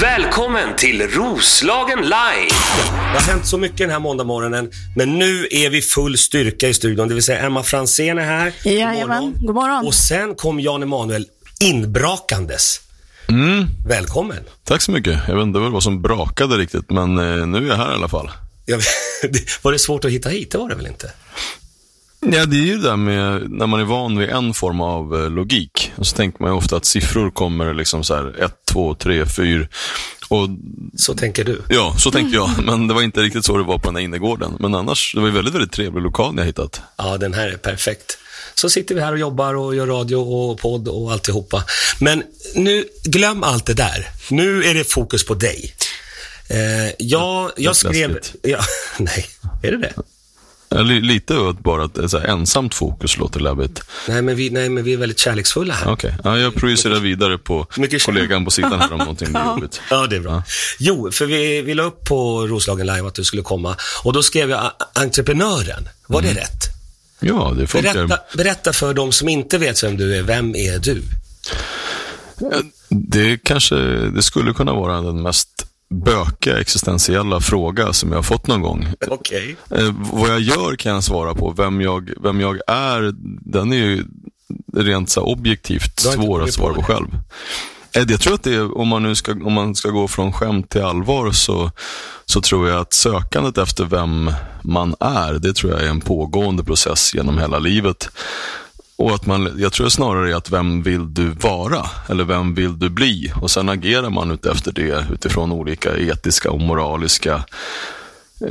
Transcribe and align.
Välkommen 0.00 0.76
till 0.76 1.02
Roslagen 1.02 1.98
Live! 2.02 2.48
Det 3.12 3.18
har 3.18 3.20
hänt 3.20 3.46
så 3.46 3.58
mycket 3.58 3.78
den 3.78 3.90
här 3.90 3.98
måndagmorgonen, 3.98 4.70
men 4.96 5.18
nu 5.18 5.48
är 5.50 5.70
vi 5.70 5.82
full 5.82 6.18
styrka 6.18 6.68
i 6.68 6.74
studion. 6.74 7.08
Det 7.08 7.14
vill 7.14 7.22
säga 7.22 7.38
Emma 7.46 7.62
Fransén 7.62 8.18
är 8.18 8.22
här. 8.24 8.52
Jajamän, 8.64 9.34
god 9.40 9.54
morgon. 9.54 9.86
Och 9.86 9.94
sen 9.94 10.34
kom 10.34 10.60
Jan 10.60 10.82
Emanuel 10.82 11.26
inbrakandes. 11.60 12.80
Mm, 13.28 13.66
Välkommen. 13.88 14.44
tack 14.64 14.82
så 14.82 14.90
mycket. 14.92 15.18
Jag 15.28 15.34
vet 15.36 15.42
inte 15.42 15.58
vad 15.58 15.82
som 15.82 16.02
brakade 16.02 16.56
riktigt, 16.58 16.90
men 16.90 17.18
eh, 17.18 17.46
nu 17.46 17.58
är 17.58 17.68
jag 17.68 17.76
här 17.76 17.92
i 17.92 17.94
alla 17.94 18.08
fall. 18.08 18.30
Det- 19.22 19.64
var 19.64 19.72
det 19.72 19.78
svårt 19.78 20.04
att 20.04 20.10
hitta 20.10 20.28
hit? 20.28 20.50
Det 20.50 20.58
var 20.58 20.68
det 20.68 20.74
väl 20.74 20.86
inte? 20.86 21.12
Ja, 22.20 22.46
det 22.46 22.56
är 22.56 22.66
ju 22.66 22.76
det 22.76 22.88
där 22.88 22.96
med 22.96 23.50
när 23.50 23.66
man 23.66 23.80
är 23.80 23.84
van 23.84 24.18
vid 24.18 24.28
en 24.28 24.54
form 24.54 24.80
av 24.80 25.14
eh, 25.14 25.30
logik. 25.30 25.92
Så 26.02 26.16
tänker 26.16 26.42
man 26.42 26.52
ofta 26.52 26.76
att 26.76 26.84
siffror 26.84 27.30
kommer 27.30 27.74
liksom 27.74 28.04
så 28.04 28.14
här 28.14 28.44
1, 28.44 28.52
2, 28.72 28.94
3, 28.94 29.26
4. 29.26 29.66
Och 30.28 30.48
Så 30.96 31.14
tänker 31.14 31.44
du. 31.44 31.62
ja, 31.68 31.94
så 31.98 32.10
tänkte 32.10 32.36
jag. 32.36 32.50
Men 32.64 32.86
det 32.88 32.94
var 32.94 33.02
inte 33.02 33.20
riktigt 33.20 33.44
så 33.44 33.56
det 33.56 33.62
var 33.64 33.78
på 33.78 33.86
den 33.86 33.96
här 33.96 34.02
innergården. 34.02 34.56
Men 34.58 34.74
annars, 34.74 35.14
det 35.14 35.20
var 35.20 35.28
ju 35.28 35.34
väldigt, 35.34 35.54
väldigt 35.54 35.72
trevlig 35.72 36.02
lokal 36.02 36.34
ni 36.34 36.40
har 36.40 36.46
hittat. 36.46 36.80
Ja, 36.96 37.16
den 37.18 37.34
här 37.34 37.48
är 37.48 37.56
perfekt. 37.56 38.18
Så 38.54 38.70
sitter 38.70 38.94
vi 38.94 39.00
här 39.00 39.12
och 39.12 39.18
jobbar 39.18 39.54
och 39.54 39.74
gör 39.74 39.86
radio 39.86 40.16
och 40.16 40.58
podd 40.58 40.88
och 40.88 41.12
alltihopa. 41.12 41.64
Men 42.00 42.22
nu, 42.54 42.84
glöm 43.04 43.42
allt 43.42 43.66
det 43.66 43.74
där. 43.74 44.06
Nu 44.30 44.64
är 44.64 44.74
det 44.74 44.92
fokus 44.92 45.24
på 45.26 45.34
dig. 45.34 45.74
Eh, 46.48 46.94
jag, 46.98 47.50
jag 47.56 47.76
skrev... 47.76 48.18
Ja, 48.42 48.60
nej, 48.98 49.26
är 49.62 49.70
det 49.70 49.76
det? 49.78 49.92
Ja, 50.72 50.82
li- 50.82 51.00
Lite 51.00 51.36
åt 51.38 51.58
bara 51.60 51.84
att 51.84 51.98
ett 51.98 52.10
så 52.10 52.18
här 52.18 52.26
ensamt 52.26 52.74
fokus 52.74 53.16
låter 53.18 53.40
läbbigt. 53.40 53.82
Nej 54.08 54.22
men, 54.22 54.36
vi, 54.36 54.50
nej, 54.50 54.68
men 54.68 54.84
vi 54.84 54.92
är 54.92 54.96
väldigt 54.96 55.18
kärleksfulla 55.18 55.74
här. 55.74 55.92
Okej, 55.92 56.14
ja, 56.24 56.38
jag 56.38 56.54
projicerar 56.54 57.00
vidare 57.00 57.38
på 57.38 57.66
Mycket 57.76 58.02
kollegan 58.04 58.44
på 58.44 58.50
sidan 58.50 58.80
här 58.80 58.92
om 58.92 58.98
någonting 58.98 59.32
blir 59.32 59.44
jobbigt. 59.54 59.80
Ja, 59.90 60.06
det 60.06 60.16
är 60.16 60.20
bra. 60.20 60.42
Jo, 60.78 61.10
för 61.12 61.26
vi, 61.26 61.62
vi 61.62 61.74
la 61.74 61.82
upp 61.82 62.04
på 62.04 62.46
Roslagen 62.46 62.86
Live 62.86 63.08
att 63.08 63.14
du 63.14 63.24
skulle 63.24 63.42
komma 63.42 63.76
och 64.04 64.12
då 64.12 64.22
skrev 64.22 64.50
jag 64.50 64.70
entreprenören. 64.94 65.88
Var 66.06 66.22
det 66.22 66.34
rätt? 66.34 66.64
Ja, 67.20 67.52
det 67.58 67.66
funkar. 67.66 67.94
Berätta, 67.94 68.18
berätta 68.36 68.72
för 68.72 68.94
de 68.94 69.12
som 69.12 69.28
inte 69.28 69.58
vet 69.58 69.82
vem 69.84 69.96
du 69.96 70.16
är, 70.16 70.22
vem 70.22 70.54
är 70.56 70.78
du? 70.78 71.02
Det 72.88 73.38
kanske, 73.44 73.74
det 74.14 74.22
skulle 74.22 74.52
kunna 74.52 74.72
vara 74.72 75.00
den 75.00 75.22
mest 75.22 75.48
bökiga 75.94 76.60
existentiella 76.60 77.40
fråga 77.40 77.92
som 77.92 78.08
jag 78.10 78.18
har 78.18 78.22
fått 78.22 78.46
någon 78.46 78.62
gång. 78.62 78.88
Okej. 79.08 79.56
Eh, 79.70 79.94
vad 80.12 80.30
jag 80.30 80.40
gör 80.40 80.76
kan 80.76 80.92
jag 80.94 81.04
svara 81.04 81.34
på. 81.34 81.50
Vem 81.56 81.80
jag, 81.80 82.10
vem 82.22 82.40
jag 82.40 82.60
är, 82.66 83.14
den 83.50 83.72
är 83.72 83.76
ju 83.76 84.04
rent 84.76 85.10
så 85.10 85.20
objektivt 85.22 86.00
svår 86.00 86.42
att 86.42 86.52
svara 86.52 86.74
på 86.74 86.80
på 86.80 86.86
själv. 86.86 87.06
Eh, 87.96 88.04
Jag 88.08 88.20
tror 88.20 88.34
att 88.34 88.42
det 88.42 88.54
är, 88.54 88.78
om 88.78 88.88
man 88.88 89.02
nu 89.02 89.14
ska, 89.14 89.32
om 89.32 89.52
man 89.52 89.74
ska 89.74 89.90
gå 89.90 90.08
från 90.08 90.32
skämt 90.32 90.68
till 90.70 90.82
allvar 90.82 91.30
så, 91.30 91.70
så 92.26 92.40
tror 92.40 92.68
jag 92.68 92.80
att 92.80 92.92
sökandet 92.92 93.58
efter 93.58 93.84
vem 93.84 94.32
man 94.62 94.94
är, 95.00 95.32
det 95.34 95.52
tror 95.54 95.72
jag 95.72 95.82
är 95.82 95.88
en 95.88 96.00
pågående 96.00 96.64
process 96.64 97.14
genom 97.14 97.38
hela 97.38 97.58
livet. 97.58 98.10
Och 99.00 99.14
att 99.14 99.26
man, 99.26 99.56
jag 99.58 99.72
tror 99.72 99.88
snarare 99.88 100.30
är 100.30 100.34
att 100.34 100.50
vem 100.50 100.82
vill 100.82 101.14
du 101.14 101.28
vara? 101.28 101.90
Eller 102.08 102.24
vem 102.24 102.54
vill 102.54 102.78
du 102.78 102.88
bli? 102.90 103.32
Och 103.42 103.50
sen 103.50 103.68
agerar 103.68 104.10
man 104.10 104.30
utefter 104.30 104.72
det 104.72 105.06
utifrån 105.12 105.52
olika 105.52 105.96
etiska 105.96 106.50
och 106.50 106.60
moraliska 106.60 107.44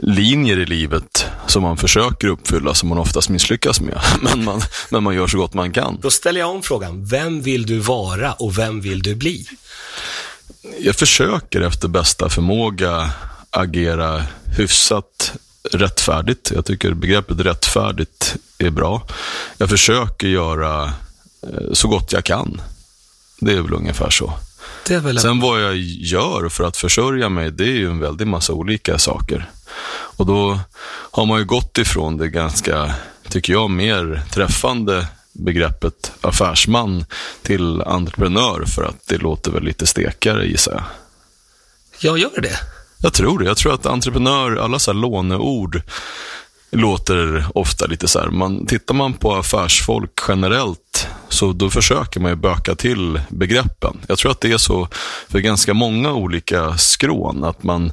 linjer 0.01 0.59
i 0.59 0.65
livet 0.65 1.25
som 1.47 1.63
man 1.63 1.77
försöker 1.77 2.27
uppfylla, 2.27 2.73
som 2.73 2.89
man 2.89 2.97
oftast 2.97 3.29
misslyckas 3.29 3.81
med. 3.81 4.01
Men 4.21 4.43
man, 4.43 4.61
men 4.89 5.03
man 5.03 5.15
gör 5.15 5.27
så 5.27 5.37
gott 5.37 5.53
man 5.53 5.71
kan. 5.71 5.97
Då 6.01 6.11
ställer 6.11 6.39
jag 6.39 6.49
om 6.49 6.61
frågan. 6.63 7.05
Vem 7.05 7.41
vill 7.41 7.65
du 7.65 7.79
vara 7.79 8.33
och 8.33 8.57
vem 8.57 8.81
vill 8.81 9.01
du 9.01 9.15
bli? 9.15 9.45
Jag 10.79 10.95
försöker 10.95 11.61
efter 11.61 11.87
bästa 11.87 12.29
förmåga 12.29 13.09
agera 13.49 14.23
hyfsat 14.57 15.33
rättfärdigt. 15.71 16.51
Jag 16.55 16.65
tycker 16.65 16.93
begreppet 16.93 17.39
rättfärdigt 17.39 18.35
är 18.57 18.69
bra. 18.69 19.07
Jag 19.57 19.69
försöker 19.69 20.27
göra 20.27 20.83
eh, 21.43 21.73
så 21.73 21.87
gott 21.87 22.13
jag 22.13 22.23
kan. 22.23 22.61
Det 23.39 23.51
är 23.51 23.61
väl 23.61 23.73
ungefär 23.73 24.09
så. 24.09 24.33
Väl 24.89 25.17
en... 25.17 25.21
Sen 25.21 25.39
vad 25.39 25.63
jag 25.63 25.77
gör 25.77 26.49
för 26.49 26.63
att 26.63 26.77
försörja 26.77 27.29
mig, 27.29 27.51
det 27.51 27.63
är 27.63 27.77
ju 27.77 27.89
en 27.89 27.99
väldig 27.99 28.27
massa 28.27 28.53
olika 28.53 28.97
saker. 28.97 29.49
Och 29.91 30.25
då 30.25 30.59
har 31.11 31.25
man 31.25 31.39
ju 31.39 31.45
gått 31.45 31.77
ifrån 31.77 32.17
det 32.17 32.29
ganska, 32.29 32.93
tycker 33.29 33.53
jag, 33.53 33.69
mer 33.69 34.21
träffande 34.31 35.07
begreppet 35.31 36.11
affärsman 36.21 37.05
till 37.41 37.81
entreprenör 37.81 38.65
för 38.65 38.83
att 38.83 39.07
det 39.07 39.17
låter 39.17 39.51
väl 39.51 39.63
lite 39.63 39.87
stekare 39.87 40.45
gissar 40.45 40.71
jag. 40.73 40.83
Jag 41.99 42.19
gör 42.19 42.41
det. 42.41 42.59
Jag 43.01 43.13
tror 43.13 43.39
det. 43.39 43.45
Jag 43.45 43.57
tror 43.57 43.73
att 43.73 43.85
entreprenör, 43.85 44.55
alla 44.55 44.79
så 44.79 44.91
här 44.91 44.99
låneord 44.99 45.81
låter 46.71 47.45
ofta 47.53 47.85
lite 47.85 48.07
så 48.07 48.19
här. 48.19 48.27
Man, 48.27 48.65
tittar 48.65 48.93
man 48.93 49.13
på 49.13 49.35
affärsfolk 49.35 50.19
generellt 50.27 50.88
så 51.29 51.53
då 51.53 51.69
försöker 51.69 52.19
man 52.19 52.31
ju 52.31 52.35
böka 52.35 52.75
till 52.75 53.21
begreppen. 53.29 53.97
Jag 54.07 54.17
tror 54.17 54.31
att 54.31 54.41
det 54.41 54.51
är 54.51 54.57
så 54.57 54.87
för 55.29 55.39
ganska 55.39 55.73
många 55.73 56.13
olika 56.13 56.77
skrån 56.77 57.43
att 57.43 57.63
man 57.63 57.91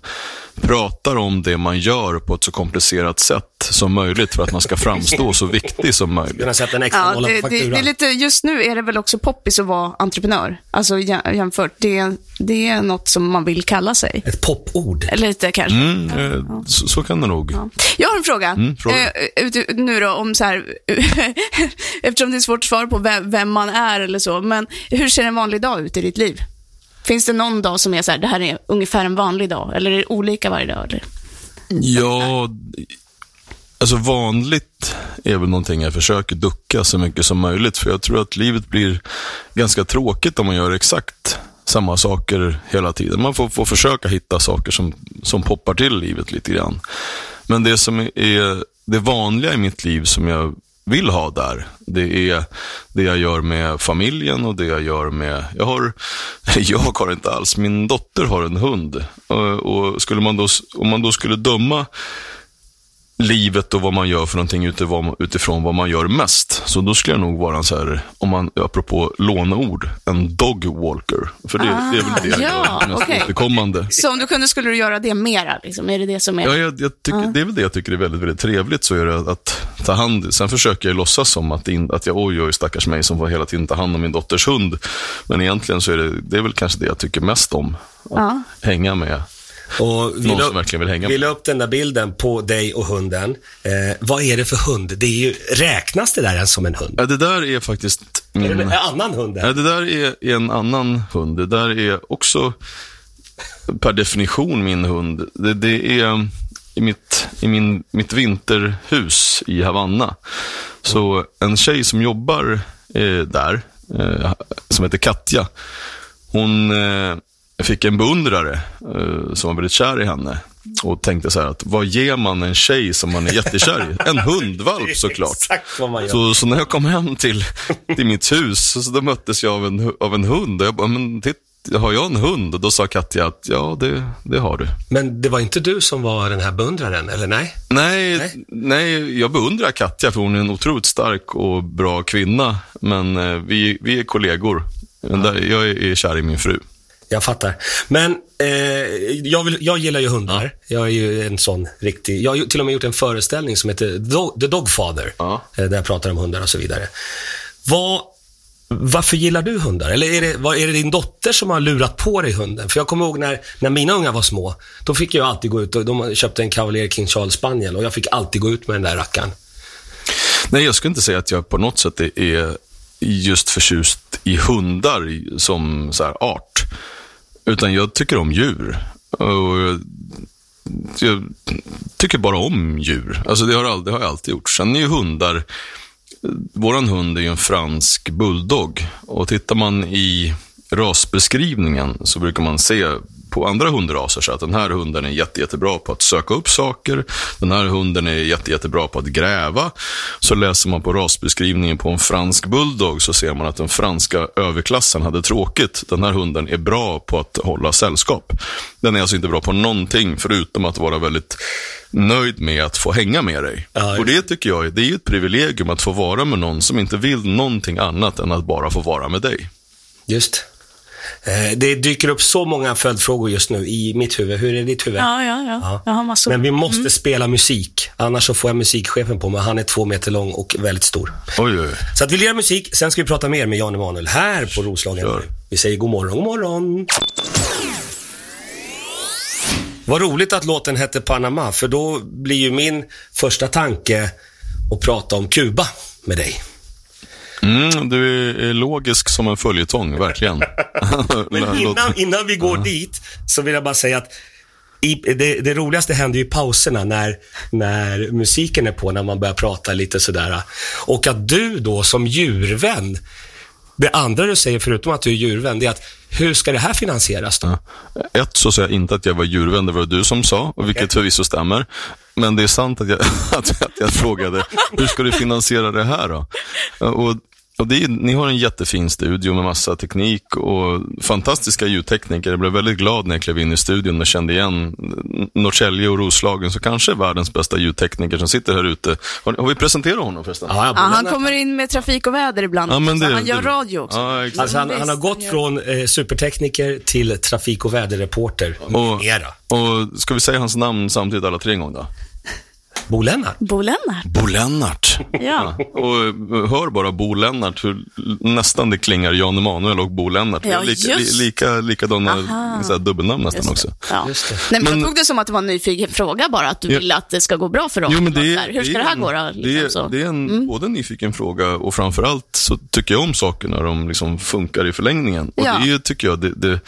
pratar 0.60 1.16
om 1.16 1.42
det 1.42 1.56
man 1.56 1.78
gör 1.78 2.18
på 2.18 2.34
ett 2.34 2.44
så 2.44 2.50
komplicerat 2.50 3.18
sätt 3.18 3.44
som 3.70 3.92
möjligt 3.92 4.34
för 4.34 4.42
att 4.42 4.52
man 4.52 4.60
ska 4.60 4.76
framstå 4.76 5.32
så 5.32 5.46
viktig 5.46 5.94
som 5.94 6.14
möjligt. 6.14 6.38
Kunna 6.38 6.54
sätta 6.54 6.76
en 6.76 6.82
extra 6.82 7.12
Ja, 7.14 7.20
det, 7.20 7.42
på 7.42 7.48
det, 7.48 7.70
det 7.70 7.78
är 7.78 7.82
lite, 7.82 8.06
just 8.06 8.44
nu 8.44 8.62
är 8.62 8.74
det 8.74 8.82
väl 8.82 8.96
också 8.98 9.18
poppis 9.18 9.58
att 9.58 9.66
vara 9.66 9.92
entreprenör. 9.98 10.60
Alltså 10.70 10.94
jä- 10.94 11.34
jämfört. 11.34 11.72
Det, 11.78 12.16
det 12.38 12.68
är 12.68 12.82
något 12.82 13.08
som 13.08 13.30
man 13.30 13.44
vill 13.44 13.62
kalla 13.62 13.94
sig. 13.94 14.22
Ett 14.24 14.40
popord. 14.40 15.04
Lite 15.12 15.52
kanske. 15.52 15.76
Mm, 15.78 16.10
eh, 16.10 16.62
så, 16.66 16.88
så 16.88 17.02
kan 17.02 17.20
det 17.20 17.26
nog. 17.26 17.52
Ja. 17.52 17.68
Jag 17.96 18.08
har 18.08 18.16
en 18.16 18.24
fråga. 18.24 18.48
Mm, 18.50 18.76
fråga. 18.76 19.10
Eh, 19.10 19.74
nu 19.74 20.00
då 20.00 20.10
om 20.10 20.34
så 20.34 20.44
här, 20.44 20.64
eftersom 22.02 22.30
det 22.30 22.36
är 22.36 22.40
svårt 22.40 22.58
att 22.58 22.64
svara 22.64 22.86
på 22.86 22.95
vem, 22.98 23.30
vem 23.30 23.50
man 23.50 23.68
är 23.68 24.00
eller 24.00 24.18
så, 24.18 24.40
men 24.40 24.66
hur 24.90 25.08
ser 25.08 25.22
en 25.22 25.34
vanlig 25.34 25.60
dag 25.60 25.80
ut 25.80 25.96
i 25.96 26.00
ditt 26.00 26.18
liv? 26.18 26.40
Finns 27.04 27.26
det 27.26 27.32
någon 27.32 27.62
dag 27.62 27.80
som 27.80 27.94
är 27.94 28.02
så 28.02 28.10
här, 28.10 28.18
det 28.18 28.26
här 28.26 28.40
är 28.40 28.58
ungefär 28.66 29.04
en 29.04 29.14
vanlig 29.14 29.48
dag, 29.48 29.76
eller 29.76 29.90
är 29.90 29.96
det 29.96 30.06
olika 30.06 30.50
varje 30.50 30.66
dag? 30.66 30.84
Eller? 30.84 31.02
Ja, 31.68 32.48
alltså 33.78 33.96
vanligt 33.96 34.96
är 35.24 35.36
väl 35.36 35.48
någonting 35.48 35.82
jag 35.82 35.92
försöker 35.92 36.36
ducka 36.36 36.84
så 36.84 36.98
mycket 36.98 37.26
som 37.26 37.38
möjligt. 37.38 37.78
För 37.78 37.90
jag 37.90 38.02
tror 38.02 38.20
att 38.20 38.36
livet 38.36 38.68
blir 38.68 39.00
ganska 39.54 39.84
tråkigt 39.84 40.38
om 40.38 40.46
man 40.46 40.56
gör 40.56 40.70
exakt 40.70 41.38
samma 41.64 41.96
saker 41.96 42.60
hela 42.70 42.92
tiden. 42.92 43.22
Man 43.22 43.34
får, 43.34 43.48
får 43.48 43.64
försöka 43.64 44.08
hitta 44.08 44.40
saker 44.40 44.72
som, 44.72 44.92
som 45.22 45.42
poppar 45.42 45.74
till 45.74 45.98
livet 45.98 46.32
lite 46.32 46.52
grann. 46.52 46.80
Men 47.48 47.62
det 47.62 47.78
som 47.78 48.00
är 48.00 48.64
det 48.84 48.98
vanliga 48.98 49.54
i 49.54 49.56
mitt 49.56 49.84
liv 49.84 50.04
som 50.04 50.28
jag 50.28 50.54
vill 50.90 51.08
ha 51.08 51.30
där, 51.30 51.66
det 51.78 52.30
är 52.30 52.44
det 52.92 53.02
jag 53.02 53.18
gör 53.18 53.40
med 53.40 53.80
familjen 53.80 54.44
och 54.44 54.54
det 54.54 54.64
jag 54.64 54.82
gör 54.82 55.10
med, 55.10 55.44
jag 55.56 55.64
har, 55.64 55.92
jag 56.56 56.78
har 56.78 57.12
inte 57.12 57.30
alls, 57.30 57.56
min 57.56 57.88
dotter 57.88 58.24
har 58.24 58.42
en 58.42 58.56
hund. 58.56 59.04
Eh, 59.30 59.36
och, 59.36 60.02
skulle 60.02 60.20
man 60.20 60.36
då, 60.36 60.46
om 60.74 60.88
man 60.88 61.02
då 61.02 61.12
skulle 61.12 61.36
döma 61.36 61.86
livet 63.18 63.74
och 63.74 63.80
vad 63.80 63.92
man 63.92 64.08
gör 64.08 64.26
för 64.26 64.36
någonting 64.36 64.64
utifrån, 65.18 65.62
vad 65.62 65.74
man 65.74 65.90
gör 65.90 66.08
mest. 66.08 66.62
Så 66.66 66.80
då 66.80 66.94
skulle 66.94 67.14
jag 67.14 67.20
nog 67.20 67.38
vara 67.38 67.56
en 67.56 67.64
så 67.64 67.76
här, 67.78 68.00
om 68.18 68.28
man, 68.28 68.50
apropå 68.54 69.14
låneord, 69.18 69.88
en 70.04 70.36
dog 70.36 70.64
walker. 70.64 71.30
För 71.48 71.58
det, 71.58 71.64
det 71.64 71.98
är 71.98 72.02
väl 72.02 72.12
det 72.22 72.28
jag 72.28 72.40
ja, 72.40 72.80
gör 72.80 72.88
mest 72.88 73.02
okej. 73.02 73.22
återkommande. 73.24 73.86
Så 73.90 74.10
om 74.12 74.18
du 74.18 74.26
kunde, 74.26 74.48
skulle 74.48 74.70
du 74.70 74.76
göra 74.76 74.98
det 74.98 75.14
mera? 75.14 75.58
Liksom? 75.62 75.90
Är 75.90 75.98
det 75.98 76.06
det 76.06 76.20
som 76.20 76.38
är... 76.38 76.42
Ja, 76.42 76.56
jag, 76.56 76.80
jag 76.80 77.02
tycker, 77.02 77.32
Det 77.32 77.40
är 77.40 77.44
väl 77.44 77.54
det 77.54 77.62
jag 77.62 77.72
tycker 77.72 77.92
är 77.92 77.96
väldigt, 77.96 78.20
väldigt 78.20 78.38
trevligt. 78.38 78.84
Så 78.84 78.94
är 78.94 79.06
det 79.06 79.32
att 79.32 79.66
ta 79.84 79.92
hand, 79.92 80.34
sen 80.34 80.48
försöker 80.48 80.88
jag 80.88 80.96
låtsas 80.96 81.28
som 81.30 81.52
att, 81.52 81.68
in, 81.68 81.90
att 81.92 82.06
jag, 82.06 82.16
oj, 82.16 82.42
oj, 82.42 82.52
stackars 82.52 82.86
mig 82.86 83.02
som 83.02 83.18
får 83.18 83.26
hela 83.26 83.44
tiden 83.46 83.66
ta 83.66 83.74
hand 83.74 83.94
om 83.94 84.00
min 84.02 84.12
dotters 84.12 84.48
hund. 84.48 84.78
Men 85.28 85.40
egentligen 85.42 85.80
så 85.80 85.92
är 85.92 85.96
det, 85.96 86.12
det 86.20 86.36
är 86.36 86.42
väl 86.42 86.52
kanske 86.52 86.78
det 86.78 86.86
jag 86.86 86.98
tycker 86.98 87.20
mest 87.20 87.52
om. 87.52 87.76
Att 88.04 88.10
Ja. 88.10 88.42
hänga 88.62 88.94
med. 88.94 89.22
Och 89.80 90.12
vi 90.16 90.28
Någon 90.28 90.40
som 90.40 90.54
verkligen 90.54 90.80
vill 90.80 90.88
hänga 90.88 91.08
Vi 91.08 91.14
med. 91.14 91.20
la 91.20 91.26
upp 91.26 91.44
den 91.44 91.58
där 91.58 91.66
bilden 91.66 92.12
på 92.14 92.40
dig 92.40 92.74
och 92.74 92.84
hunden. 92.86 93.36
Eh, 93.62 93.96
vad 94.00 94.22
är 94.22 94.36
det 94.36 94.44
för 94.44 94.56
hund? 94.72 94.92
Det 94.98 95.06
är 95.06 95.10
ju, 95.10 95.32
räknas 95.54 96.12
det 96.12 96.22
där 96.22 96.34
ens 96.34 96.52
som 96.52 96.66
en 96.66 96.74
hund? 96.74 96.94
Ja, 96.98 97.06
det 97.06 97.16
där 97.16 97.44
är 97.44 97.60
faktiskt 97.60 98.00
Är 98.32 98.40
det 98.40 98.54
min... 98.54 98.60
en 98.60 98.72
annan 98.72 99.14
hund? 99.14 99.36
Ja, 99.42 99.52
det 99.52 99.62
där 99.62 99.82
är, 99.88 100.16
är 100.20 100.34
en 100.34 100.50
annan 100.50 101.02
hund. 101.12 101.36
Det 101.36 101.46
där 101.46 101.78
är 101.78 102.12
också 102.12 102.52
per 103.80 103.92
definition 103.92 104.64
min 104.64 104.84
hund. 104.84 105.30
Det, 105.34 105.54
det 105.54 106.00
är 106.00 106.28
i, 106.74 106.80
mitt, 106.80 107.28
i 107.40 107.48
min, 107.48 107.84
mitt 107.90 108.12
vinterhus 108.12 109.42
i 109.46 109.62
Havanna. 109.62 110.14
Så 110.82 111.24
en 111.40 111.56
tjej 111.56 111.84
som 111.84 112.02
jobbar 112.02 112.60
eh, 112.94 113.18
där, 113.18 113.60
eh, 113.98 114.32
som 114.68 114.84
heter 114.84 114.98
Katja, 114.98 115.48
hon 116.30 116.70
eh, 116.70 117.16
fick 117.62 117.84
en 117.84 117.96
beundrare 117.96 118.60
eh, 118.80 119.34
som 119.34 119.48
var 119.48 119.54
väldigt 119.54 119.72
kär 119.72 120.02
i 120.02 120.04
henne. 120.04 120.38
Och 120.82 121.02
tänkte 121.02 121.30
så 121.30 121.40
här 121.40 121.46
att 121.46 121.62
vad 121.66 121.84
ger 121.84 122.16
man 122.16 122.42
en 122.42 122.54
tjej 122.54 122.94
som 122.94 123.12
man 123.12 123.26
är 123.26 123.32
jättekär 123.32 123.90
i? 123.90 124.08
En 124.08 124.18
hundvalp 124.18 124.90
såklart. 124.96 125.36
Så, 126.10 126.34
så 126.34 126.46
när 126.46 126.56
jag 126.56 126.68
kom 126.68 126.84
hem 126.84 127.16
till, 127.16 127.44
till 127.96 128.06
mitt 128.06 128.32
hus, 128.32 128.84
så, 128.84 128.90
då 128.90 129.02
möttes 129.02 129.44
jag 129.44 129.54
av 129.54 129.66
en, 129.66 129.92
av 130.00 130.14
en 130.14 130.24
hund. 130.24 130.60
Och 130.60 130.66
jag 130.66 130.74
bara, 130.74 130.86
men 130.86 131.20
titt, 131.20 131.36
har 131.74 131.92
jag 131.92 132.06
en 132.06 132.16
hund? 132.16 132.54
Och 132.54 132.60
då 132.60 132.70
sa 132.70 132.86
Katja 132.86 133.26
att 133.26 133.46
ja, 133.48 133.76
det, 133.80 134.02
det 134.22 134.38
har 134.38 134.56
du. 134.56 134.68
Men 134.90 135.22
det 135.22 135.28
var 135.28 135.40
inte 135.40 135.60
du 135.60 135.80
som 135.80 136.02
var 136.02 136.30
den 136.30 136.40
här 136.40 136.52
beundraren, 136.52 137.08
eller 137.08 137.26
nej? 137.26 137.54
Nej, 137.68 138.18
Nej. 138.18 138.44
nej. 138.48 139.18
jag 139.20 139.32
beundrar 139.32 139.70
Katja 139.70 140.10
för 140.10 140.20
hon 140.20 140.34
är 140.34 140.40
en 140.40 140.50
otroligt 140.50 140.86
stark 140.86 141.34
och 141.34 141.64
bra 141.64 142.02
kvinna. 142.02 142.58
Men 142.80 143.16
eh, 143.16 143.36
vi, 143.46 143.78
vi 143.80 144.00
är 144.00 144.04
kollegor. 144.04 144.62
Men 145.00 145.22
där, 145.22 145.34
jag 145.34 145.68
är, 145.68 145.82
är 145.82 145.94
kär 145.94 146.18
i 146.18 146.22
min 146.22 146.38
fru. 146.38 146.58
Jag 147.08 147.24
fattar. 147.24 147.56
Men 147.88 148.16
eh, 148.38 148.48
jag, 149.24 149.44
vill, 149.44 149.58
jag 149.60 149.78
gillar 149.78 150.00
ju 150.00 150.08
hundar. 150.08 150.54
Jag 150.68 150.82
är 150.86 150.90
ju 150.90 151.26
en 151.26 151.38
sån 151.38 151.68
riktig... 151.78 152.22
Jag 152.22 152.30
har 152.30 152.36
ju 152.36 152.46
till 152.46 152.60
och 152.60 152.66
med 152.66 152.72
gjort 152.72 152.84
en 152.84 152.92
föreställning 152.92 153.56
som 153.56 153.70
heter 153.70 153.98
The 154.40 154.46
Dogfather. 154.46 155.12
Ja. 155.18 155.42
eh, 155.58 155.64
Där 155.64 155.76
jag 155.76 155.84
pratar 155.84 156.10
om 156.10 156.16
hundar 156.16 156.42
och 156.42 156.48
så 156.48 156.58
vidare. 156.58 156.88
Vad, 157.66 158.00
varför 158.68 159.16
gillar 159.16 159.42
du 159.42 159.58
hundar? 159.58 159.90
Eller 159.90 160.06
är 160.12 160.20
det, 160.20 160.36
vad, 160.36 160.56
är 160.56 160.66
det 160.66 160.72
din 160.72 160.90
dotter 160.90 161.32
som 161.32 161.50
har 161.50 161.60
lurat 161.60 161.96
på 161.96 162.22
dig 162.22 162.32
hunden? 162.32 162.68
För 162.68 162.80
jag 162.80 162.86
kommer 162.86 163.04
ihåg 163.04 163.18
när, 163.18 163.40
när 163.58 163.70
mina 163.70 163.92
ungar 163.92 164.12
var 164.12 164.22
små. 164.22 164.54
Då 164.84 164.94
fick 164.94 165.14
jag 165.14 165.26
alltid 165.26 165.50
gå 165.50 165.62
ut 165.62 165.76
och 165.76 165.84
de 165.84 166.14
köpte 166.14 166.42
en 166.42 166.50
Cavalier 166.50 166.88
King 166.88 167.06
Charles 167.06 167.34
Spaniel 167.34 167.76
och 167.76 167.84
jag 167.84 167.94
fick 167.94 168.06
alltid 168.10 168.40
gå 168.40 168.50
ut 168.50 168.68
med 168.68 168.74
den 168.74 168.82
där 168.82 168.96
rackaren. 168.96 169.30
Nej, 170.48 170.64
jag 170.64 170.74
skulle 170.74 170.88
inte 170.90 171.02
säga 171.02 171.18
att 171.18 171.30
jag 171.30 171.48
på 171.48 171.58
något 171.58 171.78
sätt 171.78 172.00
är- 172.00 172.56
just 173.00 173.50
förtjust 173.50 173.98
i 174.24 174.36
hundar 174.36 175.38
som 175.38 175.92
så 175.92 176.04
här 176.04 176.22
art. 176.24 176.62
Utan 177.46 177.74
jag 177.74 177.94
tycker 177.94 178.16
om 178.18 178.32
djur. 178.32 178.78
Och 179.10 179.58
jag, 179.58 179.80
jag 181.00 181.24
tycker 181.96 182.18
bara 182.18 182.36
om 182.36 182.78
djur. 182.78 183.22
Alltså 183.26 183.46
det 183.46 183.54
har, 183.54 183.64
all, 183.64 183.84
det 183.84 183.90
har 183.90 184.00
jag 184.00 184.08
alltid 184.08 184.32
gjort. 184.32 184.50
Sen 184.50 184.76
är 184.76 184.80
ju 184.80 184.86
hundar, 184.86 185.44
våran 186.52 186.88
hund 186.88 187.18
är 187.18 187.22
ju 187.22 187.28
en 187.28 187.36
fransk 187.36 188.10
bulldog. 188.10 188.86
Och 189.06 189.28
tittar 189.28 189.54
man 189.54 189.84
i 189.84 190.34
rasbeskrivningen 190.70 191.98
så 192.04 192.18
brukar 192.18 192.42
man 192.42 192.58
se 192.58 192.84
på 193.36 193.46
andra 193.46 193.70
hundraser 193.70 194.20
så 194.20 194.32
att 194.32 194.40
den 194.40 194.54
här 194.54 194.70
hunden 194.70 195.04
är 195.04 195.08
jätte, 195.08 195.40
jättebra 195.40 195.78
på 195.78 195.92
att 195.92 196.02
söka 196.02 196.34
upp 196.34 196.48
saker. 196.48 197.04
Den 197.38 197.52
här 197.52 197.64
hunden 197.64 198.06
är 198.06 198.12
jätte, 198.12 198.50
jättebra 198.50 198.88
på 198.88 198.98
att 198.98 199.04
gräva. 199.04 199.70
Så 200.20 200.34
läser 200.34 200.68
man 200.68 200.82
på 200.82 200.92
rasbeskrivningen 200.92 201.78
på 201.78 201.90
en 201.90 201.98
fransk 201.98 202.46
bulldog 202.46 203.02
så 203.02 203.12
ser 203.12 203.34
man 203.34 203.46
att 203.46 203.56
den 203.56 203.68
franska 203.68 204.28
överklassen 204.36 205.02
hade 205.02 205.22
tråkigt. 205.22 205.84
Den 205.88 206.02
här 206.02 206.12
hunden 206.12 206.48
är 206.48 206.56
bra 206.56 206.98
på 206.98 207.18
att 207.18 207.38
hålla 207.44 207.72
sällskap. 207.72 208.32
Den 208.80 208.96
är 208.96 209.00
alltså 209.00 209.16
inte 209.16 209.28
bra 209.28 209.40
på 209.40 209.52
någonting 209.52 210.16
förutom 210.16 210.64
att 210.64 210.78
vara 210.78 210.98
väldigt 210.98 211.36
nöjd 211.90 212.40
med 212.40 212.64
att 212.64 212.78
få 212.78 212.92
hänga 212.92 213.22
med 213.22 213.42
dig. 213.42 213.68
Ja, 213.72 213.98
och 213.98 214.06
det 214.06 214.22
tycker 214.22 214.48
jag 214.48 214.72
det 214.72 214.90
är 214.90 214.94
ett 214.94 215.04
privilegium 215.04 215.70
att 215.70 215.82
få 215.82 215.92
vara 215.92 216.24
med 216.24 216.38
någon 216.38 216.62
som 216.62 216.78
inte 216.78 216.96
vill 216.96 217.24
någonting 217.24 217.78
annat 217.78 218.18
än 218.18 218.32
att 218.32 218.44
bara 218.44 218.70
få 218.70 218.80
vara 218.80 219.08
med 219.08 219.22
dig. 219.22 219.50
Just. 220.06 220.44
Eh, 221.22 221.56
det 221.56 221.74
dyker 221.74 222.08
upp 222.08 222.22
så 222.22 222.44
många 222.44 222.74
följdfrågor 222.74 223.30
just 223.30 223.50
nu 223.50 223.66
i 223.66 223.92
mitt 223.94 224.18
huvud. 224.18 224.40
Hur 224.40 224.54
är 224.54 224.62
ditt 224.64 224.86
huvud? 224.86 225.00
Ja, 225.00 225.24
ja, 225.24 225.42
ja. 225.42 225.82
Jag 225.86 225.92
har 225.92 226.04
massor. 226.04 226.30
Men 226.30 226.42
vi 226.42 226.50
måste 226.50 226.90
spela 226.90 227.28
musik. 227.28 227.90
Annars 227.96 228.24
så 228.24 228.34
får 228.34 228.48
jag 228.48 228.56
musikchefen 228.56 229.18
på 229.20 229.28
mig. 229.28 229.40
Han 229.40 229.58
är 229.58 229.62
två 229.62 229.84
meter 229.84 230.10
lång 230.10 230.32
och 230.32 230.56
väldigt 230.58 230.84
stor. 230.84 231.12
Oj, 231.38 231.60
oj. 231.60 231.68
Så 231.98 232.04
att 232.04 232.12
vi 232.12 232.16
lirar 232.16 232.34
musik, 232.34 232.74
sen 232.74 232.90
ska 232.90 233.02
vi 233.02 233.08
prata 233.08 233.28
mer 233.28 233.46
med 233.46 233.58
Jan 233.58 233.74
Emanuel 233.74 234.06
här 234.06 234.52
på 234.56 234.62
Roslagen. 234.62 235.04
Kör. 235.04 235.22
Vi 235.50 235.56
säger 235.56 235.76
god 235.76 235.90
morgon, 235.90 236.16
god 236.16 236.24
morgon. 236.24 236.86
Vad 239.84 240.00
roligt 240.00 240.32
att 240.32 240.44
låten 240.44 240.76
hette 240.76 241.00
Panama, 241.00 241.52
för 241.52 241.68
då 241.68 242.00
blir 242.02 242.36
ju 242.36 242.50
min 242.50 242.84
första 243.12 243.48
tanke 243.48 244.10
att 244.72 244.80
prata 244.80 245.16
om 245.16 245.28
Kuba 245.28 245.66
med 246.04 246.16
dig. 246.16 246.42
Mm, 247.46 247.88
du 247.88 248.30
är 248.50 248.54
logisk 248.54 249.08
som 249.08 249.28
en 249.28 249.36
följetong, 249.36 249.98
verkligen. 249.98 250.38
Men 251.30 251.58
innan, 251.58 251.94
innan 251.96 252.26
vi 252.26 252.36
går 252.36 252.58
dit 252.58 253.00
så 253.26 253.42
vill 253.42 253.54
jag 253.54 253.64
bara 253.64 253.74
säga 253.74 253.98
att 253.98 254.12
i, 254.80 254.94
det, 254.94 255.40
det 255.40 255.54
roligaste 255.54 255.94
händer 255.94 256.18
ju 256.18 256.24
i 256.24 256.28
pauserna 256.28 256.84
när, 256.84 257.16
när 257.50 258.12
musiken 258.12 258.66
är 258.66 258.72
på, 258.72 258.92
när 258.92 259.02
man 259.02 259.20
börjar 259.20 259.34
prata 259.34 259.72
lite 259.72 260.00
sådär. 260.00 260.40
Och 260.86 261.06
att 261.06 261.28
du 261.28 261.58
då 261.58 261.82
som 261.82 262.06
djurvän, 262.06 262.98
det 263.76 263.90
andra 263.90 264.26
du 264.26 264.36
säger 264.36 264.58
förutom 264.58 264.92
att 264.92 265.02
du 265.02 265.10
är 265.10 265.14
djurvän, 265.14 265.58
det 265.58 265.66
är 265.66 265.70
att 265.70 265.82
hur 266.08 266.34
ska 266.34 266.52
det 266.52 266.58
här 266.58 266.72
finansieras 266.72 267.38
då? 267.38 267.58
Ett, 268.12 268.36
så 268.36 268.52
säger 268.52 268.68
jag 268.68 268.74
inte 268.74 268.94
att 268.94 269.06
jag 269.06 269.14
var 269.14 269.24
djurvän, 269.24 269.66
det 269.66 269.72
var 269.72 269.86
du 269.86 270.04
som 270.04 270.24
sa, 270.24 270.52
och 270.56 270.68
vilket 270.68 270.92
förvisso 270.92 271.24
stämmer. 271.24 271.66
Men 272.14 272.36
det 272.36 272.42
är 272.42 272.46
sant 272.46 272.80
att 272.80 272.88
jag, 272.88 273.00
att, 273.32 273.62
att 273.62 273.72
jag 273.80 273.90
frågade, 273.90 274.44
hur 274.72 274.86
ska 274.86 275.02
du 275.02 275.12
finansiera 275.12 275.70
det 275.72 275.84
här 275.84 276.08
då? 276.08 276.26
Och, 276.86 277.14
och 277.58 277.66
det 277.66 277.84
är, 277.84 277.88
ni 277.88 278.12
har 278.12 278.28
en 278.28 278.36
jättefin 278.36 278.90
studio 278.90 279.34
med 279.34 279.44
massa 279.44 279.76
teknik 279.76 280.36
och 280.36 280.80
fantastiska 281.00 281.66
ljudtekniker. 281.66 282.30
Jag 282.30 282.40
blev 282.40 282.52
väldigt 282.52 282.78
glad 282.78 283.06
när 283.06 283.14
jag 283.14 283.22
klev 283.22 283.38
in 283.38 283.52
i 283.52 283.56
studion 283.56 284.00
och 284.00 284.06
kände 284.06 284.32
igen 284.32 284.76
Norrtälje 285.34 285.88
och 285.88 285.98
Roslagen, 285.98 286.50
så 286.50 286.60
kanske 286.60 286.94
världens 286.94 287.32
bästa 287.32 287.58
ljudtekniker 287.58 288.18
som 288.18 288.28
sitter 288.28 288.52
här 288.54 288.64
ute. 288.64 288.96
Har, 289.24 289.32
har 289.32 289.46
vi 289.46 289.54
presenterat 289.54 290.04
honom 290.04 290.24
förresten? 290.24 290.48
Ja, 290.52 290.66
Ja, 290.66 290.72
han 290.74 291.04
kommer 291.06 291.32
in 291.32 291.56
med 291.56 291.70
trafik 291.70 292.06
och 292.06 292.14
väder 292.14 292.42
ibland. 292.42 292.72
Ja, 292.72 292.78
det- 292.78 293.14
han 293.14 293.26
gör 293.26 293.42
det- 293.42 293.48
radio 293.48 293.78
också. 293.78 293.98
Ja, 293.98 294.26
exakt. 294.26 294.40
Alltså 294.40 294.58
han, 294.58 294.70
han 294.78 294.88
har 294.88 294.96
gått 294.96 295.24
från 295.24 295.58
eh, 295.58 295.86
supertekniker 295.86 296.78
till 296.84 297.18
trafik 297.18 297.64
och 297.64 297.74
väderreporter. 297.74 298.56
Och, 298.60 298.72
Mera. 299.00 299.26
och 299.48 300.00
ska 300.00 300.14
vi 300.14 300.20
säga 300.20 300.38
hans 300.38 300.56
namn 300.56 300.90
samtidigt 300.90 301.24
alla 301.24 301.38
tre 301.38 301.56
gånger 301.56 301.74
då? 301.78 301.86
Bo 302.88 303.02
Lennart. 303.02 303.38
Bo 303.38 303.60
Lennart. 303.62 304.04
Bo 304.04 304.26
Lennart. 304.26 304.98
Ja. 305.20 305.56
Och 305.74 305.96
eh, 305.96 306.48
hör 306.50 306.70
bara 306.70 306.92
Bo 306.92 307.14
Lennart, 307.14 307.64
hur 307.64 307.84
nästan 308.20 308.70
det 308.70 308.78
klingar 308.78 309.12
Jan 309.12 309.38
Emanuel 309.38 309.80
och 309.80 309.90
Bo 309.90 310.08
Lennart. 310.08 310.44
Ja, 310.46 310.60
lika, 310.62 310.96
li, 310.96 311.04
lika, 311.18 311.60
likadana 311.60 312.12
Aha. 312.12 312.62
så 312.62 312.72
här, 312.72 312.78
dubbelnamn 312.78 313.24
nästan 313.24 313.40
Just 313.42 313.50
också. 313.50 313.68
det. 313.68 313.74
Ja. 313.94 314.04
Just 314.08 314.28
det. 314.28 314.34
Nej, 314.50 314.60
men 314.62 314.70
Men- 314.72 314.78
jag 314.80 314.88
tog 314.88 314.96
det 314.96 315.04
som 315.04 315.18
att 315.18 315.26
det 315.26 315.32
var 315.32 315.38
en 315.40 315.46
nyfiken 315.46 315.88
fråga 315.90 316.28
bara, 316.28 316.48
att 316.48 316.60
du 316.60 316.72
Ja. 316.72 316.78
vill 316.78 316.92
att 316.92 317.10
det 317.10 317.20
ska 317.20 317.36
gå 317.36 317.48
bra 317.48 317.68
för 317.68 317.80
dem. 317.80 317.92
Jo, 317.94 318.00
men 318.02 318.12
det, 318.12 318.34
är- 318.34 318.38
här, 318.38 318.52
Hur 318.52 318.62
ska 318.64 318.72
är 318.74 318.78
det 318.78 318.84
här 318.84 318.92
en- 318.92 319.00
gå 319.00 319.12
då? 319.12 319.18
det, 319.18 319.32
Liksom, 319.34 319.64
är, 319.64 319.68
så. 319.68 319.78
Mm. 319.80 319.90
det 319.90 320.02
är 320.02 320.06
en, 320.06 320.46
både 320.46 320.66
en 320.66 320.72
nyfiken 320.72 321.12
fråga 321.12 321.48
och 321.48 321.74
framförallt 321.74 322.28
så 322.36 322.58
tycker 322.70 322.94
jag 322.94 323.02
om 323.02 323.14
saker 323.14 323.48
när 323.48 323.62
de 323.62 323.88
liksom 323.88 324.18
funkar 324.18 324.66
i 324.66 324.72
förlängningen. 324.72 325.28
Och 325.36 325.44
Ja. 325.46 325.58
det 325.64 325.70
är 325.70 325.78
tycker 325.78 326.08
jag, 326.08 326.18
det, 326.20 326.32
det, 326.36 326.60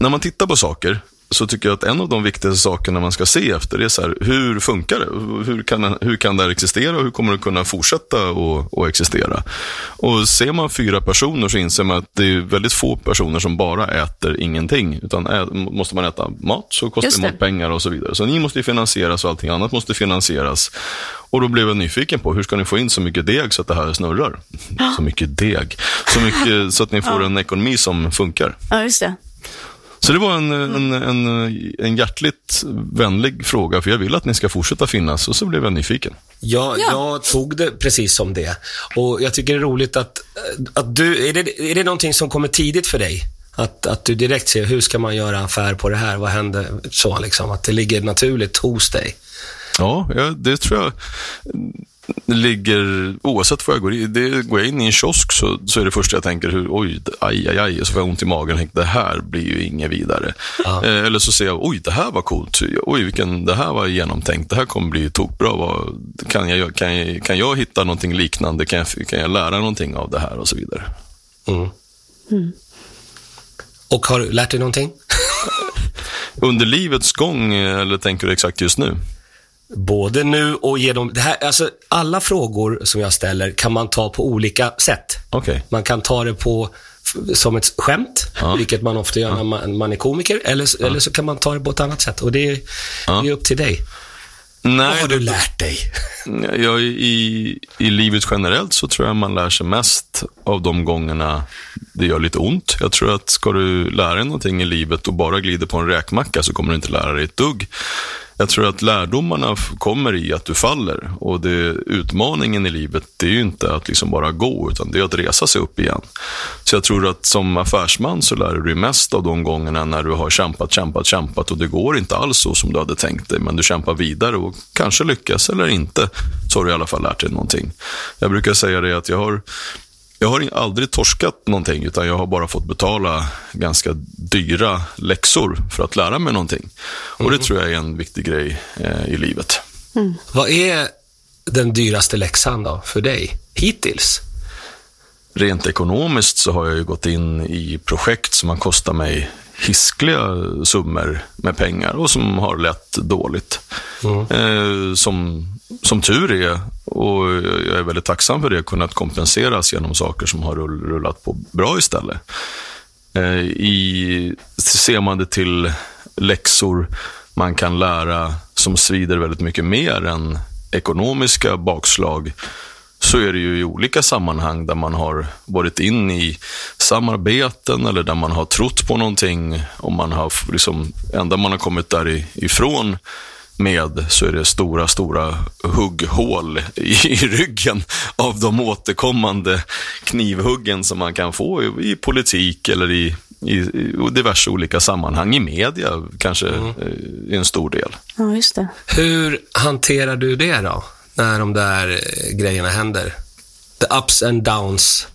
när 0.00 0.08
man 0.08 0.20
tittar 0.20 0.46
på 0.46 0.56
saker 0.56 1.00
så 1.30 1.46
tycker 1.46 1.68
jag 1.68 1.76
att 1.76 1.84
en 1.84 2.00
av 2.00 2.08
de 2.08 2.22
viktigaste 2.22 2.60
sakerna 2.60 3.00
man 3.00 3.12
ska 3.12 3.26
se 3.26 3.50
efter 3.50 3.78
är 3.78 3.88
så 3.88 4.02
här, 4.02 4.14
hur 4.20 4.60
funkar 4.60 4.98
det? 4.98 5.06
Hur 5.52 5.62
kan, 5.62 5.98
hur 6.00 6.16
kan 6.16 6.36
det 6.36 6.42
här 6.42 6.50
existera 6.50 6.96
och 6.96 7.02
hur 7.02 7.10
kommer 7.10 7.32
det 7.32 7.38
kunna 7.38 7.64
fortsätta 7.64 8.16
att 8.30 8.78
att 8.78 8.88
existera? 8.88 9.42
Och 9.86 10.28
ser 10.28 10.52
man 10.52 10.70
fyra 10.70 11.00
personer 11.00 11.48
så 11.48 11.58
inser 11.58 11.84
man 11.84 11.96
att 11.96 12.10
det 12.12 12.24
är 12.32 12.40
väldigt 12.40 12.72
få 12.72 12.96
personer 12.96 13.38
som 13.38 13.56
bara 13.56 13.86
äter 13.86 14.40
ingenting. 14.40 15.00
Utan 15.02 15.26
ä, 15.26 15.46
måste 15.52 15.94
man 15.94 16.04
äta 16.04 16.30
mat 16.40 16.66
så 16.70 16.90
kostar 16.90 17.06
Just 17.06 17.22
det 17.22 17.22
mat 17.22 17.38
pengar 17.38 17.70
och 17.70 17.82
så 17.82 17.90
vidare. 17.90 18.14
Så 18.14 18.26
ni 18.26 18.38
måste 18.38 18.62
finansieras 18.62 19.24
och 19.24 19.30
allting 19.30 19.50
annat 19.50 19.72
måste 19.72 19.94
finansieras. 19.94 20.70
Och 21.30 21.40
då 21.40 21.48
blev 21.48 21.68
jag 21.68 21.76
nyfiken 21.76 22.20
på 22.20 22.34
hur 22.34 22.42
ska 22.42 22.56
ni 22.56 22.64
få 22.64 22.78
in 22.78 22.90
så 22.90 23.00
mycket 23.00 23.26
deg 23.26 23.54
så 23.54 23.62
att 23.62 23.68
det 23.68 23.74
här 23.74 23.92
snurrar? 23.92 24.40
Så 24.96 25.02
mycket 25.02 25.38
deg. 25.38 25.76
Så 26.06 26.20
mycket 26.20 26.74
så 26.74 26.82
att 26.82 26.92
ni 26.92 27.02
får 27.02 27.24
en 27.24 27.38
ekonomi 27.38 27.76
som 27.76 28.12
funkar. 28.12 28.56
Ja, 28.70 28.82
just 28.82 29.00
det. 29.00 29.14
Så 30.00 30.12
det 30.12 30.18
var 30.18 30.36
en, 30.36 30.52
en, 30.52 30.92
en, 30.92 31.72
en 31.78 31.96
hjärtligt 31.96 32.62
vänlig 32.92 33.46
fråga, 33.46 33.82
för 33.82 33.90
jag 33.90 33.98
vill 33.98 34.14
att 34.14 34.24
ni 34.24 34.34
ska 34.34 34.48
fortsätta 34.48 34.86
finnas. 34.86 35.28
Och 35.28 35.36
så 35.36 35.46
blev 35.46 35.64
jag 35.64 35.72
nyfiken. 35.72 36.14
Jag, 36.40 36.78
Ja. 36.78 36.84
jag 36.90 37.22
tog 37.24 37.56
det 37.56 37.70
precis 37.70 38.14
som 38.14 38.34
det. 38.34 38.56
Och 38.96 39.22
jag 39.22 39.34
tycker 39.34 39.52
det 39.54 39.58
är 39.58 39.62
roligt 39.62 39.96
att, 39.96 40.18
att 40.74 40.96
du, 40.96 41.28
är 41.28 41.32
det, 41.32 41.70
är 41.70 41.74
det 41.74 41.84
någonting 41.84 42.14
som 42.14 42.28
kommer 42.30 42.48
tidigt 42.48 42.86
för 42.86 42.98
dig? 42.98 43.22
Att, 43.54 43.86
att 43.86 44.04
du 44.04 44.14
direkt 44.14 44.48
ser, 44.48 44.64
hur 44.64 44.80
ska 44.80 44.98
man 44.98 45.16
göra 45.16 45.40
affär 45.40 45.74
på 45.74 45.88
det 45.88 45.96
här? 45.96 46.16
Vad 46.16 46.30
händer? 46.30 46.66
Så 46.90 47.18
liksom, 47.18 47.50
att 47.50 47.62
det 47.64 47.72
ligger 47.72 48.00
naturligt 48.00 48.56
hos 48.56 48.90
dig. 48.90 49.16
Ja, 49.78 50.10
ja 50.14 50.34
det 50.36 50.56
tror 50.56 50.82
jag 50.82 50.92
ligger, 52.26 53.14
oavsett 53.22 53.66
vad 53.66 53.76
jag 53.76 53.82
går 53.82 53.94
in 53.94 54.12
det 54.12 54.42
Går 54.42 54.58
jag 54.58 54.68
in 54.68 54.80
i 54.80 54.86
en 54.86 54.92
kiosk 54.92 55.32
så, 55.32 55.58
så 55.66 55.80
är 55.80 55.84
det 55.84 55.90
första 55.90 56.16
jag 56.16 56.22
tänker, 56.22 56.48
hur, 56.48 56.66
oj, 56.70 57.00
aj, 57.20 57.48
aj, 57.48 57.58
aj, 57.58 57.78
så 57.84 57.92
får 57.92 58.00
jag 58.00 58.08
ont 58.08 58.22
i 58.22 58.24
magen 58.24 58.52
och 58.52 58.58
tänker, 58.58 58.80
det 58.80 58.86
här 58.86 59.20
blir 59.20 59.42
ju 59.42 59.62
inget 59.62 59.90
vidare. 59.90 60.34
Eh, 60.64 61.04
eller 61.06 61.18
så 61.18 61.32
ser 61.32 61.46
jag, 61.46 61.64
oj, 61.64 61.78
det 61.84 61.90
här 61.90 62.10
var 62.10 62.22
coolt, 62.22 62.60
oj, 62.82 63.02
vilken, 63.02 63.44
det 63.44 63.54
här 63.54 63.72
var 63.72 63.86
genomtänkt, 63.86 64.50
det 64.50 64.56
här 64.56 64.64
kommer 64.64 64.88
bli 64.88 65.10
tokbra. 65.10 65.52
Vad, 65.52 65.98
kan, 66.28 66.48
jag, 66.48 66.74
kan, 66.74 66.96
jag, 66.96 67.24
kan 67.24 67.38
jag 67.38 67.58
hitta 67.58 67.84
någonting 67.84 68.14
liknande? 68.14 68.66
Kan 68.66 68.78
jag, 68.78 69.08
kan 69.08 69.20
jag 69.20 69.30
lära 69.30 69.58
någonting 69.58 69.96
av 69.96 70.10
det 70.10 70.18
här 70.18 70.38
och 70.38 70.48
så 70.48 70.56
vidare? 70.56 70.82
Mm. 71.46 72.52
Och 73.88 74.06
har 74.06 74.20
du 74.20 74.32
lärt 74.32 74.50
dig 74.50 74.60
någonting? 74.60 74.90
Under 76.42 76.66
livets 76.66 77.12
gång, 77.12 77.54
eh, 77.54 77.80
eller 77.80 77.98
tänker 77.98 78.26
du 78.26 78.32
exakt 78.32 78.60
just 78.60 78.78
nu? 78.78 78.96
Både 79.76 80.24
nu 80.24 80.54
och 80.54 80.78
genom... 80.78 81.12
Det 81.12 81.20
här, 81.20 81.44
alltså, 81.44 81.70
alla 81.88 82.20
frågor 82.20 82.80
som 82.84 83.00
jag 83.00 83.12
ställer 83.12 83.50
kan 83.50 83.72
man 83.72 83.90
ta 83.90 84.08
på 84.10 84.26
olika 84.26 84.72
sätt. 84.78 85.16
Okej. 85.30 85.62
Man 85.68 85.82
kan 85.82 86.00
ta 86.00 86.24
det 86.24 86.34
på 86.34 86.70
som 87.34 87.56
ett 87.56 87.72
skämt, 87.78 88.26
Ja. 88.40 88.54
vilket 88.54 88.82
man 88.82 88.96
ofta 88.96 89.20
gör 89.20 89.34
när 89.34 89.44
man, 89.44 89.76
man 89.76 89.92
är 89.92 89.96
komiker, 89.96 90.40
eller, 90.44 90.64
s- 90.64 90.74
eller 90.80 90.98
så 91.00 91.10
kan 91.12 91.24
man 91.24 91.36
ta 91.36 91.54
det 91.54 91.60
på 91.60 91.70
ett 91.70 91.80
annat 91.80 92.00
sätt. 92.00 92.20
Och 92.20 92.32
det 92.32 92.48
är, 92.48 92.60
Ja. 93.06 93.20
det 93.22 93.28
är 93.28 93.32
upp 93.32 93.44
till 93.44 93.56
dig. 93.56 93.78
Nej, 94.62 94.76
Vad 94.88 94.96
har 94.98 95.08
du 95.08 95.18
lärt 95.20 95.58
dig? 95.58 95.78
Ja, 96.58 96.78
i, 96.78 97.58
I 97.78 97.90
livet 97.90 98.22
generellt 98.30 98.72
så 98.72 98.88
tror 98.88 99.06
jag 99.08 99.16
man 99.16 99.34
lär 99.34 99.50
sig 99.50 99.66
mest 99.66 100.22
av 100.44 100.62
de 100.62 100.84
gångerna 100.84 101.42
det 101.94 102.06
gör 102.06 102.18
lite 102.18 102.38
ont. 102.38 102.76
Jag 102.80 102.92
tror 102.92 103.14
att 103.14 103.30
ska 103.30 103.52
du 103.52 103.90
lära 103.90 104.14
dig 104.14 104.24
någonting 104.24 104.62
i 104.62 104.64
livet 104.64 105.08
och 105.08 105.14
bara 105.14 105.40
glider 105.40 105.66
på 105.66 105.78
en 105.78 105.86
räkmacka 105.86 106.42
så 106.42 106.52
kommer 106.52 106.68
du 106.70 106.74
inte 106.76 106.88
lära 106.92 107.12
dig 107.12 107.24
ett 107.24 107.36
dugg. 107.36 107.66
Jag 108.40 108.48
tror 108.48 108.66
att 108.66 108.82
lärdomarna 108.82 109.56
kommer 109.78 110.14
i 110.14 110.32
att 110.32 110.44
du 110.44 110.54
faller 110.54 111.10
och 111.20 111.40
det, 111.40 111.74
utmaningen 111.86 112.66
i 112.66 112.70
livet 112.70 113.02
det 113.16 113.26
är 113.26 113.30
ju 113.30 113.40
inte 113.40 113.74
att 113.74 113.88
liksom 113.88 114.10
bara 114.10 114.32
gå 114.32 114.70
utan 114.72 114.90
det 114.90 114.98
är 114.98 115.02
att 115.02 115.14
resa 115.14 115.46
sig 115.46 115.60
upp 115.60 115.80
igen. 115.80 116.00
Så 116.64 116.76
jag 116.76 116.84
tror 116.84 117.06
att 117.06 117.26
som 117.26 117.56
affärsman 117.56 118.22
så 118.22 118.34
lär 118.34 118.54
du 118.54 118.62
dig 118.62 118.74
mest 118.74 119.14
av 119.14 119.22
de 119.22 119.42
gångerna 119.42 119.84
när 119.84 120.02
du 120.02 120.12
har 120.12 120.30
kämpat, 120.30 120.72
kämpat, 120.72 121.06
kämpat 121.06 121.50
och 121.50 121.58
det 121.58 121.66
går 121.66 121.98
inte 121.98 122.16
alls 122.16 122.38
så 122.38 122.54
som 122.54 122.72
du 122.72 122.78
hade 122.78 122.94
tänkt 122.94 123.28
dig 123.28 123.40
men 123.40 123.56
du 123.56 123.62
kämpar 123.62 123.94
vidare 123.94 124.36
och 124.36 124.54
kanske 124.72 125.04
lyckas 125.04 125.48
eller 125.48 125.68
inte 125.68 126.10
så 126.52 126.58
har 126.58 126.64
du 126.64 126.70
i 126.70 126.74
alla 126.74 126.86
fall 126.86 127.02
lärt 127.02 127.20
dig 127.20 127.30
någonting. 127.30 127.72
Jag 128.18 128.30
brukar 128.30 128.52
säga 128.52 128.80
det 128.80 128.96
att 128.96 129.08
jag 129.08 129.18
har 129.18 129.42
jag 130.18 130.28
har 130.28 130.48
aldrig 130.52 130.90
torskat 130.90 131.46
någonting, 131.46 131.84
utan 131.84 132.06
jag 132.06 132.18
har 132.18 132.26
bara 132.26 132.48
fått 132.48 132.64
betala 132.64 133.28
ganska 133.52 133.90
dyra 134.16 134.82
läxor 134.96 135.58
för 135.70 135.84
att 135.84 135.96
lära 135.96 136.18
mig 136.18 136.32
någonting. 136.32 136.70
Och 136.90 137.30
det 137.30 137.38
tror 137.38 137.58
jag 137.58 137.72
är 137.72 137.76
en 137.76 137.96
viktig 137.96 138.24
grej 138.24 138.62
eh, 138.76 139.08
i 139.08 139.16
livet. 139.16 139.60
Vad 140.32 140.48
är 140.48 140.88
den 141.44 141.72
dyraste 141.72 142.16
läxan 142.16 142.62
då, 142.62 142.82
för 142.84 143.00
dig, 143.00 143.36
hittills? 143.54 144.20
Rent 145.34 145.66
ekonomiskt 145.66 146.38
så 146.38 146.52
har 146.52 146.66
jag 146.66 146.76
ju 146.76 146.84
gått 146.84 147.06
in 147.06 147.40
i 147.40 147.78
projekt 147.84 148.34
som 148.34 148.48
har 148.48 148.56
kostat 148.56 148.96
mig 148.96 149.30
hiskliga 149.66 150.28
summor 150.64 151.24
med 151.36 151.56
pengar 151.56 151.92
och 151.92 152.10
som 152.10 152.38
har 152.38 152.56
lett 152.56 152.92
dåligt. 152.92 153.60
Eh, 154.30 154.94
som, 154.94 155.46
som 155.82 156.00
tur 156.00 156.32
är, 156.32 156.60
och 156.90 157.32
jag 157.66 157.78
är 157.78 157.82
väldigt 157.82 158.04
tacksam 158.04 158.42
för 158.42 158.50
det, 158.50 158.62
kunnat 158.62 158.94
kompenseras 158.94 159.72
genom 159.72 159.94
saker 159.94 160.26
som 160.26 160.42
har 160.42 160.54
rullat 160.54 161.24
på 161.24 161.36
bra 161.50 161.78
istället. 161.78 162.18
Eh, 163.12 163.40
i, 163.40 164.34
ser 164.56 165.00
man 165.00 165.18
det 165.18 165.30
till 165.30 165.72
läxor 166.16 166.86
man 167.34 167.54
kan 167.54 167.78
lära 167.78 168.34
som 168.54 168.76
svider 168.76 169.18
väldigt 169.18 169.40
mycket 169.40 169.64
mer 169.64 170.06
än 170.06 170.38
ekonomiska 170.70 171.56
bakslag 171.56 172.32
så 173.00 173.18
är 173.18 173.32
det 173.32 173.38
ju 173.38 173.58
i 173.58 173.64
olika 173.64 174.02
sammanhang 174.02 174.66
där 174.66 174.74
man 174.74 174.94
har 174.94 175.26
varit 175.44 175.80
in 175.80 176.10
i 176.10 176.38
samarbeten 176.78 177.86
eller 177.86 178.02
där 178.02 178.14
man 178.14 178.32
har 178.32 178.44
trott 178.44 178.88
på 178.88 178.96
någonting 178.96 179.62
och 179.76 179.92
man 179.92 180.12
har 180.12 180.32
liksom, 180.52 180.92
enda 181.14 181.36
man 181.36 181.52
har 181.52 181.58
kommit 181.58 181.90
därifrån 181.90 182.96
med 183.58 184.06
så 184.08 184.26
är 184.26 184.32
det 184.32 184.44
stora, 184.44 184.88
stora 184.88 185.34
hugghål 185.62 186.60
i, 186.74 186.94
ryggen 187.14 187.82
av 188.16 188.40
de 188.40 188.60
återkommande 188.60 189.64
knivhuggen 190.04 190.84
som 190.84 190.98
man 190.98 191.14
kan 191.14 191.32
få 191.32 191.62
i, 191.62 191.90
i 191.90 191.96
politik 191.96 192.68
eller 192.68 192.90
i, 192.90 193.16
i, 193.40 193.54
i 193.56 193.94
diverse 194.12 194.50
olika 194.50 194.80
sammanhang. 194.80 195.34
I 195.34 195.40
media 195.40 196.02
kanske 196.18 196.48
eh, 196.48 196.86
i 197.28 197.36
en 197.36 197.44
stor 197.44 197.70
del. 197.70 197.96
Ja, 198.16 198.34
just 198.34 198.54
det. 198.54 198.68
Hur 198.86 199.40
hanterar 199.52 200.16
du 200.16 200.36
det 200.36 200.60
då, 200.60 200.84
när 201.14 201.38
de 201.38 201.52
där 201.52 201.90
eh, 201.90 202.36
grejerna 202.36 202.68
händer? 202.68 203.14
The 203.80 203.86
ups 203.98 204.22
and 204.22 204.42
downs. 204.42 205.06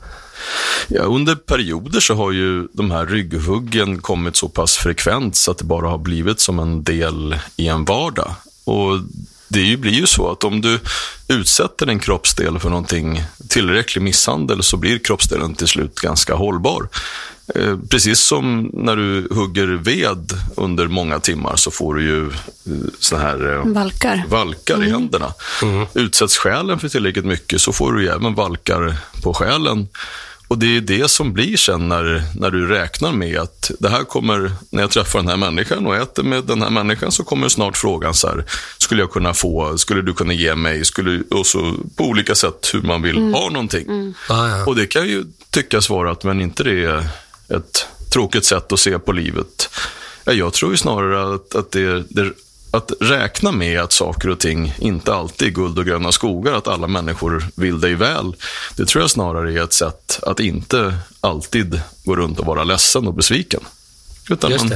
Ja, 0.88 1.02
under 1.02 1.36
perioder 1.36 2.00
så 2.00 2.14
har 2.14 2.32
ju 2.32 2.68
de 2.74 2.92
här 2.92 3.06
rygghuggen 3.06 4.00
kommit 4.02 4.36
så 4.36 4.48
pass 4.50 4.76
frekvent 4.78 5.36
så 5.36 5.52
att 5.52 5.58
det 5.58 5.64
bara 5.64 5.90
har 5.90 5.98
blivit 5.98 6.40
som 6.40 6.60
en 6.60 6.84
del 6.84 7.38
i 7.56 7.68
en 7.68 7.86
vardag. 7.86 8.36
Och 8.66 9.00
det 9.48 9.60
är 9.60 9.66
ju- 9.66 9.78
blir 9.78 9.92
ju 9.94 10.08
så 10.08 10.32
att 10.32 10.44
om 10.44 10.62
du 10.62 10.80
utsätter 11.28 11.88
en 11.88 12.00
kroppsdel 12.00 12.60
för 12.60 12.70
någonting 12.70 13.24
tillräcklig 13.50 14.02
misshandel 14.02 14.64
så 14.64 14.78
blir 14.78 14.98
kroppsdelen 15.00 15.56
till 15.56 15.68
slut 15.68 16.00
ganska 16.00 16.36
hållbar. 16.36 16.88
Eh, 17.56 17.78
Precis 17.90 18.20
som 18.20 18.70
när 18.74 18.96
du 18.96 19.28
hugger 19.32 19.68
ved 19.68 20.34
under 20.58 20.88
många 20.88 21.20
timmar 21.20 21.56
så 21.56 21.72
får 21.72 21.96
du 21.96 22.04
ju 22.04 22.32
så 23.00 23.18
här 23.18 23.54
eh, 23.56 23.66
Valkar. 23.74 24.24
valkar 24.28 24.84
i 24.86 24.90
händerna. 24.90 25.34
Utsätts 25.94 26.38
själen 26.38 26.80
för 26.80 26.90
tillräckligt 26.90 27.26
mycket 27.26 27.62
så 27.62 27.74
får 27.74 27.94
du 27.94 28.02
ju 28.04 28.10
även 28.10 28.34
valkar 28.36 28.96
på 29.24 29.34
själen. 29.34 29.88
Och 30.54 30.60
det 30.60 30.78
är 30.78 30.82
det 30.82 31.08
som 31.08 31.34
blir 31.34 31.58
sen 31.58 31.90
när, 31.90 32.24
när 32.36 32.52
du 32.52 32.68
räknar 32.68 33.12
med 33.12 33.40
att 33.40 33.72
det 33.80 33.90
här 33.90 34.04
kommer, 34.04 34.52
när 34.70 34.82
jag 34.82 34.92
träffar 34.92 35.20
den 35.20 35.28
här 35.28 35.38
människan 35.38 35.88
och 35.88 35.96
äter 35.96 36.24
med 36.24 36.44
den 36.44 36.62
här 36.62 36.70
människan 36.70 37.12
så 37.12 37.24
kommer 37.24 37.50
snart 37.50 37.78
frågan 37.78 38.14
så 38.14 38.28
här, 38.28 38.46
skulle 38.78 39.02
jag 39.02 39.12
kunna 39.12 39.34
få, 39.34 39.78
skulle 39.78 40.02
du 40.02 40.14
kunna 40.14 40.34
ge 40.34 40.56
mig, 40.56 40.86
skulle, 40.86 41.24
och 41.32 41.46
så 41.46 41.74
på 41.96 42.04
olika 42.04 42.36
sätt 42.36 42.70
hur 42.74 42.82
man 42.82 43.02
vill 43.02 43.18
ha 43.18 43.50
någonting. 43.50 44.14
Ah, 44.30 44.48
ja. 44.48 44.66
Och 44.66 44.76
det 44.76 44.86
kan 44.86 45.08
ju 45.08 45.26
tyckas 45.50 45.90
vara 45.90 46.12
att, 46.12 46.24
men 46.24 46.42
inte 46.42 46.64
det 46.64 46.84
är 46.86 47.00
ett 47.50 47.88
tråkigt 48.14 48.46
sätt 48.46 48.72
att 48.72 48.80
se 48.80 49.00
på 49.00 49.12
livet. 49.12 49.70
Ja, 50.24 50.34
jag 50.34 50.54
tror 50.54 50.72
ju 50.72 50.78
snarare 50.78 51.36
att, 51.36 51.56
att 51.56 51.72
det, 51.72 52.04
det 52.10 52.32
att 52.74 52.92
räkna 53.00 53.52
med 53.52 53.82
att 53.82 53.94
saker 53.94 54.30
och 54.30 54.40
ting 54.40 54.74
inte 54.80 55.14
alltid 55.14 55.48
är 55.48 55.52
guld 55.52 55.80
och 55.80 55.86
gröna 55.86 56.12
skogar, 56.12 56.54
att 56.54 56.68
alla 56.68 56.88
människor 56.88 57.46
vill 57.56 57.80
dig 57.80 57.96
väl. 57.96 58.36
Det 58.76 58.86
tror 58.86 59.02
jag 59.04 59.12
snarare 59.12 59.54
är 59.54 59.64
ett 59.64 59.74
sätt 59.74 60.20
att 60.22 60.40
inte 60.40 60.98
alltid 61.22 61.82
gå 62.04 62.16
runt 62.16 62.40
och 62.40 62.46
vara 62.46 62.64
ledsen 62.64 63.08
och 63.08 63.14
besviken. 63.14 63.62
Utan 64.30 64.52
man 64.52 64.72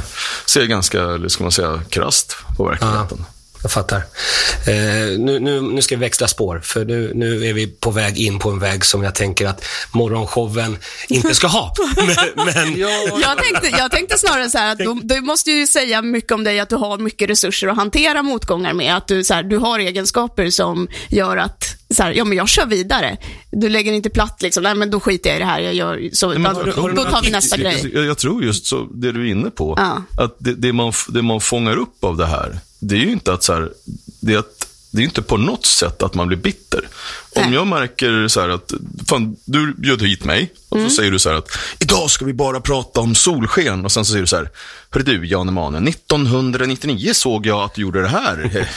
ser 0.45 0.65
ganska, 0.65 1.29
ska 1.29 1.43
man 1.43 1.51
säga, 1.51 1.81
krasst 1.89 2.37
på 2.57 2.63
verkligheten. 2.63 3.25
Jag 3.67 3.71
fattar. 3.71 3.97
Eh, 3.97 5.19
nu, 5.19 5.39
nu, 5.39 5.61
nu 5.61 5.81
ska 5.81 5.95
vi 5.95 5.99
växla 5.99 6.27
spår, 6.27 6.59
för 6.63 6.85
nu, 6.85 7.11
nu 7.15 7.45
är 7.45 7.53
vi 7.53 7.67
på 7.67 7.91
väg 7.91 8.17
in 8.17 8.39
på 8.39 8.49
en 8.49 8.59
väg 8.59 8.85
som 8.85 9.03
jag 9.03 9.15
tänker 9.15 9.47
att 9.47 9.65
morgonshowen 9.91 10.77
inte 11.09 11.35
ska 11.35 11.47
ha. 11.47 11.73
Men, 11.97 12.45
men 12.45 12.79
Jag 13.21 13.37
tänkte, 13.37 13.67
jag 13.79 13.91
tänkte 13.91 14.17
snarare 14.17 14.49
så 14.49 14.57
här 14.57 14.71
att 14.71 14.77
du, 14.77 14.99
du 15.03 15.21
måste 15.21 15.51
ju 15.51 15.67
säga 15.67 16.01
mycket 16.01 16.31
om 16.31 16.43
dig, 16.43 16.59
att 16.59 16.69
du 16.69 16.75
har 16.75 16.97
mycket 16.97 17.29
resurser 17.29 17.67
att 17.67 17.75
hantera 17.77 18.23
motgångar 18.23 18.73
med. 18.73 18.97
Att 18.97 19.07
du, 19.07 19.23
så 19.23 19.33
här, 19.33 19.43
du 19.43 19.57
har 19.57 19.79
egenskaper 19.79 20.49
som 20.49 20.87
gör 21.09 21.37
att, 21.37 21.63
så 21.95 22.03
här, 22.03 22.11
ja 22.13 22.23
men 22.25 22.37
jag 22.37 22.49
kör 22.49 22.65
vidare. 22.65 23.17
Du 23.51 23.69
lägger 23.69 23.93
inte 23.93 24.09
platt 24.09 24.41
liksom, 24.41 24.63
nej 24.63 24.75
men 24.75 24.91
då 24.91 24.99
skiter 24.99 25.29
jag 25.29 25.37
i 25.37 25.39
det 25.39 25.45
här, 25.45 25.59
jag 25.59 25.73
gör 25.73 26.09
så, 26.13 26.27
Nej, 26.29 26.37
men 26.39 26.53
då 26.53 26.81
några 26.81 27.11
tar 27.11 27.21
vi 27.21 27.31
nästa 27.31 27.57
Jag- 27.57 27.71
grej. 27.73 27.91
Jag, 27.93 28.05
jag 28.05 28.17
tror 28.17 28.43
just 28.43 28.65
så, 28.65 28.87
det 28.93 29.11
du 29.11 29.27
är 29.27 29.31
inne 29.31 29.49
på, 29.49 29.73
Ja. 29.77 30.03
att 30.23 30.35
det, 30.39 30.53
det, 30.53 30.73
man, 30.73 30.93
det 31.09 31.21
man 31.21 31.41
fångar 31.41 31.77
upp 31.77 32.03
av 32.03 32.17
det 32.17 32.25
här, 32.25 32.59
det 32.79 32.95
är 32.95 32.99
ju 32.99 33.11
inte 33.11 33.33
att 33.33 33.43
så 33.43 33.53
här, 33.53 33.69
det 34.19 34.33
är 34.33 34.37
att 34.37 34.63
det 34.91 35.01
är 35.01 35.05
inte 35.05 35.21
på 35.21 35.37
något 35.37 35.65
sätt 35.65 36.03
att 36.03 36.13
man 36.13 36.27
blir 36.27 36.37
bitter. 36.37 36.87
Om 37.35 37.41
Nej. 37.43 37.53
jag 37.53 37.67
märker 37.67 38.27
så 38.27 38.41
här 38.41 38.49
att, 38.49 38.73
fan, 39.09 39.35
du 39.45 39.73
bjöd 39.73 40.01
hit 40.01 40.23
mig 40.25 40.53
och 40.69 40.77
Mm. 40.77 40.89
så 40.89 40.95
säger 40.95 41.11
du 41.11 41.19
så 41.19 41.29
här 41.29 41.35
att, 41.35 41.49
idag 41.79 42.09
ska 42.11 42.25
vi 42.25 42.33
bara 42.33 42.59
prata 42.61 42.99
om 42.99 43.15
solsken. 43.15 43.85
Och 43.85 43.91
sen 43.91 44.05
så 44.05 44.11
säger 44.11 44.21
du 44.23 44.27
så 44.27 44.35
här, 44.35 44.49
hörru 44.89 45.03
du 45.03 45.25
Jan 45.27 45.49
Emanuel, 45.49 45.87
1999 45.87 47.13
såg 47.13 47.45
jag 47.45 47.59
att 47.63 47.73
du 47.73 47.81
gjorde 47.81 48.01
det 48.01 48.07
här. 48.07 48.67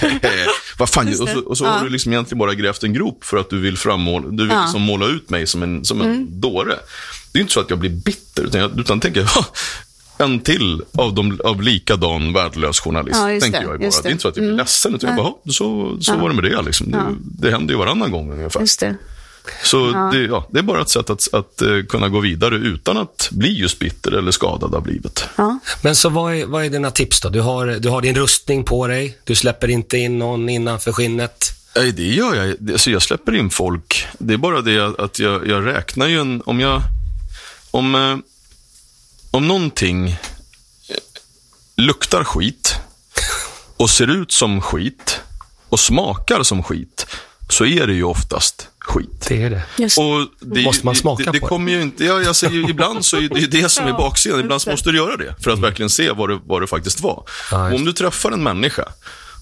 Vad 0.78 0.88
fan, 0.88 1.08
och 1.08 1.28
så, 1.28 1.40
och 1.40 1.58
så 1.58 1.64
Ja. 1.64 1.70
har 1.70 1.84
du 1.84 1.90
liksom 1.90 2.12
egentligen 2.12 2.38
bara 2.38 2.54
grävt 2.54 2.82
en 2.82 2.92
grop 2.92 3.24
för 3.24 3.36
att 3.36 3.50
du 3.50 3.60
vill 3.60 3.78
frammåla, 3.78 4.28
du 4.30 4.36
vill 4.36 4.48
Ja. 4.48 4.54
Mm. 4.54 4.64
liksom 4.64 4.82
måla 4.82 5.06
ut 5.06 5.30
mig 5.30 5.46
som 5.46 5.62
en, 5.62 5.84
som 5.84 6.00
en 6.00 6.40
dåre. 6.40 6.74
Det 7.32 7.38
är 7.38 7.40
inte 7.40 7.52
så 7.52 7.60
att 7.60 7.70
jag 7.70 7.78
blir 7.78 7.90
bitter, 7.90 8.42
utan 8.42 8.60
jag 8.60 8.80
utan 8.80 9.00
tänker, 9.00 9.22
"Ha, 9.34 9.46
en 10.20 10.40
till 10.40 10.82
av, 10.94 11.14
de, 11.14 11.40
av 11.44 11.62
likadan 11.62 12.32
värdelös 12.32 12.80
journalist. 12.80 13.18
Ja, 13.20 13.40
tänker 13.40 13.50
det, 13.60 13.64
jag 13.66 13.78
bara. 13.78 13.84
just 13.84 14.02
Det. 14.02 14.08
är 14.08 14.10
inte 14.10 14.22
så 14.22 14.28
att 14.28 14.36
jag 14.36 14.46
blir 14.46 14.56
ledsen, 14.56 14.94
utan 14.94 15.08
jag 15.10 15.16
bara, 15.16 15.26
"Ha, 15.26 15.38
så, 15.52 15.96
så 16.00 16.16
var 16.16 16.28
det 16.28 16.34
med 16.34 16.44
det. 16.44 16.62
Liksom. 16.62 16.90
Det, 16.90 16.98
det 17.46 17.50
händer 17.50 17.74
ju 17.74 17.78
varannan 17.78 18.10
gång 18.10 18.32
ungefär. 18.32 18.60
Just 18.60 18.80
det. 18.80 18.94
Så 19.64 20.10
det, 20.12 20.18
ja, 20.18 20.46
det 20.50 20.58
är 20.58 20.62
bara 20.62 20.80
ett 20.82 20.88
sätt 20.88 21.10
att, 21.10 21.34
att 21.34 21.62
eh, 21.62 21.68
kunna 21.88 22.08
gå 22.08 22.20
vidare 22.20 22.54
utan 22.56 22.96
att 22.96 23.28
bli 23.32 23.58
just 23.58 23.78
bitter 23.78 24.12
eller 24.12 24.30
skadad 24.30 24.74
av 24.74 24.86
livet. 24.86 25.24
Ja. 25.36 25.58
Men 25.82 25.96
så 25.96 26.08
vad 26.08 26.34
är, 26.34 26.46
vad 26.46 26.64
är 26.64 26.70
dina 26.70 26.90
tips 26.90 27.20
då? 27.20 27.28
Du 27.28 27.40
har, 27.40 27.66
du 27.66 27.88
har 27.88 28.02
din 28.02 28.14
rustning 28.14 28.64
på 28.64 28.86
dig, 28.86 29.18
du 29.24 29.34
släpper 29.34 29.68
inte 29.70 29.98
in 29.98 30.18
någon 30.18 30.48
innanför 30.48 30.92
skinnet. 30.92 31.44
Nej, 31.76 31.92
det 31.92 32.02
gör 32.06 32.34
jag. 32.34 32.56
Det- 32.58 32.72
Alltså 32.72 32.90
jag 32.90 33.02
släpper 33.02 33.34
in 33.34 33.50
folk. 33.50 34.06
Det 34.18 34.34
är 34.34 34.38
bara 34.38 34.60
det 34.60 35.00
att 35.00 35.18
jag, 35.18 35.46
jag 35.48 35.66
räknar 35.66 36.06
ju 36.06 36.20
en... 36.20 36.42
Om 36.46 36.60
jag... 36.60 36.82
Om, 37.70 37.94
eh, 37.94 38.16
om 39.30 39.48
någonting 39.48 40.08
eh, 40.08 40.16
luktar 41.76 42.24
skit 42.24 42.76
och 43.76 43.90
ser 43.90 44.06
ut 44.10 44.32
som 44.32 44.60
skit 44.62 45.20
och 45.68 45.80
smakar 45.80 46.42
som 46.42 46.62
skit 46.62 47.06
så 47.48 47.66
är 47.66 47.86
det 47.86 47.94
ju 47.94 48.04
oftast 48.04 48.68
skit. 48.78 49.26
Det 49.28 49.42
är 49.42 49.50
det. 49.50 49.62
Just 49.78 49.98
Och 49.98 50.26
det, 50.40 50.62
Måste 50.62 50.86
man 50.86 50.94
smaka 50.94 51.24
det, 51.24 51.32
det, 51.32 51.40
på 51.40 51.46
det? 51.46 51.48
kommer 51.48 51.72
ju 51.72 51.82
inte, 51.82 52.04
ja, 52.04 52.20
jag 52.22 52.36
säger, 52.36 52.70
ibland 52.70 53.04
så 53.04 53.16
är 53.16 53.28
det 53.28 53.46
det 53.46 53.68
som 53.68 53.86
är 53.86 53.92
baksidan. 53.92 54.40
Ibland 54.40 54.62
måste 54.66 54.90
du 54.90 54.96
göra 54.96 55.16
det 55.16 55.34
för 55.40 55.50
att 55.50 55.58
verkligen 55.58 55.90
se 55.90 56.10
vad 56.10 56.28
det, 56.28 56.38
vad 56.44 56.62
det 56.62 56.66
faktiskt 56.66 57.00
var. 57.00 57.24
Ja, 57.50 57.74
om 57.74 57.84
du 57.84 57.92
träffar 57.92 58.32
en 58.32 58.42
människa 58.42 58.84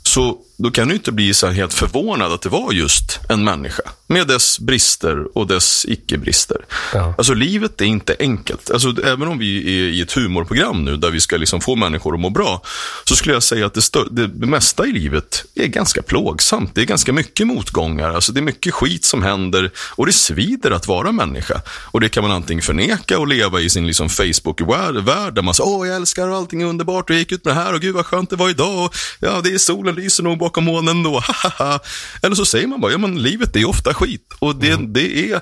så 0.08 0.38
då 0.56 0.70
kan 0.70 0.88
du 0.88 0.94
inte 0.94 1.12
bli 1.12 1.34
så 1.34 1.46
helt 1.46 1.74
förvånad 1.74 2.32
att 2.32 2.42
det 2.42 2.48
var 2.48 2.72
just 2.72 3.20
en 3.28 3.44
människa. 3.44 3.82
Med 4.06 4.26
dess 4.26 4.58
brister 4.58 5.38
och 5.38 5.46
dess 5.46 5.86
icke-brister. 5.88 6.56
Ja. 6.94 7.14
Alltså 7.18 7.34
livet 7.34 7.80
är 7.80 7.84
inte 7.84 8.16
enkelt. 8.18 8.70
Alltså, 8.70 8.94
även 9.04 9.28
om 9.28 9.38
vi 9.38 9.58
är 9.58 9.88
i 9.88 10.00
ett 10.00 10.12
humorprogram 10.12 10.84
nu 10.84 10.96
där 10.96 11.10
vi 11.10 11.20
ska 11.20 11.36
liksom 11.36 11.60
få 11.60 11.76
människor 11.76 12.14
att 12.14 12.20
må 12.20 12.30
bra. 12.30 12.62
Så 13.04 13.16
skulle 13.16 13.34
jag 13.34 13.42
säga 13.42 13.66
att 13.66 13.74
det, 13.74 13.82
stör, 13.82 14.08
det 14.10 14.46
mesta 14.46 14.86
i 14.86 14.92
livet 14.92 15.44
är 15.54 15.66
ganska 15.66 16.02
plågsamt. 16.02 16.74
Det 16.74 16.80
är 16.80 16.84
ganska 16.84 17.12
mycket 17.12 17.46
motgångar. 17.46 18.14
Alltså, 18.14 18.32
det 18.32 18.40
är 18.40 18.42
mycket 18.42 18.74
skit 18.74 19.04
som 19.04 19.22
händer. 19.22 19.70
Och 19.76 20.06
det 20.06 20.12
svider 20.12 20.70
att 20.70 20.88
vara 20.88 21.12
människa. 21.12 21.60
Och 21.90 22.00
det 22.00 22.08
kan 22.08 22.22
man 22.22 22.32
antingen 22.32 22.62
förneka 22.62 23.18
och 23.18 23.28
leva 23.28 23.60
i 23.60 23.70
sin 23.70 23.86
liksom 23.86 24.08
Facebook-värld. 24.08 25.34
Där 25.34 25.42
man 25.42 25.54
säger, 25.54 25.70
åh 25.70 25.88
jag 25.88 25.96
älskar 25.96 26.28
och 26.28 26.36
allting 26.36 26.62
är 26.62 26.66
underbart. 26.66 27.10
Och 27.10 27.16
jag 27.16 27.20
gick 27.20 27.32
ut 27.32 27.44
med 27.44 27.56
det 27.56 27.60
här 27.60 27.74
och 27.74 27.80
gud 27.80 27.94
vad 27.94 28.06
skönt 28.06 28.30
det 28.30 28.36
var 28.36 28.50
idag. 28.50 28.84
Och, 28.84 28.94
ja, 29.20 29.40
det 29.44 29.54
är 29.54 29.58
solen 29.58 29.97
lyser 29.98 30.22
nog 30.22 30.38
bakom 30.38 30.64
molnen 30.64 31.02
då. 31.02 31.22
Eller 32.22 32.34
så 32.34 32.44
säger 32.44 32.66
man 32.66 32.80
bara, 32.80 32.92
ja 32.92 32.98
men 32.98 33.22
livet 33.22 33.56
är 33.56 33.68
ofta 33.68 33.94
skit. 33.94 34.34
Och 34.38 34.56
det, 34.56 34.76
det 34.86 35.30
är 35.32 35.40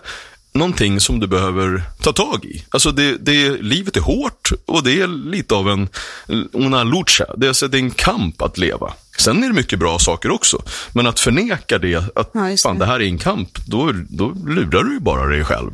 någonting 0.53 1.01
som 1.01 1.21
du 1.21 1.27
behöver 1.27 1.83
ta 2.03 2.13
tag 2.13 2.45
i. 2.45 2.65
Alltså 2.71 2.91
det, 2.93 3.17
det, 3.17 3.63
livet 3.63 3.97
är 3.97 4.01
hårt 4.01 4.51
och 4.67 4.83
det 4.83 5.01
är 5.01 5.07
lite 5.07 5.55
av 5.55 5.71
en 5.71 5.89
una 6.53 6.85
lucha. 6.85 7.25
Det 7.37 7.47
är, 7.47 7.49
alltså, 7.49 7.69
det 7.69 7.79
är 7.79 7.83
en 7.83 7.91
kamp 7.91 8.43
att 8.43 8.59
leva. 8.59 8.93
Sen 9.19 9.45
är 9.45 9.49
det 9.49 9.55
mycket 9.55 9.79
bra 9.79 9.99
saker 9.99 10.31
också. 10.31 10.63
Men 10.93 11.07
att 11.07 11.21
förneka 11.21 11.79
det, 11.79 12.17
att 12.17 12.31
Ja, 12.35 12.51
just 12.51 12.63
fan, 12.63 12.79
det. 12.79 12.85
det 12.85 12.91
här 12.91 13.01
är 13.01 13.07
en 13.07 13.19
kamp, 13.19 13.59
då, 13.67 13.93
då 14.09 14.33
lurar 14.47 14.83
du 14.83 14.93
ju 14.93 15.01
bara 15.01 15.27
dig 15.27 15.45
själv. 15.45 15.71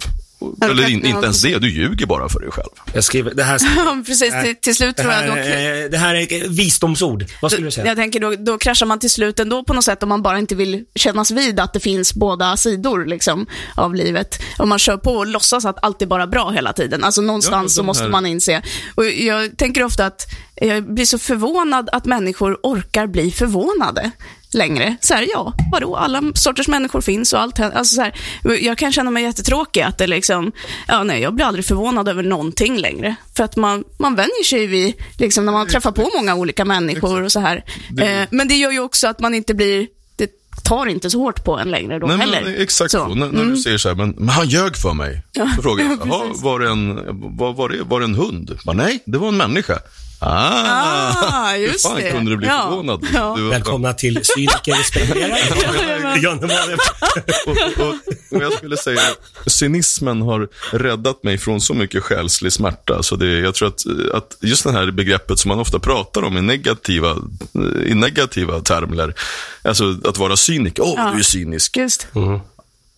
Ja, 0.61 0.71
Eller 0.71 0.89
in, 0.89 1.05
inte 1.05 1.25
ens 1.25 1.43
det, 1.43 1.59
du 1.59 1.71
ljuger 1.71 2.07
bara 2.07 2.29
för 2.29 2.41
dig 2.41 2.51
själv. 2.51 2.69
Jag 2.95 3.05
skriver, 3.05 3.35
det 3.35 3.43
här, 3.43 3.59
Precis, 4.05 4.35
till, 4.45 4.57
till 4.57 4.75
slut 4.75 4.97
tror 4.97 5.13
jag 5.13 5.27
dock... 5.27 5.37
eh, 5.39 5.91
det 5.91 5.99
här 5.99 6.15
är 6.15 6.49
visdomsord. 6.49 7.25
Vad 7.43 7.53
skulle 7.53 7.67
du 7.67 7.71
säga? 7.71 7.87
Jag 7.87 7.97
tänker 7.97 8.21
då, 8.21 8.35
då 8.39 8.59
kraschar 8.59 8.87
man 8.87 8.99
till 8.99 9.11
slut 9.11 9.41
ändå 9.41 9.65
på 9.65 9.75
något 9.75 9.85
sätt 9.85 10.03
om 10.03 10.09
man 10.09 10.23
bara 10.23 10.39
inte 10.39 10.55
vill 10.55 10.85
kännas 10.95 11.31
vid 11.31 11.61
att 11.61 11.73
det 11.73 11.81
finns 11.81 12.15
båda 12.15 12.57
sidor 12.57 13.05
liksom, 13.07 13.47
av 13.75 13.95
livet. 13.95 14.43
Om 14.59 14.69
man 14.69 14.79
kör 14.79 14.97
på 14.97 15.13
och 15.13 15.27
låtsas 15.27 15.65
att 15.65 15.85
allt 15.85 16.03
är 16.03 16.07
bara 16.07 16.27
bra 16.27 16.51
hela 16.51 16.73
tiden. 16.73 17.05
Alltså 17.05 17.21
någonstans 17.21 17.73
Ja, 17.77 17.81
så 17.81 17.83
måste 17.83 18.09
man 18.09 18.27
inse. 18.27 18.63
Och 18.95 19.05
jag 19.05 19.57
tänker 19.57 19.83
ofta 19.83 20.07
att 20.07 20.27
jag 20.55 20.95
blir 20.95 21.05
så 21.05 21.19
förvånad 21.19 21.89
att 21.93 22.05
människor 22.05 22.59
orkar 22.63 23.07
bli 23.07 23.31
förvånade 23.31 24.11
längre. 24.54 24.97
Så 25.00 25.14
här, 25.14 25.26
ja, 25.32 25.52
vadå, 25.73 25.97
alla 25.97 26.23
sorters 26.35 26.68
människor 26.68 27.00
finns 27.00 27.32
och 27.32 27.40
allt 27.40 27.61
alltså, 27.61 27.94
så 27.94 28.02
här, 28.02 28.14
Jag 28.61 28.78
kan 28.78 28.92
känna 28.92 29.11
mig 29.11 29.23
jättetråkig 29.23 29.80
att 29.80 29.99
det 29.99 30.06
liksom, 30.06 30.52
ja 30.88 31.02
nej, 31.04 31.21
jag 31.23 31.35
blir 31.35 31.44
aldrig 31.47 31.64
förvånad 31.64 32.09
över 32.09 32.23
någonting 32.23 32.76
längre. 32.78 33.14
För 33.37 33.44
att 33.44 33.56
man, 33.56 33.85
man 33.99 34.14
vänjer 34.14 34.44
sig 34.44 34.66
vid, 34.66 34.94
liksom 35.18 35.44
när 35.47 35.52
man 35.52 35.66
träffar 35.66 35.92
på 35.92 36.11
många 36.16 36.35
olika 36.35 36.64
människor 36.64 37.23
och 37.23 37.32
så 37.32 37.40
här. 37.40 37.64
Eh, 38.00 38.28
men 38.30 38.49
det 38.49 38.54
gör 38.54 38.71
ju 38.71 38.80
också 38.80 39.09
att 39.09 39.21
man 39.21 39.35
inte 39.35 39.54
blir, 39.54 39.87
det 40.16 40.30
tar 40.64 40.87
inte 40.87 41.11
så 41.11 41.18
hårt 41.18 41.44
på 41.44 41.59
en 41.59 41.71
längre 41.71 41.99
då 41.99 42.06
Nej, 42.06 42.16
heller. 42.18 42.42
men, 42.44 42.62
exakt 42.62 42.90
så. 42.90 42.99
Så. 42.99 43.14
När, 43.14 43.28
när 43.28 43.44
du 43.44 43.56
säger 43.56 43.78
så 43.78 43.88
här, 43.88 43.97
men, 43.97 44.11
men 44.18 44.28
han 44.28 44.49
ljög 44.49 44.76
för 44.76 44.92
mig. 44.94 45.23
Så 45.56 45.62
frågar 45.62 45.85
jag, 45.85 45.92
Ja, 45.92 45.99
"Jaha, 46.06 46.21
precis. 46.28 46.42
var 46.42 46.61
det 46.61 46.68
en, 46.71 46.94
var, 47.37 47.52
var, 47.52 47.68
det, 47.68 47.82
var 47.82 48.00
det 48.00 48.06
en 48.06 48.14
hund? 48.14 48.59
Bara, 48.66 48.76
nej, 48.76 49.02
det 49.06 49.18
var 49.18 49.28
en 49.28 49.37
människa. 49.37 49.78
Ah, 50.25 51.12
Ah, 51.33 51.57
just 51.57 51.87
fan 51.87 51.97
det. 51.97 52.11
kunde 52.11 52.31
du 52.31 52.37
bli 52.37 52.47
Ja. 52.49 52.67
förvånad? 52.69 53.07
Ja. 53.14 53.35
Du, 53.37 53.49
Välkomna 53.49 53.93
till 53.93 54.21
Cyniker 54.23 54.73
och, 57.47 57.87
och, 57.87 57.95
och 58.37 58.43
jag 58.43 58.52
skulle 58.52 58.76
säga, 58.76 59.00
cynismen 59.47 60.23
har 60.23 60.49
räddat 60.73 61.23
mig 61.25 61.38
från 61.38 61.61
så 61.61 61.75
mycket 61.75 62.02
själslig 62.02 62.52
smärta. 62.52 63.02
Så 63.02 63.17
det, 63.17 63.26
jag 63.38 63.55
tror 63.55 63.69
att, 63.69 63.81
att 64.14 64.37
just 64.41 64.64
det 64.64 64.73
här 64.73 64.91
begreppet 64.91 65.38
som 65.38 65.49
man 65.49 65.59
ofta 65.59 65.79
pratar 65.79 66.23
om 66.25 66.38
i 66.38 66.43
negativa, 66.43 67.17
i 67.87 67.95
negativa 67.95 68.61
termer, 68.61 69.14
alltså 69.64 69.97
att 70.09 70.19
vara 70.19 70.37
cyniker. 70.37 70.83
Åh, 70.83 70.95
Ja. 70.97 71.11
du 71.14 71.19
är 71.19 71.23
cynisk. 71.23 71.76
Just. 71.76 72.07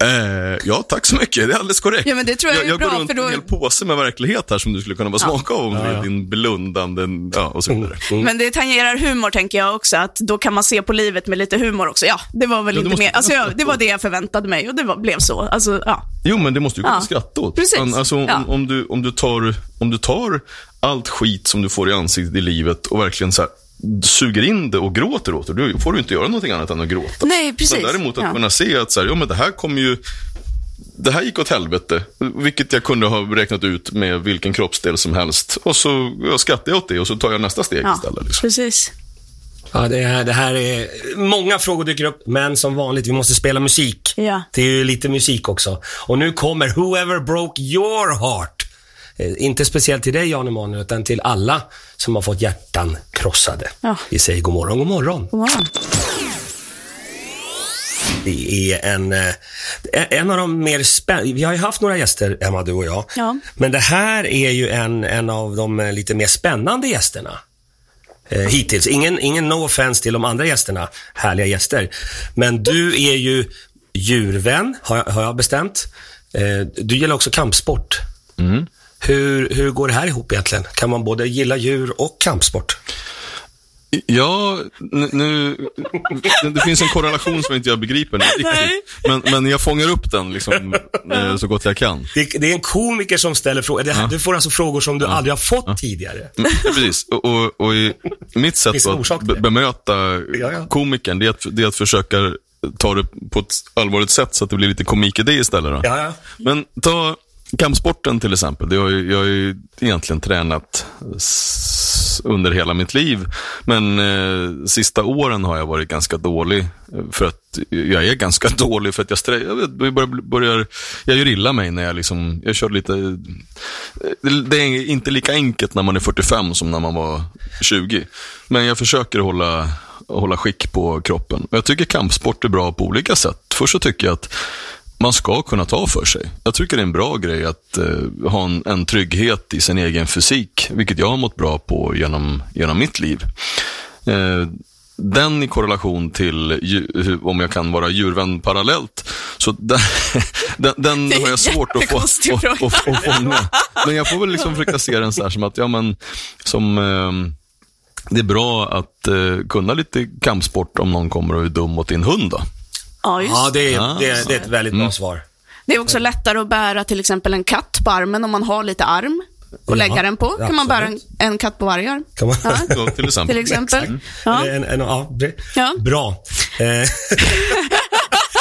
Eh, 0.04 0.58
ja, 0.64 0.82
tack 0.88 1.06
så 1.06 1.16
mycket. 1.16 1.48
Det 1.48 1.54
är 1.54 1.58
alldeles 1.58 1.80
korrekt. 1.80 2.06
Ja, 2.06 2.14
men 2.14 2.26
det 2.26 2.36
tror 2.36 2.52
jag 2.52 2.64
är 2.64 2.68
jag 2.68 2.78
bra, 2.78 2.88
går 2.88 2.96
runt 2.98 3.10
för 3.10 3.16
då- 3.16 3.22
med 3.22 3.34
en 3.34 3.40
hel 3.40 3.48
påse 3.60 3.84
med 3.84 3.96
verklighet 3.96 4.50
här 4.50 4.58
som 4.58 4.72
du 4.72 4.80
skulle 4.80 4.96
kunna 4.96 5.10
bara 5.10 5.18
smaka 5.18 5.54
av 5.54 5.72
med 5.72 6.02
din 6.02 6.28
blundande, 6.28 7.02
ja, 7.34 7.46
och 7.48 7.64
så 7.64 7.74
vidare. 7.74 8.22
Men 8.24 8.38
det 8.38 8.50
tangerar 8.50 8.96
humor 8.98 9.30
tänker 9.30 9.58
jag 9.58 9.74
också, 9.76 9.96
att 9.96 10.16
då 10.16 10.38
kan 10.38 10.54
man 10.54 10.64
se 10.64 10.82
på 10.82 10.92
livet 10.92 11.26
med 11.26 11.38
lite 11.38 11.58
humor 11.58 11.88
också. 11.88 12.06
Ja, 12.06 12.20
det 12.32 12.46
var 12.46 12.62
väl 12.62 12.74
Ja, 12.74 12.78
inte 12.80 12.90
måste 12.90 13.04
mer, 13.04 13.10
alltså, 13.10 13.30
kunna 13.32 13.44
ja, 13.44 13.50
det 13.56 13.64
var 13.64 13.76
det 13.76 13.84
jag 13.84 14.00
förväntade 14.00 14.48
mig 14.48 14.68
och 14.68 14.74
det 14.74 14.82
var, 14.82 14.96
blev 14.96 15.18
så. 15.18 15.40
Alltså, 15.40 15.82
ja. 15.86 16.02
Jo, 16.24 16.38
men 16.38 16.54
det 16.54 16.60
måste 16.60 16.80
du 16.80 16.82
kunna 16.84 16.96
Ja, 16.96 17.00
skratta 17.00 17.40
åt. 17.40 17.56
precis. 17.56 17.78
Alltså, 17.96 18.16
om, 18.16 18.24
Ja. 18.28 18.42
om, 18.48 18.66
du, 18.66 18.84
om, 18.86 19.02
du 19.02 19.10
tar, 19.12 19.54
om 19.78 19.90
du 19.90 19.98
tar 19.98 20.40
allt 20.80 21.08
skit 21.08 21.46
som 21.46 21.62
du 21.62 21.68
får 21.68 21.90
i 21.90 21.92
ansiktet 21.92 22.34
i 22.36 22.40
livet 22.40 22.86
och 22.86 23.00
verkligen 23.00 23.32
så 23.32 23.42
här, 23.42 23.50
suger 24.02 24.42
in 24.42 24.70
det 24.70 24.78
och 24.78 24.94
gråter 24.94 25.34
åt 25.34 25.46
det, 25.46 25.72
då 25.72 25.78
får 25.78 25.92
du 25.92 25.98
inte 25.98 26.14
göra 26.14 26.26
någonting 26.26 26.52
annat 26.52 26.70
än 26.70 26.80
att 26.80 26.88
gråta. 26.88 27.26
Nej, 27.26 27.52
precis. 27.52 27.72
Men 27.72 27.82
däremot 27.82 28.18
att 28.18 28.24
Ja. 28.24 28.32
kunna 28.32 28.50
se 28.50 28.76
att 28.76 28.92
så 28.92 29.00
här, 29.00 29.06
ja, 29.06 29.14
men 29.14 29.28
det 29.28 29.34
här 29.34 29.50
kommer 29.50 29.80
ju 29.80 29.96
det 30.96 31.10
här 31.10 31.22
gick 31.22 31.38
åt 31.38 31.48
helvete, 31.48 32.02
vilket 32.18 32.72
jag 32.72 32.84
kunde 32.84 33.06
ha 33.06 33.18
räknat 33.20 33.64
ut 33.64 33.92
med 33.92 34.20
vilken 34.20 34.52
kroppsdel 34.52 34.98
som 34.98 35.14
helst. 35.14 35.58
Och 35.62 35.76
så 35.76 36.12
ja, 36.30 36.38
skrattar 36.38 36.72
jag 36.72 36.76
åt 36.78 36.88
det 36.88 37.00
och 37.00 37.06
så 37.06 37.16
tar 37.16 37.32
jag 37.32 37.40
nästa 37.40 37.62
steg 37.62 37.80
Ja, 37.84 37.94
istället. 37.94 38.24
Liksom. 38.24 38.40
precis. 38.40 38.92
Ja, 39.72 39.88
det, 39.88 40.00
här, 40.02 40.24
det 40.24 40.32
här 40.32 40.54
är... 40.54 40.88
Många 41.16 41.58
frågor 41.58 41.84
dyker 41.84 42.04
upp, 42.04 42.22
men 42.26 42.56
som 42.56 42.74
vanligt, 42.74 43.06
vi 43.06 43.12
måste 43.12 43.34
spela 43.34 43.60
musik. 43.60 44.12
Ja. 44.16 44.42
Det 44.52 44.62
är 44.62 44.66
ju 44.66 44.84
lite 44.84 45.08
musik 45.08 45.48
också. 45.48 45.80
Och 46.06 46.18
nu 46.18 46.32
kommer 46.32 46.68
Whoever 46.68 47.20
Broke 47.20 47.62
Your 47.62 48.18
Heart. 48.18 48.66
Eh, 49.16 49.32
inte 49.36 49.64
speciellt 49.64 50.02
till 50.02 50.12
dig, 50.12 50.28
Jan 50.28 50.48
Emanuel, 50.48 50.82
utan 50.82 51.04
till 51.04 51.20
alla 51.20 51.62
som 51.96 52.14
har 52.14 52.22
fått 52.22 52.40
hjärtan 52.40 52.96
krossade. 53.10 53.70
Ja. 53.80 53.96
Vi 54.10 54.18
säger 54.18 54.40
god 54.40 54.54
morgon, 54.54 54.78
god 54.78 54.86
morgon. 54.86 55.28
God 55.30 55.40
morgon. 55.40 55.66
Det 58.24 58.72
är 58.72 58.94
en, 58.94 59.12
eh, 59.12 59.34
en 59.92 60.30
av 60.30 60.36
de 60.36 60.58
mer 60.58 60.82
spännande... 60.82 61.32
Vi 61.32 61.42
har 61.42 61.52
ju 61.52 61.58
haft 61.58 61.80
några 61.80 61.98
gäster, 61.98 62.38
Emma, 62.40 62.62
du 62.62 62.72
och 62.72 62.84
jag. 62.84 63.04
Ja. 63.16 63.36
Men 63.54 63.72
det 63.72 63.78
här 63.78 64.26
är 64.26 64.50
ju 64.50 64.68
en, 64.68 65.04
en 65.04 65.30
av 65.30 65.56
de 65.56 65.80
eh, 65.80 65.92
lite 65.92 66.14
mer 66.14 66.26
spännande 66.26 66.88
gästerna. 66.88 67.38
Eh, 68.28 68.40
hittills. 68.40 68.86
Ingen, 68.86 69.20
ingen 69.20 69.48
no 69.48 69.64
offense 69.64 70.02
till 70.02 70.12
de 70.12 70.24
andra 70.24 70.46
gästerna, 70.46 70.88
härliga 71.14 71.46
gäster. 71.46 71.90
Men 72.34 72.62
du 72.62 72.88
är 73.08 73.16
ju 73.16 73.50
djurvän, 73.92 74.76
har 74.82 74.96
jag, 74.96 75.04
har 75.04 75.22
jag 75.22 75.36
bestämt. 75.36 75.86
Eh, 76.32 76.66
du 76.76 76.96
gillar 76.96 77.14
också 77.14 77.30
kampsport. 77.30 77.98
Mm. 78.36 78.66
Hur, 79.06 79.48
hur 79.54 79.70
går 79.70 79.88
det 79.88 79.94
här 79.94 80.06
ihop 80.06 80.32
egentligen? 80.32 80.64
Kan 80.74 80.90
man 80.90 81.04
både 81.04 81.26
gilla 81.26 81.56
djur 81.56 82.00
och 82.00 82.16
kampsport? 82.20 82.76
Ja, 84.06 84.58
nu, 85.12 85.56
det 86.54 86.60
finns 86.60 86.82
en 86.82 86.88
korrelation 86.88 87.42
som 87.42 87.54
inte 87.54 87.68
jag 87.68 87.78
begriper 87.78 88.18
nu 88.18 88.24
riktigt. 88.24 88.90
Men, 89.08 89.22
men 89.42 89.50
jag 89.50 89.60
fångar 89.60 89.90
upp 89.90 90.10
den 90.10 90.32
liksom, 90.32 90.74
eh, 91.12 91.36
så 91.36 91.46
gott 91.46 91.64
jag 91.64 91.76
kan. 91.76 92.06
Det, 92.14 92.24
det 92.40 92.50
är 92.50 92.54
en 92.54 92.60
komiker 92.60 93.16
som 93.16 93.34
ställer 93.34 93.62
frågor. 93.62 93.84
Här, 93.84 94.08
Du 94.08 94.18
får 94.18 94.34
alltså 94.34 94.50
frågor 94.50 94.80
som 94.80 94.98
du 94.98 95.06
aldrig 95.06 95.32
har 95.32 95.36
fått 95.36 95.78
tidigare. 95.78 96.18
Mm, 96.38 96.50
Precis, 96.62 97.06
och, 97.10 97.24
och, 97.24 97.60
och 97.60 97.74
i 97.74 97.92
mitt 98.34 98.56
sätt 98.56 98.86
att 98.86 99.22
bemöta 99.38 99.94
Ja, 99.94 100.52
ja. 100.52 100.66
komikern, 100.66 101.18
det 101.18 101.26
är, 101.26 101.30
att, 101.30 101.46
det 101.50 101.62
är 101.62 101.66
att 101.66 101.76
försöka 101.76 102.16
ta 102.78 102.94
det 102.94 103.04
på 103.30 103.38
ett 103.40 103.54
allvarligt 103.74 104.10
sätt 104.10 104.34
så 104.34 104.44
att 104.44 104.50
det 104.50 104.56
blir 104.56 104.68
lite 104.68 104.84
komik 104.84 105.18
i 105.18 105.22
det 105.22 105.34
istället. 105.34 105.72
Då. 105.72 105.80
Ja, 105.84 105.98
ja. 106.04 106.12
Men 106.36 106.64
ta 106.82 107.16
kampsporten 107.58 108.20
till 108.20 108.32
exempel. 108.32 108.68
Det 108.68 108.76
har 108.76 108.90
ju, 108.90 109.10
jag 109.10 109.18
har 109.18 109.24
ju 109.24 109.56
egentligen 109.80 110.20
tränat 110.20 110.86
under 112.24 112.50
hela 112.50 112.74
mitt 112.74 112.94
liv. 112.94 113.26
Men 113.64 113.98
eh, 113.98 114.66
sista 114.66 115.04
åren 115.04 115.44
har 115.44 115.56
jag 115.56 115.66
varit 115.66 115.88
ganska 115.88 116.16
dålig. 116.16 116.58
Eh, 116.92 117.04
för 117.12 117.24
att 117.26 117.58
jag 117.70 118.06
är 118.06 118.14
ganska 118.14 118.48
dålig 118.56 118.94
för 118.94 119.02
att 119.02 119.10
jag, 119.10 119.16
strä- 119.16 119.46
jag, 119.46 119.56
vet, 119.56 119.70
börjar, 119.70 120.22
börjar, 120.22 120.66
jag 121.04 121.16
gör 121.16 121.26
illa 121.26 121.52
mig 121.52 121.70
när 121.70 121.82
jag 121.82 121.96
liksom, 121.96 122.42
jag 122.44 122.54
kör 122.54 122.68
lite, 122.68 122.92
eh, 122.92 124.32
det, 124.46 124.56
är 124.56 124.86
inte 124.88 125.10
lika 125.10 125.32
enkelt 125.32 125.74
när 125.74 125.82
man 125.82 125.96
är 125.96 126.00
45 126.00 126.54
som 126.54 126.70
när 126.70 126.80
man 126.80 126.94
var 126.94 127.22
20. 127.62 128.06
Men 128.48 128.64
jag 128.64 128.78
försöker 128.78 129.18
hålla, 129.18 129.70
hålla 130.08 130.36
skick 130.36 130.72
på 130.72 131.00
kroppen. 131.00 131.46
Jag 131.50 131.64
tycker 131.64 131.84
kampsport 131.84 132.44
är 132.44 132.48
bra 132.48 132.72
på 132.72 132.84
olika 132.84 133.16
sätt. 133.16 133.54
Först 133.54 133.72
så 133.72 133.78
tycker 133.78 134.06
jag 134.06 134.14
att 134.14 134.34
man 134.98 135.12
ska 135.12 135.42
kunna 135.42 135.64
ta 135.64 135.86
för 135.86 136.04
sig. 136.04 136.30
Jag 136.44 136.54
tycker 136.54 136.76
det 136.76 136.80
är 136.80 136.86
en 136.86 136.92
bra 136.92 137.16
grej 137.16 137.44
att 137.44 137.78
eh, 137.78 138.30
ha 138.30 138.44
en, 138.44 138.62
en 138.66 138.86
trygghet 138.86 139.54
i 139.54 139.60
sin 139.60 139.78
egen 139.78 140.06
fysik, 140.06 140.70
vilket 140.74 140.98
jag 140.98 141.08
har 141.10 141.16
mått 141.16 141.36
bra 141.36 141.58
på 141.58 141.92
genom, 141.96 142.42
genom 142.54 142.78
mitt 142.78 143.00
liv. 143.00 143.22
Eh, 144.06 144.48
den 144.96 145.42
i 145.42 145.48
korrelation 145.48 146.10
till 146.10 146.52
dju- 146.62 147.02
hur- 147.04 147.26
om 147.26 147.40
jag 147.40 147.50
kan 147.50 147.72
vara 147.72 147.88
djurvän 147.88 148.40
parallellt, 148.40 149.08
så 149.38 149.52
den, 149.58 149.78
den, 150.56 150.74
den 150.76 151.12
har 151.22 151.28
jag 151.28 151.38
svårt 151.38 151.76
att 151.76 151.84
få, 151.90 151.98
att, 151.98 152.52
att, 152.52 152.62
att 152.62 153.04
fånga. 153.04 153.48
Men 153.86 153.94
jag 153.96 154.10
får 154.10 154.20
väl 154.20 154.28
liksom 154.30 154.54
försöka 154.56 154.78
se 154.78 154.98
den 155.00 155.12
så 155.12 155.22
här 155.22 155.30
som 155.30 155.42
att, 155.42 155.56
ja 155.58 155.66
men, 155.68 155.96
som, 156.44 156.78
ehm, 156.78 157.34
det 158.10 158.18
är 158.20 158.24
bra 158.24 158.68
att 158.78 159.08
eh, 159.08 159.46
kunna 159.48 159.74
lite 159.74 160.06
kampsport 160.20 160.78
om 160.78 160.92
någon 160.92 161.10
kommer 161.10 161.34
och 161.34 161.44
är 161.44 161.48
dum 161.48 161.70
mot 161.70 161.88
din 161.88 162.02
hund 162.04 162.30
då. 162.30 162.40
Ja, 163.04 163.22
just 163.22 163.34
Ja, 163.34 163.50
det 163.52 163.74
är, 163.74 163.80
det, 164.00 164.10
är, 164.10 164.24
det 164.28 164.34
är 164.34 164.40
ett 164.40 164.46
väldigt 164.48 164.74
bra 164.74 164.90
svar. 164.90 165.20
Det 165.66 165.74
är 165.74 165.78
också 165.80 165.98
lättare 165.98 166.38
att 166.38 166.48
bära 166.48 166.84
till 166.84 167.00
exempel 167.00 167.34
en 167.34 167.44
katt 167.44 167.78
på 167.84 167.90
armen 167.90 168.24
om 168.24 168.30
man 168.30 168.42
har 168.42 168.64
lite 168.64 168.84
arm. 168.84 169.22
att 169.68 169.78
lägga 169.78 169.96
Ja, 169.96 170.02
den 170.02 170.16
på. 170.16 170.28
Kan 170.28 170.54
man 170.54 170.66
bära 170.68 170.86
en, 170.86 170.92
absolut. 170.94 171.16
en 171.18 171.38
katt 171.38 171.58
på 171.58 171.64
vargar. 171.66 172.02
Kan 172.16 172.28
man... 172.28 172.36
Ja. 172.44 172.56
Ja, 172.68 172.90
till 172.90 173.04
exempel. 173.04 173.34
Till 173.36 173.42
exempel. 173.42 173.98
Ja. 174.24 174.42
Eller 174.44 174.54
En, 174.56 174.64
en, 174.64 174.80
ja, 174.80 175.08
det, 175.10 175.32
Ja. 175.56 175.74
Bra. 175.78 176.14
Eh, 176.60 176.66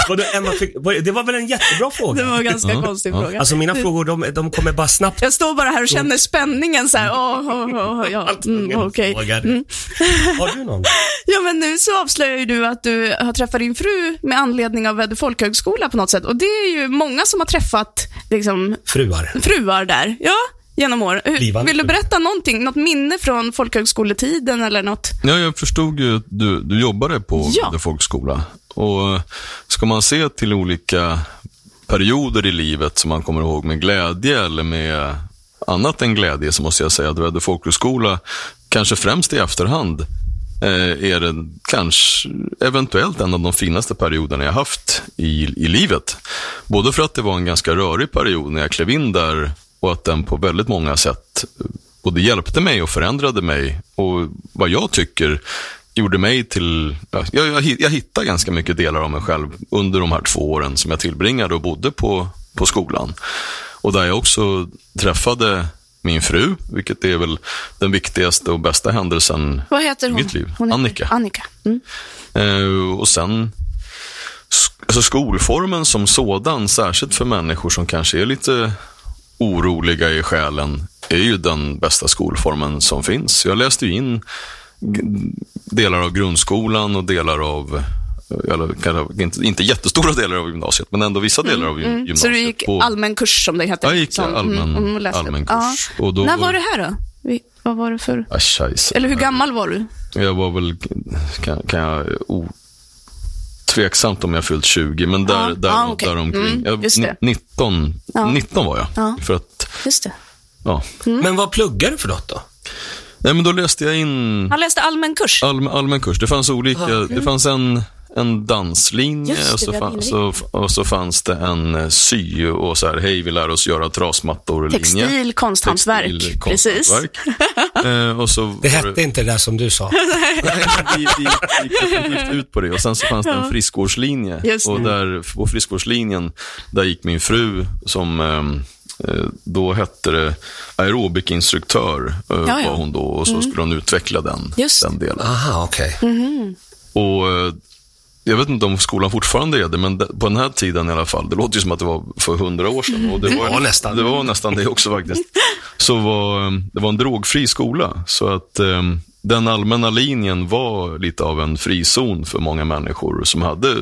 vadå, 0.09 0.23
Emma, 0.33 0.51
fick, 0.51 0.71
vad- 0.75 1.03
det 1.03 1.11
var 1.11 1.23
väl 1.23 1.35
en 1.35 1.47
jättebra 1.47 1.91
fråga? 1.91 2.23
Det 2.23 2.29
var 2.29 2.37
en 2.37 2.43
ganska 2.43 2.71
Ja, 2.73 2.81
konstig 2.81 3.13
ja. 3.13 3.21
fråga. 3.21 3.39
Alltså 3.39 3.55
mina 3.55 3.75
frågor, 3.75 4.05
de, 4.05 4.25
de 4.33 4.51
kommer 4.51 4.71
bara 4.71 4.87
snabbt. 4.87 5.21
Jag 5.21 5.33
står 5.33 5.53
bara 5.53 5.69
här 5.69 5.81
och 5.81 5.87
känner 5.89 6.17
spänningen 6.17 6.89
så 6.89 6.97
här. 6.97 7.11
Åh, 7.11 7.39
åh, 7.43 7.69
åh, 7.73 8.05
ja, 8.11 8.29
mm, 8.45 8.79
okej. 8.81 9.13
Frågar. 9.15 9.39
Mm. 9.39 9.65
Har 10.39 10.55
du 10.55 10.63
någon? 10.63 10.83
Ja, 11.33 11.41
men 11.41 11.59
nu 11.59 11.77
så 11.77 12.01
avslöjar 12.01 12.37
ju 12.37 12.45
du 12.45 12.65
att 12.65 12.83
du 12.83 13.15
har 13.19 13.33
träffat 13.33 13.59
din 13.59 13.75
fru 13.75 14.17
med 14.21 14.37
anledning 14.39 14.87
av 14.89 14.95
Väddö 14.95 15.15
folkhögskola 15.15 15.89
på 15.89 15.97
något 15.97 16.09
sätt. 16.09 16.25
Och 16.25 16.35
det 16.35 16.45
är 16.45 16.75
ju 16.81 16.87
många 16.87 17.25
som 17.25 17.39
har 17.39 17.47
träffat 17.47 18.07
liksom, 18.29 18.75
Fruar. 18.85 19.39
fruar 19.41 19.85
där. 19.85 20.15
Ja, 20.19 20.35
genom 20.75 21.01
år. 21.01 21.21
Hur- 21.25 21.37
Blivande 21.37 21.71
Vill 21.71 21.77
du 21.77 21.83
berätta 21.83 22.19
någonting? 22.19 22.63
Något 22.63 22.75
minne 22.75 23.17
från 23.21 23.51
folkhögskoletiden 23.53 24.63
eller 24.63 24.83
något? 24.83 25.09
Ja, 25.23 25.39
jag 25.39 25.57
förstod 25.57 25.99
ju 25.99 26.17
att 26.17 26.23
du, 26.25 26.59
du 26.59 26.81
jobbade 26.81 27.19
på 27.19 27.51
Ja. 27.53 27.69
ja. 27.73 27.79
folkskola. 27.79 28.41
Och 28.75 29.19
ska 29.67 29.85
man 29.85 30.01
se 30.01 30.29
till 30.29 30.53
olika 30.53 31.19
perioder 31.87 32.45
i 32.45 32.51
livet 32.51 32.97
som 32.97 33.09
man 33.09 33.21
kommer 33.23 33.41
ihåg 33.41 33.65
med 33.65 33.81
glädje 33.81 34.45
eller 34.45 34.63
med 34.63 35.15
annat 35.67 36.01
än 36.01 36.15
glädje 36.15 36.51
så 36.51 36.63
måste 36.63 36.83
jag 36.83 36.91
säga 36.91 37.09
att 37.09 37.19
Väddö 37.19 37.39
folkhögskola, 37.39 38.19
kanske 38.69 38.95
främst 38.95 39.33
i 39.33 39.37
efterhand, 39.37 40.01
eh, 40.01 40.07
Eh, 40.63 41.11
är 41.11 41.19
det 41.19 41.45
kanske 41.63 42.29
eventuellt 42.59 43.19
en 43.19 43.33
av 43.33 43.39
de 43.39 43.53
finaste 43.53 43.95
perioderna 43.95 44.43
jag 44.43 44.51
haft 44.51 45.03
i, 45.15 45.43
i 45.43 45.67
livet. 45.67 46.17
Både 46.67 46.91
för 46.91 47.03
att 47.03 47.13
det 47.13 47.21
var 47.21 47.37
en 47.37 47.45
ganska 47.45 47.75
rörig 47.75 48.11
period 48.11 48.51
när 48.51 48.61
jag 48.61 48.71
klev 48.71 48.89
in 48.89 49.11
där 49.11 49.51
och 49.79 49.91
att 49.91 50.03
den 50.03 50.23
på 50.23 50.37
väldigt 50.37 50.67
många 50.67 50.97
sätt 50.97 51.45
både 52.03 52.21
hjälpte 52.21 52.61
mig 52.61 52.81
och 52.81 52.89
förändrade 52.89 53.41
mig 53.41 53.79
och 53.95 54.27
vad 54.53 54.69
jag 54.69 54.91
tycker 54.91 55.41
gjorde 55.93 56.17
mig 56.17 56.43
till, 56.43 56.95
ja, 57.11 57.25
jag, 57.31 57.47
jag, 57.47 57.63
jag 57.79 57.89
hittade 57.89 58.27
ganska 58.27 58.51
mycket 58.51 58.77
delar 58.77 58.99
av 58.99 59.11
mig 59.11 59.21
själv 59.21 59.47
under 59.71 59.99
de 59.99 60.11
här 60.11 60.21
två 60.21 60.51
åren 60.51 60.77
som 60.77 60.91
jag 60.91 60.99
tillbringade 60.99 61.55
och 61.55 61.61
bodde 61.61 61.91
på, 61.91 62.27
på 62.53 62.65
skolan. 62.65 63.13
Och 63.81 63.93
där 63.93 64.05
jag 64.05 64.17
också 64.17 64.69
träffade 64.99 65.67
min 66.03 66.21
fru, 66.21 66.55
vilket 66.73 67.03
är 67.03 67.17
väl 67.17 67.37
den 67.79 67.91
viktigaste 67.91 68.51
och 68.51 68.59
bästa 68.59 68.91
händelsen 68.91 69.61
Vad 69.69 69.83
heter 69.83 70.09
hon? 70.09 70.15
Mitt 70.15 70.33
liv. 70.33 70.51
Hon 70.57 70.73
Annika. 70.73 71.07
Annika. 71.11 71.43
Mm. 71.65 71.81
Eh, 72.33 72.99
och 72.99 73.07
sen 73.07 73.51
alltså 74.81 75.01
skolformen 75.01 75.85
som 75.85 76.07
sådan, 76.07 76.67
särskilt 76.67 77.15
för 77.15 77.25
människor 77.25 77.69
som 77.69 77.85
kanske 77.85 78.21
är 78.21 78.25
lite 78.25 78.71
oroliga 79.37 80.09
i 80.09 80.23
själen, 80.23 80.87
är 81.09 81.17
ju 81.17 81.37
den 81.37 81.79
bästa 81.79 82.07
skolformen 82.07 82.81
som 82.81 83.03
finns. 83.03 83.45
Jag 83.45 83.57
läste 83.57 83.85
ju 83.85 83.93
in 83.93 84.21
delar 85.65 85.97
av 85.97 86.11
grundskolan 86.11 86.95
och 86.95 87.03
delar 87.03 87.39
av 87.39 87.83
eller, 88.53 88.73
kanske 88.81 89.23
inte, 89.23 89.43
inte 89.43 89.63
jättestora 89.63 90.11
delar 90.13 90.35
av 90.35 90.47
gymnasiet, 90.49 90.87
men 90.91 91.01
ändå 91.01 91.19
vissa 91.19 91.43
delar 91.43 91.67
av 91.67 91.79
gym- 91.79 91.89
gymnasiet. 91.97 92.19
Så 92.19 92.27
du 92.27 92.39
gick 92.39 92.65
på- 92.65 92.81
allmän 92.81 93.15
kurs 93.15 93.45
som 93.45 93.57
det 93.57 93.65
heter? 93.65 93.87
Jag 93.87 93.97
gick 93.97 94.13
som, 94.13 94.35
allmän- 94.35 94.77
mm, 94.77 95.05
upp. 95.07 95.15
allmän 95.15 95.45
kurs. 95.45 95.91
Ja. 95.97 96.03
Och 96.05 96.13
då- 96.13 96.23
När 96.23 96.37
var 96.37 96.53
det 96.53 96.59
här 96.59 96.77
då? 96.89 96.95
Vad 97.63 97.75
var 97.77 97.91
det 97.91 97.97
för... 97.99 98.25
Ah, 98.29 98.39
scheisse. 98.39 98.95
Eller 98.95 99.09
hur 99.09 99.15
gammal 99.15 99.51
var 99.51 99.67
du? 99.67 99.85
Jag 100.21 100.33
var 100.33 100.51
väl, 100.51 100.75
kan, 101.41 101.61
kan 101.67 101.79
jag, 101.79 102.05
o, 102.27 102.47
tveksamt 103.65 104.23
om 104.23 104.33
jag 104.33 104.45
fyllt 104.45 104.65
20, 104.65 105.05
men 105.07 105.25
där, 105.25 105.49
Ja, 105.49 105.55
där, 105.57 105.69
ja, 105.69 105.87
okej. 105.91 106.07
däromkring. 106.07 106.47
Mm, 106.47 106.63
jag, 106.65 106.83
just 106.83 107.01
det. 107.01 107.15
19, 107.21 107.93
Ja. 108.13 108.25
19 108.31 108.65
var 108.65 108.77
jag. 108.77 108.87
Ja. 108.95 109.15
För 109.21 109.33
att, 109.33 109.67
Just 109.85 110.03
det. 110.03 110.11
ja. 110.65 110.83
Men 111.05 111.35
vad 111.35 111.51
pluggar 111.51 111.91
du 111.91 111.97
för 111.97 112.07
något 112.07 112.27
då? 112.27 112.41
Nej, 113.17 113.33
men 113.33 113.43
då 113.43 113.51
läste 113.51 113.85
jag 113.85 113.95
in 113.97 114.47
Han 114.51 114.59
läste 114.59 114.81
allmän 114.81 115.15
kurs. 115.15 115.43
allmän, 115.43 115.73
allmän 115.73 115.99
kurs. 116.01 116.19
Det 116.19 116.27
fanns 116.27 116.49
olika, 116.49 116.85
det 116.87 117.21
fanns 117.21 117.45
en, 117.45 117.81
en 118.15 118.45
danslinje 118.45 119.35
det, 119.35 119.53
och, 119.53 119.59
så 119.59 119.71
vi 119.71 119.79
fann, 119.79 120.01
så, 120.01 120.33
och 120.51 120.71
så 120.71 120.83
fanns 120.83 121.21
det 121.21 121.33
en 121.33 121.75
eh, 121.75 121.89
sy 121.89 122.47
och 122.47 122.77
så 122.77 122.87
här, 122.87 122.97
hej 122.97 123.21
vi 123.21 123.31
lär 123.31 123.49
oss 123.49 123.67
göra 123.67 123.89
trasmattor-linje. 123.89 124.79
Textil, 124.79 125.33
konsthantverk. 125.33 126.11
Textil, 126.11 126.39
Precis. 126.39 126.89
konsthantverk. 126.89 127.85
eh, 127.85 128.19
och 128.19 128.29
så 128.29 128.55
Det 128.61 128.69
hette 128.69 129.01
inte 129.01 129.23
det 129.23 129.31
där 129.31 129.37
som 129.37 129.57
du 129.57 129.69
sa. 129.69 129.91
Nej, 130.43 130.43
vi, 130.97 131.07
vi 131.17 131.23
gick 131.63 131.81
definitivt 131.81 132.33
ut 132.33 132.51
på 132.51 132.61
det. 132.61 132.71
Och 132.71 132.79
sen 132.79 132.95
så 132.95 133.07
fanns 133.07 133.25
det 133.25 133.31
en 133.33 133.49
friskvårdslinje. 133.49 134.41
Just 134.43 134.65
det. 134.65 134.71
Och 134.71 134.81
där, 134.81 135.35
på 135.35 135.47
friskvårdslinjen, 135.47 136.31
där 136.71 136.83
gick 136.83 137.03
min 137.03 137.19
fru 137.19 137.65
som 137.85 138.19
ehm, 138.19 138.63
eh, 139.07 139.25
då 139.43 139.73
hette 139.73 140.11
det 140.11 140.35
aerobikinstruktör, 140.75 142.13
Ja, 142.27 142.35
ja. 142.47 142.69
var 142.69 142.75
hon 142.75 142.91
då. 142.91 142.99
Och 142.99 143.27
så 143.27 143.41
skulle 143.41 143.61
hon 143.61 143.71
utveckla 143.71 144.21
den, 144.21 144.53
Just. 144.57 144.81
den 144.81 144.99
delen. 144.99 145.19
Aha, 145.21 145.63
okej. 145.63 145.97
Och 146.93 147.31
eh, 147.31 147.53
jag 148.23 148.37
vet 148.37 148.49
inte 148.49 148.65
om 148.65 148.77
skolan 148.77 149.11
fortfarande 149.11 149.57
är 149.63 149.67
det, 149.67 149.77
men 149.77 149.97
det- 149.97 150.19
på 150.19 150.27
den 150.27 150.37
här 150.37 150.49
tiden 150.49 150.89
i 150.89 150.91
alla 150.91 151.05
fall, 151.05 151.29
det 151.29 151.35
låter 151.35 151.55
ju 151.55 151.61
som 151.61 151.71
att 151.71 151.79
det 151.79 151.85
var 151.85 152.03
för 152.17 152.35
hundra 152.37 152.69
år 152.69 152.81
sedan. 152.83 153.09
Och 153.09 153.19
det 153.19 153.35
var, 153.35 153.49
Ja, 153.49 153.59
nästan. 153.59 153.97
Det 153.97 154.03
var 154.03 154.23
nästan 154.23 154.55
det 154.55 154.67
också 154.67 154.89
faktiskt. 154.89 155.23
Så 155.77 155.97
var, 155.97 156.45
eh, 156.45 156.51
det 156.73 156.79
var 156.81 156.89
en 156.89 156.97
drogfri 156.97 157.47
skola. 157.47 158.03
Så 158.07 158.27
att 158.27 158.59
eh, 158.59 158.81
den 159.21 159.47
allmänna 159.47 159.89
linjen 159.89 160.47
var 160.47 160.99
lite 160.99 161.23
av 161.23 161.41
en 161.41 161.57
frizon 161.57 162.25
för 162.25 162.39
många 162.39 162.65
människor 162.65 163.23
som 163.23 163.41
hade 163.41 163.71
eh, 163.71 163.77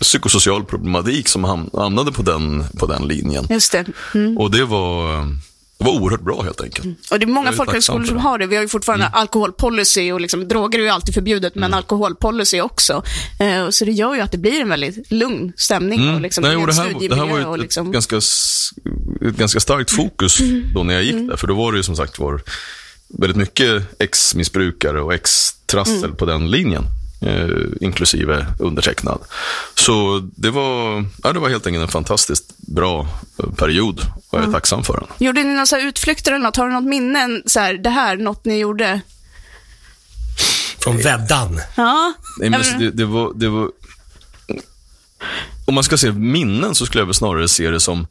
psykosocial 0.00 0.64
problematik 0.64 1.28
som 1.28 1.44
ham- 1.46 1.78
hamnade 1.80 2.12
på 2.12 2.22
den, 2.22 2.64
på 2.78 2.86
den 2.86 3.02
linjen. 3.08 3.46
Just 3.50 3.72
det. 3.72 3.84
Mm. 4.14 4.38
Och 4.38 4.50
det 4.50 4.64
var, 4.64 5.14
eh, 5.18 5.26
det 5.80 5.86
var 5.86 5.92
oerhört 5.92 6.20
bra 6.20 6.42
helt 6.42 6.60
enkelt. 6.60 7.10
Och 7.10 7.18
det 7.18 7.24
är 7.24 7.26
många 7.26 7.52
folkhögskolor 7.52 8.04
som 8.04 8.16
har 8.16 8.38
det. 8.38 8.46
Vi 8.46 8.56
har 8.56 8.62
ju 8.62 8.68
fortfarande 8.68 9.06
alkoholpolicy 9.06 10.12
och 10.12 10.20
liksom, 10.20 10.48
droger 10.48 10.78
är 10.78 10.82
ju 10.82 10.88
alltid 10.88 11.14
förbjudet, 11.14 11.54
men 11.54 11.74
alkoholpolicy 11.74 12.60
också. 12.60 13.02
Eh, 13.40 13.68
så 13.70 13.84
det 13.84 13.92
gör 13.92 14.14
ju 14.14 14.20
att 14.20 14.32
det 14.32 14.38
blir 14.38 14.60
en 14.60 14.68
väldigt 14.68 15.10
lugn 15.12 15.52
stämning 15.56 16.14
och 16.14 16.20
liksom, 16.20 16.44
Mm. 16.44 16.56
Nej, 16.56 16.62
och 16.62 16.66
det, 16.66 16.82
här, 16.82 17.08
det 17.08 17.14
här 17.14 17.26
var 17.26 17.38
ju 17.38 17.54
ett, 17.54 17.60
liksom, 17.60 17.86
ett, 17.86 17.92
ganska, 17.92 18.16
ett 18.16 19.36
ganska 19.36 19.60
starkt 19.60 19.90
fokus 19.90 20.38
då 20.74 20.82
när 20.82 20.94
jag 20.94 21.02
gick 21.02 21.28
där. 21.28 21.36
För 21.36 21.46
då 21.46 21.54
var 21.54 21.72
det 21.72 21.76
ju 21.76 21.82
som 21.82 21.96
sagt 21.96 22.18
var 22.18 22.42
väldigt 23.08 23.36
mycket 23.36 24.00
ex-missbrukare 24.00 25.00
och 25.00 25.14
ex-trassel 25.14 26.12
på 26.14 26.24
den 26.26 26.50
linjen. 26.50 26.84
Eh, 27.22 27.48
inklusive 27.80 28.46
undertecknad. 28.58 29.20
Så 29.74 30.28
det 30.36 30.50
var, 30.50 31.04
ja, 31.22 31.32
det 31.32 31.38
var 31.38 31.48
helt 31.48 31.66
enkelt 31.66 31.82
en 31.82 31.88
fantastiskt 31.88 32.56
bra 32.56 33.08
eh, 33.38 33.50
period 33.50 34.00
och 34.30 34.38
jag 34.38 34.48
är 34.48 34.52
tacksam 34.52 34.82
för 34.84 34.92
den. 34.92 35.26
Gjorde 35.26 35.42
ni 35.42 35.54
några 35.54 35.80
utflykter 35.80 36.32
eller 36.32 36.44
något? 36.44 36.56
Har 36.56 36.66
du 36.66 36.72
något 36.72 36.84
minnen? 36.84 37.42
Så 37.46 37.60
här, 37.60 37.74
det 37.74 37.90
här, 37.90 38.16
något 38.16 38.44
ni 38.44 38.58
gjorde? 38.58 39.00
Från 40.78 40.98
väddan. 40.98 41.60
Ja. 41.76 42.12
Nej, 42.38 42.50
men 42.50 42.60
alltså, 42.60 42.78
det, 42.78 42.90
det, 42.90 43.04
var, 43.04 43.32
det 43.34 43.48
var... 43.48 43.70
Om 45.64 45.74
man 45.74 45.84
ska 45.84 45.96
se 45.96 46.12
minnen 46.12 46.74
så 46.74 46.86
skulle 46.86 47.00
jag 47.00 47.06
väl 47.06 47.14
snarare 47.14 47.48
se 47.48 47.70
det 47.70 47.80
som 47.80 48.06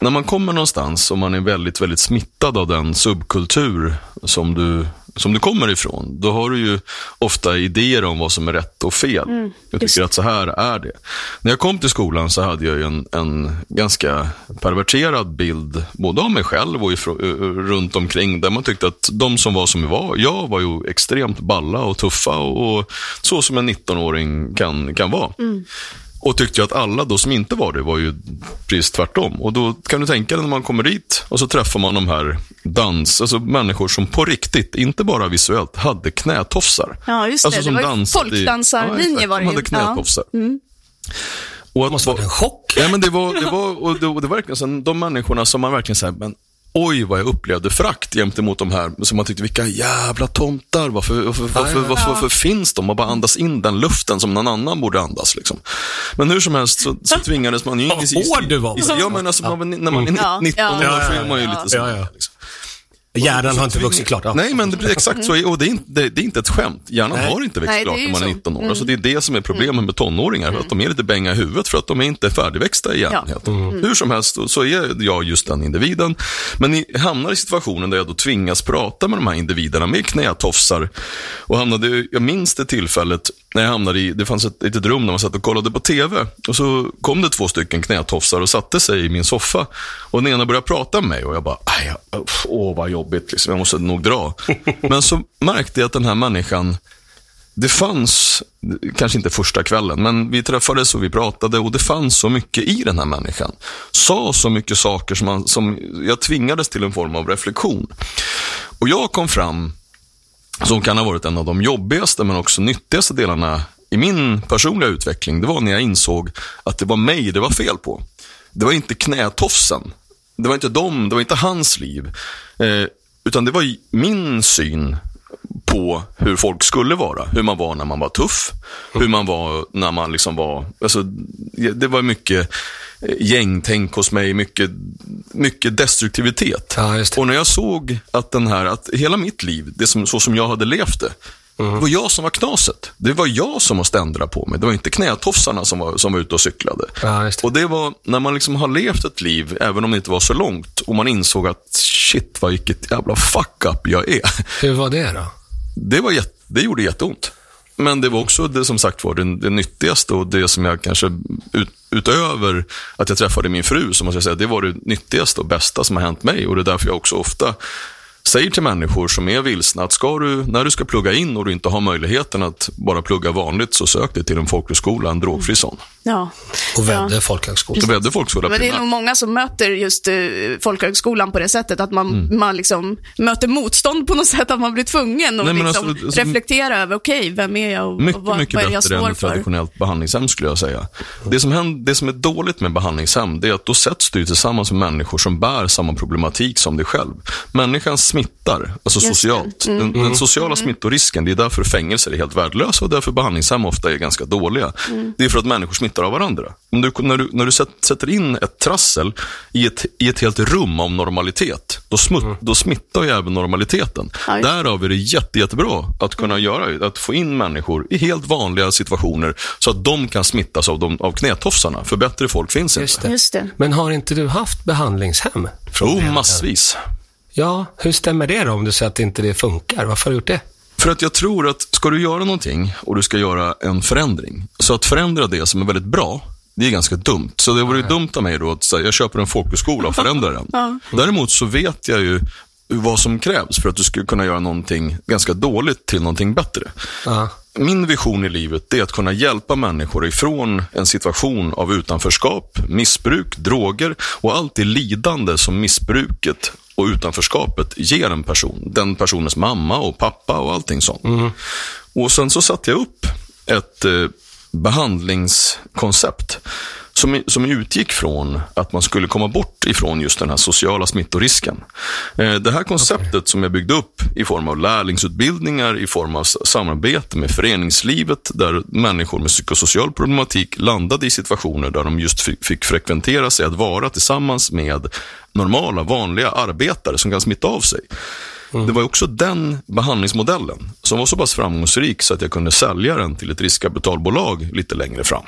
när 0.00 0.10
man 0.10 0.24
kommer 0.24 0.52
någonstans 0.52 1.10
och 1.10 1.18
man 1.18 1.34
är 1.34 1.40
väldigt, 1.40 1.80
väldigt 1.80 2.00
smittad 2.00 2.58
av 2.58 2.66
den 2.66 2.94
subkultur 2.94 3.94
som 4.22 4.54
du, 4.54 4.86
som 5.16 5.32
du 5.32 5.38
kommer 5.38 5.70
ifrån, 5.70 6.20
då 6.20 6.32
har 6.32 6.50
du 6.50 6.58
ju 6.58 6.78
ofta 7.18 7.58
idéer 7.58 8.04
om 8.04 8.18
vad 8.18 8.32
som 8.32 8.48
är 8.48 8.52
rätt 8.52 8.84
och 8.84 8.94
fel. 8.94 9.28
jag 9.70 9.80
tycker 9.80 10.02
att 10.02 10.12
så 10.12 10.22
här 10.22 10.46
är 10.46 10.78
det. 10.78 10.92
När 11.40 11.52
jag 11.52 11.58
kom 11.58 11.78
till 11.78 11.88
skolan 11.88 12.30
så 12.30 12.42
hade 12.42 12.66
jag 12.66 12.76
ju 12.76 12.84
en, 12.84 13.06
en 13.12 13.56
ganska 13.68 14.28
perverterad 14.60 15.28
bild, 15.36 15.84
både 15.92 16.22
av 16.22 16.30
mig 16.30 16.44
själv 16.44 16.84
och 16.84 16.92
ifrån, 16.92 17.18
runt 17.68 17.96
omkring, 17.96 18.40
där 18.40 18.50
man 18.50 18.62
tyckte 18.62 18.86
att 18.86 19.08
de 19.12 19.38
som 19.38 19.54
var 19.54 19.66
som 19.66 19.88
var, 19.88 20.16
jag 20.16 20.48
var 20.48 20.60
ju 20.60 20.90
extremt 20.90 21.40
balla 21.40 21.78
och 21.78 21.98
tuffa 21.98 22.38
och, 22.38 22.78
och 22.78 22.92
så 23.22 23.42
som 23.42 23.58
en 23.58 23.70
19-åring 23.70 24.54
kan, 24.54 24.94
kan 24.94 25.10
vara. 25.10 25.32
Och 26.24 26.36
tyckte 26.36 26.64
att 26.64 26.72
alla 26.72 27.04
då 27.04 27.18
som 27.18 27.32
inte 27.32 27.54
var 27.54 27.72
det 27.72 27.82
var 27.82 27.98
ju 27.98 28.14
precis 28.66 28.90
tvärtom. 28.90 29.42
Och 29.42 29.52
då 29.52 29.74
kan 29.74 30.00
du 30.00 30.06
tänka 30.06 30.34
dig 30.36 30.42
när 30.42 30.50
man 30.50 30.62
kommer 30.62 30.82
dit 30.82 31.24
och 31.28 31.38
så 31.38 31.46
träffar 31.46 31.80
man 31.80 31.94
de 31.94 32.08
här 32.08 32.38
dans, 32.64 33.20
alltså 33.20 33.38
människor 33.38 33.88
som 33.88 34.06
på 34.06 34.24
riktigt, 34.24 34.74
inte 34.74 35.04
bara 35.04 35.28
visuellt, 35.28 35.76
hade 35.76 36.10
knätofsar. 36.10 36.96
Ja, 37.06 37.28
just 37.28 37.42
det. 37.44 37.46
Alltså 37.46 37.60
Det 37.60 37.64
som 37.64 37.74
var 37.74 37.96
ju 37.96 38.06
folkdansarlinje 38.06 39.12
exakt. 39.12 39.28
var 39.28 39.38
det 39.40 39.44
De 39.44 39.50
ju. 39.50 39.56
hade 39.56 39.62
knätofsar. 39.62 40.24
Och 41.72 41.80
Det 41.80 41.86
att 41.86 41.92
måste 41.92 42.08
varit 42.08 42.20
en 42.22 42.28
chock. 42.28 42.72
Ja, 42.76 42.88
men 42.88 43.00
det 43.00 43.10
var, 43.10 43.34
det 43.34 43.50
var, 43.50 43.82
och 43.82 44.00
det, 44.00 44.06
och 44.06 44.20
det 44.22 44.26
var 44.28 44.36
verkligen 44.36 44.56
så, 44.56 44.66
de 44.66 44.98
människorna 44.98 45.44
som 45.44 45.60
man 45.60 45.72
verkligen 45.72 45.96
säger, 45.96 46.12
men 46.12 46.34
oj 46.74 47.04
vad 47.04 47.18
jag 47.20 47.26
upplevde 47.26 47.70
frakt 47.70 48.14
gentemot 48.14 48.58
de 48.58 48.72
här, 48.72 49.04
som 49.04 49.16
man 49.16 49.26
tyckte, 49.26 49.42
vilka 49.42 49.66
jävla 49.66 50.26
tomtar, 50.26 50.88
varför, 50.88 51.22
varför, 51.22 51.42
varför, 51.42 51.80
varför, 51.80 52.08
varför 52.08 52.28
finns 52.28 52.72
de? 52.74 52.84
Man 52.84 52.96
bara 52.96 53.08
andas 53.08 53.36
in 53.36 53.62
den 53.62 53.80
luften 53.80 54.20
som 54.20 54.34
någon 54.34 54.48
annan 54.48 54.80
borde 54.80 55.00
andas. 55.00 55.36
Liksom. 55.36 55.60
Men 56.16 56.30
hur 56.30 56.40
som 56.40 56.54
helst 56.54 56.80
så, 56.80 56.96
så 57.04 57.18
tvingades 57.18 57.64
man 57.64 57.78
ju 57.78 57.84
in 57.84 57.92
Vad 57.96 58.12
i... 58.12 58.28
hård 58.28 58.48
du 58.48 58.58
var. 58.58 58.78
Ja, 58.98 59.08
men 59.08 59.26
alltså, 59.26 59.56
man, 59.56 59.70
när 59.70 59.90
man 59.90 60.08
är 60.08 60.22
Ja, 60.22 60.40
19 60.40 60.64
år 60.64 60.82
ja. 60.82 61.00
så 61.06 61.12
är 61.12 61.28
man 61.28 61.40
ju 61.40 61.46
lite 61.46 61.68
så. 61.68 62.06
Liksom. 62.12 62.34
Hjärnan 63.14 63.58
har 63.58 63.64
inte 63.64 63.78
vuxit 63.78 64.06
klart. 64.06 64.24
Ja. 64.24 64.34
Nej, 64.34 64.54
men 64.54 64.70
det 64.70 64.76
blir 64.76 64.90
exakt 64.90 65.24
så. 65.24 65.48
Och 65.48 65.58
det 65.58 65.64
är 65.64 65.68
inte, 65.68 65.84
det, 65.86 66.08
det 66.08 66.20
är 66.20 66.24
inte 66.24 66.40
ett 66.40 66.48
skämt. 66.48 66.82
Hjärnan 66.86 67.18
Nej. 67.18 67.32
har 67.32 67.44
inte 67.44 67.60
växt 67.60 67.70
Nej, 67.70 67.82
klart 67.84 67.96
när 67.98 68.12
man 68.12 68.22
är 68.22 68.26
så. 68.26 68.34
19 68.34 68.56
år. 68.56 68.68
Alltså, 68.68 68.84
det 68.84 68.92
är 68.92 68.96
det 68.96 69.20
som 69.20 69.36
är 69.36 69.40
problemet 69.40 69.84
med 69.84 69.96
tonåringar. 69.96 70.52
Att 70.60 70.68
de 70.68 70.80
är 70.80 70.88
lite 70.88 71.02
bänga 71.02 71.32
i 71.32 71.34
huvudet 71.34 71.68
för 71.68 71.78
att 71.78 71.86
de 71.86 72.00
är 72.00 72.04
inte 72.04 72.30
färdigväxta 72.30 72.94
i 72.94 73.00
hjärnan. 73.00 73.24
Ja. 73.28 73.34
enkelt. 73.34 73.84
Hur 73.84 73.94
som 73.94 74.10
helst 74.10 74.38
så- 74.46 74.62
är 74.64 75.02
jag 75.02 75.24
just 75.24 75.46
den 75.46 75.62
individen. 75.64 76.14
Men 76.58 76.70
ni 76.70 76.84
hamnar 76.98 77.32
i 77.32 77.36
situationen 77.36 77.90
där 77.90 77.96
jag 77.96 78.06
då 78.06 78.14
tvingas 78.14 78.62
prata 78.62 79.08
med 79.08 79.18
de 79.18 79.26
här 79.26 79.34
individerna 79.34 79.86
med 79.86 80.06
knätofsar. 80.06 80.88
Och 81.40 81.58
hamnade, 81.58 82.06
jag 82.12 82.22
minns 82.22 82.54
det 82.54 82.64
tillfället 82.64 83.30
när 83.54 83.62
jag 83.62 83.70
hamnade 83.70 84.00
i, 84.00 84.12
det 84.12 84.26
fanns 84.26 84.44
ett 84.44 84.62
litet 84.62 84.86
rum 84.86 85.02
där 85.06 85.12
man 85.12 85.18
satt 85.20 85.34
och 85.34 85.42
kollade 85.42 85.70
på 85.70 85.80
TV. 85.80 86.26
Och 86.48 86.56
så 86.56 86.90
kom 87.00 87.22
det 87.22 87.28
två 87.28 87.48
stycken 87.48 87.82
knätofsar 87.82 88.40
och 88.40 88.48
satte 88.48 88.80
sig 88.80 89.04
i 89.04 89.08
min 89.08 89.24
soffa. 89.24 89.66
Och 90.10 90.22
den 90.22 90.32
ena 90.32 90.46
började 90.46 90.66
prata 90.66 91.00
med 91.00 91.08
mig 91.08 91.24
och 91.24 91.34
jag 91.34 91.42
bara, 91.42 91.56
"Aj, 91.64 91.92
uff, 92.22 92.46
åh 92.48 92.76
vad 92.76 92.90
jobbigt, 92.90 93.01
liksom. 93.10 93.50
jag 93.50 93.58
måste 93.58 93.78
nog 93.78 94.02
dra. 94.02 94.34
Men 94.80 95.02
så 95.02 95.22
märkte 95.38 95.80
jag 95.80 95.86
att 95.86 95.92
den 95.92 96.04
här 96.04 96.14
människan, 96.14 96.76
det 97.54 97.68
fanns, 97.68 98.42
kanske 98.96 99.18
inte 99.18 99.30
första 99.30 99.62
kvällen, 99.62 100.02
men 100.02 100.30
vi 100.30 100.42
träffades 100.42 100.94
och 100.94 101.02
vi 101.04 101.10
pratade 101.10 101.58
och 101.58 101.72
det 101.72 101.78
fanns 101.78 102.16
så 102.16 102.28
mycket 102.28 102.64
i 102.64 102.82
den 102.82 102.98
här 102.98 103.06
människan. 103.06 103.52
Sa 103.90 104.32
så 104.32 104.50
mycket 104.50 104.78
saker 104.78 105.14
som, 105.14 105.26
man, 105.26 105.48
som 105.48 105.78
jag 106.06 106.20
tvingades 106.20 106.68
till 106.68 106.84
en 106.84 106.92
form 106.92 107.16
av 107.16 107.28
reflektion. 107.28 107.86
Och 108.78 108.88
jag 108.88 109.12
kom 109.12 109.28
fram, 109.28 109.72
som 110.64 110.80
kan 110.80 110.98
ha 110.98 111.04
varit 111.04 111.24
en 111.24 111.38
av 111.38 111.44
de 111.44 111.62
jobbigaste 111.62 112.24
men 112.24 112.36
också 112.36 112.62
nyttigaste 112.62 113.14
delarna 113.14 113.62
i 113.92 113.96
min 113.96 114.42
personliga 114.42 114.88
utveckling, 114.88 115.40
det 115.40 115.46
var 115.46 115.60
när 115.60 115.72
jag 115.72 115.80
insåg 115.80 116.30
att 116.62 116.78
det 116.78 116.84
var 116.84 116.96
mig 116.96 117.32
det 117.32 117.40
var 117.40 117.50
fel 117.50 117.78
på. 117.78 118.02
Det 118.50 118.64
var 118.64 118.72
inte 118.72 118.94
knätofsen. 118.94 119.92
Det 120.36 120.48
var 120.48 120.54
inte 120.54 120.68
dem, 120.68 121.08
det 121.08 121.14
var 121.14 121.20
inte 121.20 121.34
hans 121.34 121.80
liv. 121.80 122.10
Eh, 122.58 122.86
utan 123.24 123.44
det 123.44 123.50
var 123.50 123.74
min 123.90 124.42
syn 124.42 124.96
på 125.64 126.02
hur 126.16 126.36
folk 126.36 126.62
skulle 126.62 126.94
vara. 126.94 127.24
Hur 127.32 127.42
man 127.42 127.58
var 127.58 127.74
när 127.74 127.84
man 127.84 128.00
var 128.00 128.08
tuff. 128.08 128.50
Hur 128.94 129.08
man 129.08 129.26
var 129.26 129.66
när 129.72 129.92
man 129.92 130.12
liksom 130.12 130.36
var... 130.36 130.66
Alltså, 130.80 131.02
det 131.74 131.88
var 131.88 132.02
mycket 132.02 132.50
eh, 133.02 133.14
gängtänk 133.20 133.92
hos 133.92 134.12
mig, 134.12 134.34
mycket, 134.34 134.70
mycket 135.32 135.76
destruktivitet. 135.76 136.74
Ja. 136.76 137.04
Och 137.16 137.26
när 137.26 137.34
jag 137.34 137.46
såg 137.46 137.98
att 138.10 138.30
den 138.30 138.46
här, 138.46 138.66
att 138.66 138.88
hela 138.92 139.16
mitt 139.16 139.42
liv, 139.42 139.72
det 139.74 139.86
som, 139.86 140.06
så 140.06 140.20
som 140.20 140.36
jag 140.36 140.48
hade 140.48 140.64
levt 140.64 141.00
det, 141.00 141.12
det 141.56 141.80
var 141.80 141.88
jag 141.88 142.10
som 142.10 142.22
var 142.22 142.30
knaset. 142.30 142.90
Det 142.96 143.12
var 143.12 143.26
jag 143.26 143.62
som 143.62 143.76
måste 143.76 143.98
ändra 143.98 144.26
på 144.26 144.46
mig. 144.46 144.60
Det 144.60 144.66
var 144.66 144.72
inte 144.72 144.90
knätofsarna 144.90 145.64
som 145.64 145.78
var, 145.78 145.96
som 145.96 146.12
var 146.12 146.20
ute 146.20 146.34
och 146.34 146.40
cyklade. 146.40 146.84
Ja, 147.02 147.08
det. 147.08 147.42
Och 147.42 147.52
det 147.52 147.66
var 147.66 147.94
när 148.02 148.20
man 148.20 148.34
liksom 148.34 148.56
har 148.56 148.68
levt 148.68 149.04
ett 149.04 149.20
liv, 149.20 149.58
även 149.60 149.84
om 149.84 149.90
det 149.90 149.96
inte 149.96 150.10
var 150.10 150.20
så 150.20 150.34
långt, 150.34 150.80
och 150.80 150.94
man 150.94 151.08
insåg 151.08 151.46
att 151.46 151.66
shit, 151.74 152.38
vad 152.40 152.50
vilket 152.50 152.90
jävla 152.90 153.16
fuck-up 153.16 153.86
jag 153.86 154.08
är. 154.08 154.20
Hur 154.60 154.74
var 154.74 154.90
det 154.90 155.12
då? 155.12 155.26
Det, 155.76 156.00
var 156.00 156.10
jätte, 156.10 156.34
det 156.46 156.60
gjorde 156.60 156.82
jätteont. 156.82 157.32
Men 157.76 158.00
det 158.00 158.08
var 158.08 158.20
också 158.20 158.48
det 158.48 158.64
som 158.64 158.78
sagt 158.78 159.04
var 159.04 159.14
det, 159.14 159.36
det 159.36 159.50
nyttigaste 159.50 160.14
och 160.14 160.26
det 160.26 160.48
som 160.48 160.64
jag 160.64 160.82
kanske 160.82 161.06
ut, 161.52 161.68
utöver 161.90 162.64
att 162.96 163.08
jag 163.08 163.18
träffade 163.18 163.48
min 163.48 163.64
fru, 163.64 163.92
så 163.92 164.04
måste 164.04 164.16
jag 164.16 164.24
säga, 164.24 164.34
det 164.34 164.46
var 164.46 164.62
det 164.62 164.74
nyttigaste 164.82 165.40
och 165.40 165.46
bästa 165.46 165.84
som 165.84 165.96
har 165.96 166.02
hänt 166.02 166.22
mig. 166.22 166.46
Och 166.46 166.56
det 166.56 166.62
är 166.62 166.64
därför 166.64 166.86
jag 166.86 166.96
också 166.96 167.14
ofta 167.14 167.54
säger 168.28 168.50
till 168.50 168.62
människor 168.62 169.08
som 169.08 169.28
är 169.28 169.42
vilsna 169.42 169.82
att 169.82 169.92
ska 169.92 170.18
du, 170.18 170.44
när 170.46 170.64
du 170.64 170.70
ska 170.70 170.84
plugga 170.84 171.12
in 171.12 171.36
och 171.36 171.44
du 171.44 171.52
inte 171.52 171.68
har 171.68 171.80
möjligheten 171.80 172.42
att 172.42 172.70
bara 172.76 173.02
plugga 173.02 173.32
vanligt, 173.32 173.74
så 173.74 173.86
sök 173.86 174.14
dig 174.14 174.24
till 174.24 174.38
en 174.38 174.46
folkhögskola, 174.46 175.10
en 175.10 175.20
drogfri 175.20 175.56
sån. 175.56 175.76
Ja. 176.02 176.30
Och 176.76 176.84
Ja. 176.84 177.02
Väddö 177.02 177.20
folkhögskola. 177.20 177.80
Så 177.80 177.86
Väddö 177.86 178.10
folkhögskola 178.10 178.48
Men 178.48 178.60
det 178.60 178.68
är 178.68 178.78
nog 178.78 178.88
många 178.88 179.14
som 179.14 179.34
möter 179.34 179.70
just 179.70 180.08
eh, 180.08 180.14
folkhögskolan 180.60 181.32
på 181.32 181.38
det 181.38 181.48
sättet, 181.48 181.80
att 181.80 181.90
man, 181.92 182.08
Mm. 182.12 182.38
man 182.38 182.56
liksom 182.56 182.96
möter 183.18 183.48
motstånd 183.48 184.06
på 184.06 184.14
något 184.14 184.26
sätt, 184.26 184.50
att 184.50 184.60
man 184.60 184.74
blir 184.74 184.84
tvungen 184.84 185.40
att 185.40 185.46
liksom 185.46 185.66
alltså, 185.66 185.86
alltså, 186.06 186.20
reflektera 186.20 186.78
över, 186.78 186.96
okej, 186.96 187.30
vem 187.30 187.56
är 187.56 187.72
jag 187.72 187.88
och 187.94 188.02
Mycket, 188.02 188.22
vad, 188.22 188.38
mycket 188.38 188.54
vad 188.54 188.64
är 188.64 188.68
det 188.68 188.72
jag 188.74 188.82
bättre 188.82 188.94
än 188.96 189.00
står 189.00 189.10
ett 189.10 189.18
för? 189.18 189.28
traditionellt 189.28 189.74
behandlingshem 189.78 190.28
skulle 190.28 190.48
jag 190.48 190.58
säga. 190.58 190.86
Det 191.30 191.40
som, 191.40 191.52
händer, 191.52 191.80
det 191.86 191.94
som 191.94 192.08
är 192.08 192.12
dåligt 192.12 192.60
med 192.60 192.72
behandlingshem, 192.72 193.40
det 193.40 193.48
är 193.48 193.52
att 193.52 193.66
då 193.66 193.74
sätts 193.74 194.10
du 194.10 194.26
tillsammans 194.26 194.72
med 194.72 194.80
människor 194.92 195.18
som 195.18 195.40
bär 195.40 195.66
samma 195.66 195.94
problematik 195.94 196.58
som 196.58 196.76
dig 196.76 196.86
själv. 196.86 197.12
Människan 197.52 197.98
smittar, 197.98 198.74
alltså 198.82 199.00
Just 199.00 199.06
socialt. 199.20 199.64
Den, 199.66 199.92
den 199.92 200.16
sociala 200.16 200.56
smittorisken, 200.56 201.24
det 201.24 201.30
är 201.30 201.34
därför 201.34 201.64
fängelser 201.64 202.10
är 202.10 202.16
helt 202.16 202.36
värdelösa 202.36 202.84
och 202.84 202.90
därför 202.90 203.12
behandlingshem 203.12 203.64
ofta 203.66 203.92
är 203.92 203.96
ganska 203.96 204.24
dåliga. 204.24 204.72
Det 205.18 205.24
är 205.24 205.28
för 205.28 205.38
att 205.38 205.46
människor 205.46 205.74
smittar 205.74 205.91
av 205.98 206.12
varandra. 206.12 206.52
Om 206.72 206.82
du, 206.82 206.92
när 206.98 207.16
du, 207.16 207.28
när 207.32 207.44
du 207.46 207.52
sätt- 207.52 207.68
sätter 207.84 208.10
in 208.10 208.36
ett 208.36 208.58
trassel 208.58 209.12
i 209.52 209.66
ett, 209.66 209.84
i 209.98 210.08
ett 210.08 210.20
helt 210.20 210.38
rum 210.38 210.80
av 210.80 210.90
normalitet, 210.90 211.78
då, 211.88 211.96
smut, 211.96 212.24
då 212.40 212.54
smittar 212.54 213.02
ju 213.02 213.10
även 213.10 213.34
normaliteten. 213.34 214.10
Ja. 214.26 214.36
Därav 214.42 214.84
är 214.84 214.88
det 214.88 214.94
jätte, 214.96 215.38
jättebra 215.38 215.84
att 216.00 216.14
kunna 216.14 216.38
göra, 216.38 216.86
att 216.86 216.98
få 216.98 217.14
in 217.14 217.36
människor 217.36 217.86
i 217.90 217.98
helt 217.98 218.26
vanliga 218.26 218.72
situationer 218.72 219.34
så 219.58 219.70
att 219.70 219.84
de 219.84 220.08
kan 220.08 220.24
smittas 220.24 220.68
av, 220.68 220.78
de, 220.78 220.96
av 221.00 221.12
knätofsarna. 221.12 221.84
För 221.84 221.96
bättre 221.96 222.28
folk 222.28 222.52
finns 222.52 222.78
Just 222.78 222.96
inte. 222.98 223.08
det. 223.08 223.12
Just 223.12 223.32
det. 223.32 223.48
Men 223.56 223.72
har 223.72 223.90
inte 223.90 224.14
du 224.14 224.28
haft 224.28 224.64
behandlingshem? 224.64 225.48
från 225.72 225.88
Jo, 225.88 225.94
början? 225.96 226.14
massvis. 226.14 226.76
Ja, 227.34 227.66
hur 227.76 227.92
stämmer 227.92 228.26
det 228.26 228.44
då 228.44 228.52
om 228.52 228.64
du 228.64 228.72
säger 228.72 228.90
att 228.90 228.98
inte 229.00 229.22
det 229.22 229.34
funkar? 229.34 229.84
Varför 229.84 230.04
har 230.04 230.10
du 230.10 230.16
gjort 230.16 230.26
det? 230.26 230.40
För 230.82 230.90
att 230.90 231.02
jag 231.02 231.12
tror 231.12 231.48
att 231.48 231.62
ska 231.62 231.90
du 231.90 232.02
göra 232.02 232.24
någonting 232.24 232.74
och 232.80 232.96
du 232.96 233.02
ska 233.02 233.18
göra 233.18 233.54
en 233.60 233.82
förändring, 233.82 234.48
så 234.58 234.74
att 234.74 234.84
förändra 234.84 235.26
det 235.26 235.46
som 235.46 235.62
är 235.62 235.66
väldigt 235.66 235.84
bra, 235.84 236.20
det 236.54 236.66
är 236.66 236.70
ganska 236.70 236.96
dumt. 236.96 237.32
Så 237.36 237.54
det 237.54 237.62
vore 237.62 237.78
ju 237.78 237.86
dumt 237.86 238.08
av 238.16 238.22
mig 238.22 238.38
då 238.38 238.50
att 238.50 238.64
säga, 238.64 238.84
jag 238.84 238.94
köper 238.94 239.18
en 239.18 239.26
folkhögskola 239.26 239.88
och 239.88 239.94
förändrar 239.94 240.32
den. 240.32 240.80
Däremot 240.92 241.30
så 241.30 241.46
vet 241.46 241.88
jag 241.88 242.00
ju 242.00 242.20
vad 242.68 242.98
som 242.98 243.18
krävs 243.18 243.62
för 243.62 243.68
att 243.68 243.76
du 243.76 243.82
ska 243.82 244.04
kunna 244.04 244.24
göra 244.24 244.40
någonting 244.40 244.96
ganska 245.06 245.32
dåligt 245.32 245.86
till 245.86 246.02
någonting 246.02 246.34
bättre. 246.34 246.72
Ja. 247.06 247.28
Min 247.58 247.86
vision 247.86 248.24
i 248.24 248.28
livet 248.28 248.74
är 248.74 248.82
att 248.82 248.92
kunna 248.92 249.12
hjälpa 249.12 249.56
människor 249.56 250.06
ifrån 250.06 250.62
en 250.72 250.86
situation 250.86 251.54
av 251.54 251.72
utanförskap, 251.72 252.58
missbruk, 252.68 253.36
droger 253.36 253.94
och 254.02 254.36
allt 254.36 254.54
det 254.54 254.64
lidande 254.64 255.38
som 255.38 255.60
missbruket 255.60 256.52
och 256.74 256.84
utanförskapet 256.84 257.74
ger 257.76 258.10
en 258.10 258.22
person. 258.22 258.62
Den 258.66 258.96
personens 258.96 259.36
mamma 259.36 259.78
och 259.78 259.98
pappa 259.98 260.38
och 260.38 260.52
allting 260.52 260.80
sånt. 260.80 261.02
Och 261.94 262.12
sen 262.12 262.30
så 262.30 262.42
satte 262.42 262.70
jag 262.70 262.80
upp 262.80 263.06
ett 263.46 263.84
eh, 263.84 264.06
behandlingskoncept 264.50 266.38
som, 267.02 267.22
som 267.26 267.44
utgick 267.44 267.92
från 267.92 268.40
att 268.54 268.72
man 268.72 268.82
skulle 268.82 269.08
komma 269.08 269.28
bort 269.28 269.66
ifrån 269.66 270.00
just 270.00 270.18
den 270.18 270.30
här 270.30 270.36
sociala 270.36 270.86
smittorisken. 270.86 271.60
Eh, 272.16 272.34
Det 272.34 272.52
här 272.52 272.62
konceptet 272.62 273.28
som 273.28 273.42
jag 273.42 273.52
byggde 273.52 273.74
upp 273.74 274.02
i 274.16 274.24
form 274.24 274.48
av 274.48 274.58
lärlingsutbildningar, 274.58 275.78
i 275.78 275.86
form 275.86 276.16
av 276.16 276.24
samarbete 276.24 277.18
med 277.18 277.30
föreningslivet, 277.30 278.30
där 278.34 278.62
människor 278.66 279.18
med 279.18 279.28
psykosocial 279.28 279.92
problematik 279.92 280.54
landade 280.58 281.06
i 281.06 281.10
situationer 281.10 281.70
där 281.70 281.84
de 281.84 282.00
just 282.00 282.20
fick, 282.20 282.64
frekventera 282.64 283.30
sig 283.30 283.46
att 283.46 283.54
vara 283.54 283.88
tillsammans 283.90 284.52
med 284.52 284.86
normala, 285.32 285.82
vanliga 285.82 286.30
arbetare 286.30 286.98
som 286.98 287.10
kan 287.10 287.20
smitta 287.20 287.48
av 287.48 287.60
sig. 287.60 287.80
Det 288.52 288.72
var 288.72 288.82
också 288.82 289.06
den 289.06 289.58
behandlingsmodellen 289.66 290.70
som 290.82 290.98
var 290.98 291.06
så 291.06 291.16
pass 291.16 291.34
framgångsrik 291.34 292.02
så 292.02 292.14
att 292.14 292.22
jag 292.22 292.30
kunde 292.30 292.50
sälja 292.50 292.96
den 292.96 293.16
till 293.16 293.30
ett 293.30 293.40
riskkapitalbolag 293.40 294.48
lite 294.52 294.74
längre 294.74 295.04
fram. 295.04 295.24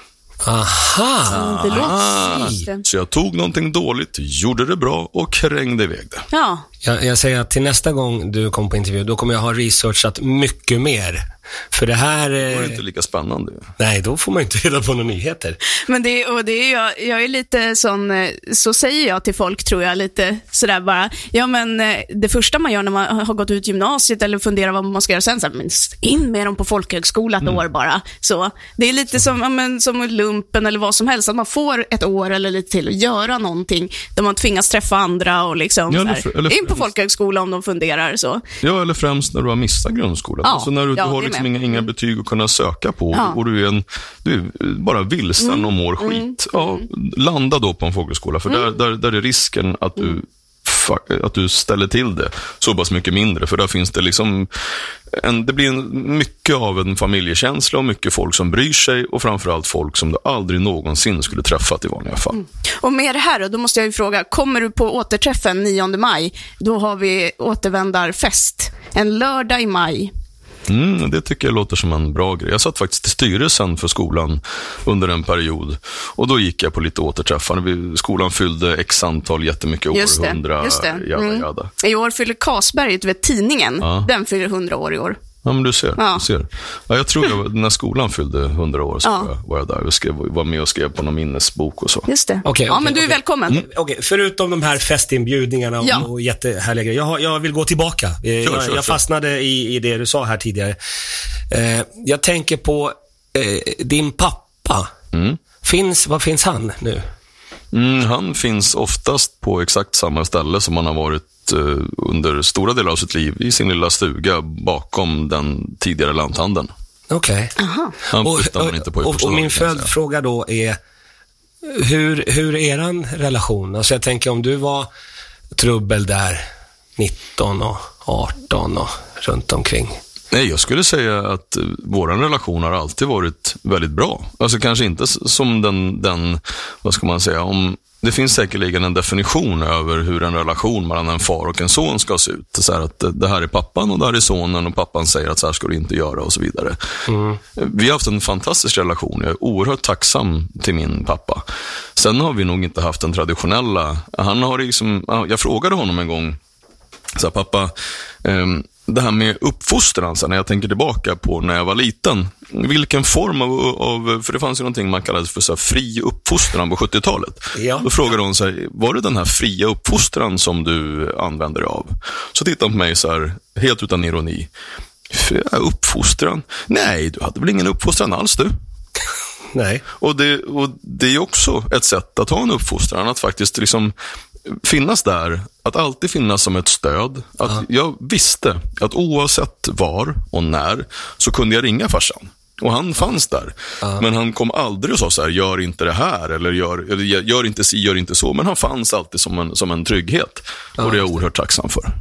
Aha! 0.46 1.60
Ah, 1.82 2.48
det. 2.66 2.86
så 2.86 2.96
jag 2.96 3.10
tog 3.10 3.34
någonting 3.34 3.72
dåligt, 3.72 4.16
gjorde 4.18 4.66
det 4.66 4.76
bra 4.76 5.10
och 5.12 5.32
krängde 5.32 5.84
iväg 5.84 6.08
det. 6.10 6.20
Ja, 6.30 6.58
Jag, 6.86 7.04
jag 7.04 7.18
säger 7.18 7.40
att 7.40 7.50
till 7.50 7.62
nästa 7.62 7.92
gång 7.92 8.32
du 8.32 8.50
kommer 8.50 8.68
på 8.68 8.76
intervju, 8.76 9.04
då 9.04 9.16
kommer 9.16 9.34
jag 9.34 9.40
ha 9.40 9.52
researchat 9.52 10.20
mycket 10.20 10.80
mer. 10.80 11.18
För 11.72 11.86
det 11.86 11.94
här... 11.94 12.30
Det 12.30 12.54
var 12.54 12.62
Eh, 12.62 12.70
inte 12.70 12.82
lika 12.82 13.02
spännande. 13.02 13.52
nej, 13.78 14.02
då 14.02 14.16
får 14.16 14.32
man 14.32 14.42
inte 14.42 14.58
reda 14.58 14.80
på 14.82 14.92
några 14.92 15.04
nyheter. 15.06 15.56
men 15.86 16.02
det, 16.02 16.26
och 16.26 16.44
det 16.44 16.52
är 16.52 16.72
jag, 16.72 17.02
jag 17.02 17.24
är 17.24 17.28
lite 17.28 17.76
sån, 17.76 18.10
eh, 18.10 18.28
så 18.52 18.74
säger 18.74 19.08
jag 19.08 19.24
till 19.24 19.34
folk 19.34 19.64
tror 19.64 19.82
jag, 19.82 19.98
lite 19.98 20.38
sådär 20.50 20.80
bara, 20.80 21.10
ja 21.32 21.46
men 21.46 21.80
eh, 21.80 21.96
det 22.14 22.28
första 22.28 22.58
man 22.58 22.72
gör 22.72 22.82
när 22.82 22.90
man 22.90 23.26
har 23.26 23.34
gått 23.34 23.50
ut 23.50 23.66
gymnasiet 23.66 24.22
eller 24.22 24.38
funderar 24.38 24.72
vad 24.72 24.84
man 24.84 25.02
ska 25.02 25.12
göra 25.12 25.20
sen, 25.20 25.40
så 25.40 25.46
här, 25.46 25.54
men 25.54 25.68
in 26.00 26.32
med 26.32 26.46
dem 26.46 26.56
på 26.56 26.64
folkhögskola 26.64 27.38
ett 27.38 27.48
år 27.48 27.68
bara. 27.68 28.00
Så, 28.20 28.50
det 28.76 28.88
är 28.88 28.92
lite 28.92 29.20
som, 29.20 29.40
ja, 29.40 29.48
men, 29.48 29.80
som 29.80 30.02
lumpen 30.02 30.66
eller 30.66 30.78
vad 30.78 30.94
som 30.94 31.08
helst, 31.08 31.28
att 31.28 31.36
man 31.36 31.46
får 31.46 31.84
ett 31.90 32.04
år 32.04 32.30
eller 32.30 32.50
lite 32.50 32.70
till 32.70 32.88
att 32.88 32.94
göra 32.94 33.38
någonting 33.38 33.92
där 34.16 34.22
man 34.22 34.34
tvingas 34.34 34.68
träffa 34.68 34.96
andra 34.96 35.44
och 35.44 35.56
liksom, 35.56 35.94
Ja, 35.94 36.00
eller 36.00 36.14
för- 36.14 36.38
eller 36.38 36.58
in 36.58 36.66
på 36.76 36.84
folkhögskola 36.84 37.42
om 37.42 37.50
de 37.50 37.62
funderar 37.62 38.16
så. 38.16 38.40
Ja, 38.62 38.82
eller 38.82 38.94
främst 38.94 39.34
när 39.34 39.42
du 39.42 39.48
har 39.48 39.56
missat 39.56 39.92
grundskolan. 39.92 40.44
Ja, 40.46 40.52
alltså 40.54 40.70
när 40.70 40.86
du, 40.86 40.94
ja, 40.96 41.04
du 41.04 41.10
har 41.10 41.22
liksom 41.22 41.46
inga, 41.46 41.62
inga 41.62 41.82
betyg 41.82 42.18
att 42.18 42.26
kunna 42.26 42.48
söka 42.48 42.92
på 42.92 43.14
Ja. 43.16 43.32
och 43.36 43.44
du 43.44 43.64
är, 43.64 43.68
en, 43.68 43.84
du 44.22 44.32
är 44.34 44.42
bara 44.78 45.02
vilsen 45.02 45.48
Mm. 45.54 45.64
och 45.64 45.72
mår 45.72 45.96
skit. 45.96 46.46
Ja, 46.52 46.78
landa 47.16 47.58
då 47.58 47.74
på 47.74 47.86
en 47.86 47.92
folkhögskola, 47.92 48.40
för 48.40 48.50
där, 48.50 48.70
där, 48.70 48.90
där 48.90 49.12
är 49.12 49.20
risken 49.22 49.76
att 49.80 49.96
du 49.96 50.02
fa- 50.02 50.22
att 51.22 51.34
du 51.34 51.48
ställer 51.48 51.86
till 51.86 52.14
det 52.14 52.30
så 52.58 52.74
pass 52.74 52.90
mycket 52.90 53.14
mindre. 53.14 53.46
För 53.46 53.56
där 53.56 53.66
finns 53.66 53.90
det 53.90 54.00
liksom, 54.00 54.46
en, 55.22 55.46
det 55.46 55.52
blir 55.52 55.68
en, 55.68 56.16
mycket 56.18 56.54
av 56.54 56.80
en 56.80 56.96
familjekänsla 56.96 57.78
och 57.78 57.84
mycket 57.84 58.12
folk 58.12 58.34
som 58.34 58.50
bryr 58.50 58.72
sig 58.72 59.04
och 59.04 59.22
framförallt 59.22 59.66
folk 59.66 59.96
som 59.96 60.12
du 60.12 60.18
aldrig 60.24 60.60
någonsin 60.60 61.22
skulle 61.22 61.42
träffat 61.42 61.84
i 61.84 61.88
vanliga 61.88 62.16
fall. 62.16 62.34
Mm. 62.34 62.46
Och 62.80 62.92
med 62.92 63.14
det 63.14 63.18
här 63.18 63.40
då, 63.40 63.48
då 63.48 63.58
måste 63.58 63.80
jag 63.80 63.86
ju 63.86 63.92
fråga, 63.92 64.24
kommer 64.24 64.60
du 64.60 64.70
på 64.70 64.96
återträffen 64.96 65.62
9 65.62 65.86
maj? 65.86 66.32
Då 66.60 66.78
har 66.78 66.96
vi 66.96 67.30
återvändarfest. 67.38 68.70
En 68.94 69.18
lördag 69.18 69.62
i 69.62 69.66
maj. 69.66 70.12
Mm, 70.68 71.10
det 71.10 71.20
tycker 71.20 71.48
jag 71.48 71.54
låter 71.54 71.76
som 71.76 71.92
en 71.92 72.12
bra 72.12 72.34
grej. 72.34 72.50
Jag 72.50 72.60
satt 72.60 72.78
faktiskt 72.78 73.06
i 73.06 73.10
styrelsen 73.10 73.76
för 73.76 73.88
skolan 73.88 74.40
under 74.86 75.08
en 75.08 75.22
period. 75.22 75.76
Och 76.14 76.26
då 76.28 76.40
gick 76.40 76.62
jag 76.62 76.74
på 76.74 76.80
lite 76.80 77.00
återträffar. 77.00 77.96
Skolan 77.96 78.30
fyllde 78.30 78.76
x 78.76 79.04
antal 79.04 79.44
jättemycket 79.44 79.86
år, 79.92 79.96
Just 79.98 80.22
det. 80.22 80.28
100, 80.28 80.64
just 80.64 80.82
det. 80.82 81.00
jada, 81.06 81.24
Mm. 81.24 81.40
jada. 81.40 81.70
I 81.84 81.94
år 81.94 82.10
fyller 82.10 82.34
Kasberget, 82.40 83.00
du 83.02 83.08
vet 83.08 83.22
tidningen, 83.22 83.78
Ja. 83.80 84.04
den 84.08 84.26
fyller 84.26 84.46
100 84.46 84.76
år 84.76 84.94
i 84.94 84.98
år. 84.98 85.16
Ja, 85.46 85.52
men 85.52 85.62
du 85.62 85.72
ser. 85.72 85.94
Ja. 85.96 86.14
Du 86.20 86.24
ser. 86.24 86.46
Ja, 86.86 86.96
jag 86.96 87.06
tror 87.06 87.26
jag, 87.26 87.54
när 87.54 87.70
skolan 87.70 88.10
fyllde 88.10 88.44
100 88.44 88.84
år 88.84 88.98
så 88.98 89.08
Ja. 89.08 89.38
var, 89.46 89.58
jag, 89.58 89.68
där 89.68 89.86
och 89.86 89.94
skrev, 89.94 90.14
var 90.14 90.44
med 90.44 90.60
och 90.62 90.68
skrev 90.68 90.88
på 90.88 91.02
någon 91.02 91.14
minnesbok 91.14 91.82
och 91.82 91.90
så. 91.90 92.04
Just 92.08 92.28
det. 92.28 92.40
Okej, 92.44 92.66
ja, 92.66 92.72
okej, 92.72 92.84
men 92.84 92.94
du 92.94 93.00
är 93.00 93.04
okej. 93.04 93.16
välkommen. 93.16 93.52
Mm, 93.52 93.64
Okej, 93.76 93.98
förutom 94.02 94.50
de 94.50 94.62
här 94.62 94.78
festinbjudningarna 94.78 95.80
och, 95.80 95.86
Ja. 95.88 95.98
och 96.00 96.20
jättehärliga 96.20 96.84
grejer. 96.84 96.96
Jag, 96.98 97.04
har- 97.04 97.18
jag 97.18 97.40
vill 97.40 97.52
gå 97.52 97.64
tillbaka. 97.64 98.10
Eh, 98.24 98.32
jag, 98.40 98.64
kör, 98.64 98.74
jag 98.74 98.84
fastnade 98.84 99.40
i, 99.40 99.74
i 99.76 99.78
det 99.78 99.96
du 99.98 100.06
sa 100.06 100.24
här 100.24 100.36
tidigare. 100.36 100.76
Eh, 101.50 101.80
jag 102.06 102.22
tänker 102.22 102.56
på 102.56 102.92
eh, 103.32 103.84
din 103.84 104.12
pappa. 104.12 104.88
Mm. 105.12 105.36
Finns, 105.62 106.06
var 106.06 106.18
finns 106.18 106.44
han 106.44 106.72
nu? 106.78 107.02
Mm, 107.72 108.04
han 108.04 108.34
finns 108.34 108.74
oftast 108.74 109.40
på 109.40 109.60
exakt 109.60 109.94
samma 109.94 110.24
ställe 110.24 110.60
som 110.60 110.76
han 110.76 110.86
har 110.86 110.94
varit 110.94 111.22
under 111.52 112.42
stora 112.42 112.72
delar 112.72 112.92
av 112.92 112.96
sitt 112.96 113.14
liv, 113.14 113.36
i 113.40 113.52
sin 113.52 113.68
lilla 113.68 113.90
stuga 113.90 114.40
bakom 114.42 115.28
den 115.28 115.76
tidigare 115.78 116.12
lanthandeln. 116.12 116.72
Okej. 117.08 117.50
Han 118.00 118.36
flyttar 118.36 118.64
man 118.64 118.74
inte 118.74 118.90
på 118.90 119.00
och, 119.00 119.24
och 119.24 119.32
min 119.32 119.50
följdfråga 119.50 120.20
då 120.20 120.44
är, 120.48 120.76
hur, 121.84 122.24
hur 122.26 122.54
är 122.54 122.58
eran 122.58 123.04
relation? 123.04 123.76
Alltså 123.76 123.94
jag 123.94 124.02
tänker 124.02 124.30
om 124.30 124.42
du 124.42 124.56
var 124.56 124.86
trubbel 125.56 126.06
där 126.06 126.40
19 126.96 127.62
och 127.62 127.76
18 128.04 128.78
och 128.78 128.88
runt 129.14 129.52
omkring. 129.52 129.88
Nej, 130.32 130.48
jag 130.48 130.60
skulle 130.60 130.84
säga 130.84 131.18
att 131.18 131.56
eh, 131.56 131.62
vår 131.78 132.08
relation 132.08 132.62
har 132.62 132.72
alltid 132.72 133.08
varit 133.08 133.56
väldigt 133.62 133.90
bra. 133.90 134.24
Alltså 134.38 134.58
kanske 134.58 134.84
inte 134.84 135.06
som 135.06 135.62
den, 135.62 136.02
den 136.02 136.40
vad 136.82 136.94
ska 136.94 137.06
man 137.06 137.20
säga, 137.20 137.42
om 137.42 137.76
det 138.04 138.12
finns 138.12 138.34
säkerligen 138.34 138.84
en 138.84 138.94
definition 138.94 139.62
över 139.62 139.98
hur 139.98 140.22
en 140.22 140.34
relation 140.34 140.88
mellan 140.88 141.08
en 141.08 141.20
far 141.20 141.46
och 141.46 141.60
en 141.60 141.68
son 141.68 141.98
ska 141.98 142.18
se 142.18 142.30
ut. 142.30 142.48
Så 142.58 142.72
att 142.72 143.04
det- 143.12 143.28
här 143.28 143.42
är 143.42 143.46
pappan 143.46 143.90
och 143.90 143.98
det 143.98 144.06
här 144.06 144.12
är 144.12 144.20
sonen 144.20 144.66
och 144.66 144.74
pappan 144.74 145.06
säger 145.06 145.28
att 145.28 145.38
så 145.38 145.46
här 145.46 145.52
ska 145.52 145.68
du 145.68 145.74
inte 145.76 145.94
göra 145.94 146.20
och 146.20 146.32
så 146.32 146.40
vidare. 146.40 146.76
Vi 147.54 147.84
har 147.86 147.92
haft 147.92 148.06
en 148.06 148.20
fantastisk 148.20 148.78
relation. 148.78 149.20
Jag 149.20 149.30
är 149.30 149.44
oerhört 149.44 149.82
tacksam 149.82 150.48
till 150.62 150.74
min 150.74 151.04
pappa. 151.04 151.42
Sen 151.94 152.20
har 152.20 152.32
vi 152.32 152.44
nog 152.44 152.64
inte 152.64 152.80
haft 152.80 153.00
den 153.00 153.12
traditionella, 153.12 153.96
han 154.18 154.42
har 154.42 154.58
liksom, 154.58 155.04
jag 155.28 155.40
frågade 155.40 155.74
honom 155.74 155.98
en 155.98 156.08
gång, 156.08 156.36
så 157.16 157.26
här, 157.26 157.30
pappa, 157.32 157.70
ehm, 158.24 158.64
det 158.86 159.00
här 159.00 159.10
med 159.10 159.38
uppfostran, 159.40 160.16
när 160.28 160.36
jag 160.36 160.46
tänker 160.46 160.68
tillbaka 160.68 161.16
på 161.16 161.40
när 161.40 161.54
jag 161.54 161.64
var 161.64 161.74
liten. 161.74 162.28
Vilken 162.50 163.04
form 163.04 163.42
av, 163.42 163.52
av 163.82 164.22
för 164.22 164.32
det 164.32 164.38
fanns 164.40 164.60
ju 164.60 164.62
någonting 164.62 164.90
man 164.90 165.02
kallade 165.02 165.26
för 165.26 165.40
så 165.40 165.52
här, 165.52 165.56
fri 165.56 166.00
uppfostran 166.00 166.70
på 166.70 166.76
70-talet. 166.76 167.38
Ja. 167.58 167.80
Då 167.84 167.90
frågade 167.90 168.22
hon 168.22 168.34
här, 168.40 168.68
var 168.70 168.94
det 168.94 169.00
den 169.00 169.16
här 169.16 169.24
fria 169.24 169.66
uppfostran 169.66 170.38
som 170.38 170.64
du 170.64 171.12
använder 171.18 171.60
dig 171.60 171.68
av? 171.68 171.86
Så 172.32 172.44
tittade 172.44 172.64
hon 172.64 172.72
på 172.72 172.78
mig 172.78 172.96
så 172.96 173.12
här, 173.12 173.34
helt 173.56 173.82
utan 173.82 174.04
ironi. 174.04 174.48
"Fria 175.10 175.42
Uppfostran? 175.58 176.42
Nej, 176.66 177.10
du 177.10 177.20
hade 177.22 177.40
väl 177.40 177.48
ingen 177.48 177.66
uppfostran 177.66 178.12
alls 178.12 178.36
du? 178.36 178.50
Nej. 179.52 179.82
Och 179.86 180.16
det, 180.16 180.38
och 180.38 180.68
det 180.82 181.14
är 181.14 181.18
också 181.18 181.64
ett 181.76 181.84
sätt 181.84 182.18
att 182.18 182.30
ha 182.30 182.42
en 182.42 182.50
uppfostran, 182.50 183.08
att 183.08 183.18
faktiskt 183.18 183.58
liksom 183.58 183.92
finnas 184.62 185.02
där, 185.02 185.40
att 185.62 185.76
alltid 185.76 186.10
finnas 186.10 186.42
som 186.42 186.56
ett 186.56 186.68
stöd. 186.68 187.22
Att 187.38 187.64
Jag 187.68 187.96
visste 188.00 188.60
att 188.80 188.94
oavsett 188.94 189.68
var 189.72 190.14
och 190.30 190.44
när 190.44 190.86
så 191.18 191.30
kunde 191.30 191.54
jag 191.54 191.64
ringa 191.64 191.88
farsan. 191.88 192.28
Och 192.62 192.72
han 192.72 192.94
fanns 192.94 193.26
där. 193.26 193.54
Men 194.00 194.14
han 194.14 194.32
kom 194.32 194.50
aldrig 194.50 194.92
och 194.92 194.98
sa 194.98 195.10
så 195.10 195.22
här, 195.22 195.28
gör 195.28 195.60
inte 195.60 195.84
det 195.84 195.92
här 195.92 196.28
eller 196.28 196.52
gör, 196.52 196.92
eller 196.92 197.04
gör 197.04 197.46
inte 197.46 197.64
si, 197.64 197.78
gör 197.78 197.96
inte 197.96 198.14
så. 198.14 198.32
Men 198.32 198.46
han 198.46 198.56
fanns 198.56 198.94
alltid 198.94 199.20
som 199.20 199.38
en, 199.38 199.56
som 199.56 199.70
en 199.70 199.84
trygghet. 199.84 200.42
Och 200.76 200.90
det 200.90 200.96
är 200.96 200.98
jag 200.98 201.10
oerhört 201.10 201.36
tacksam 201.36 201.68
för. 201.68 201.92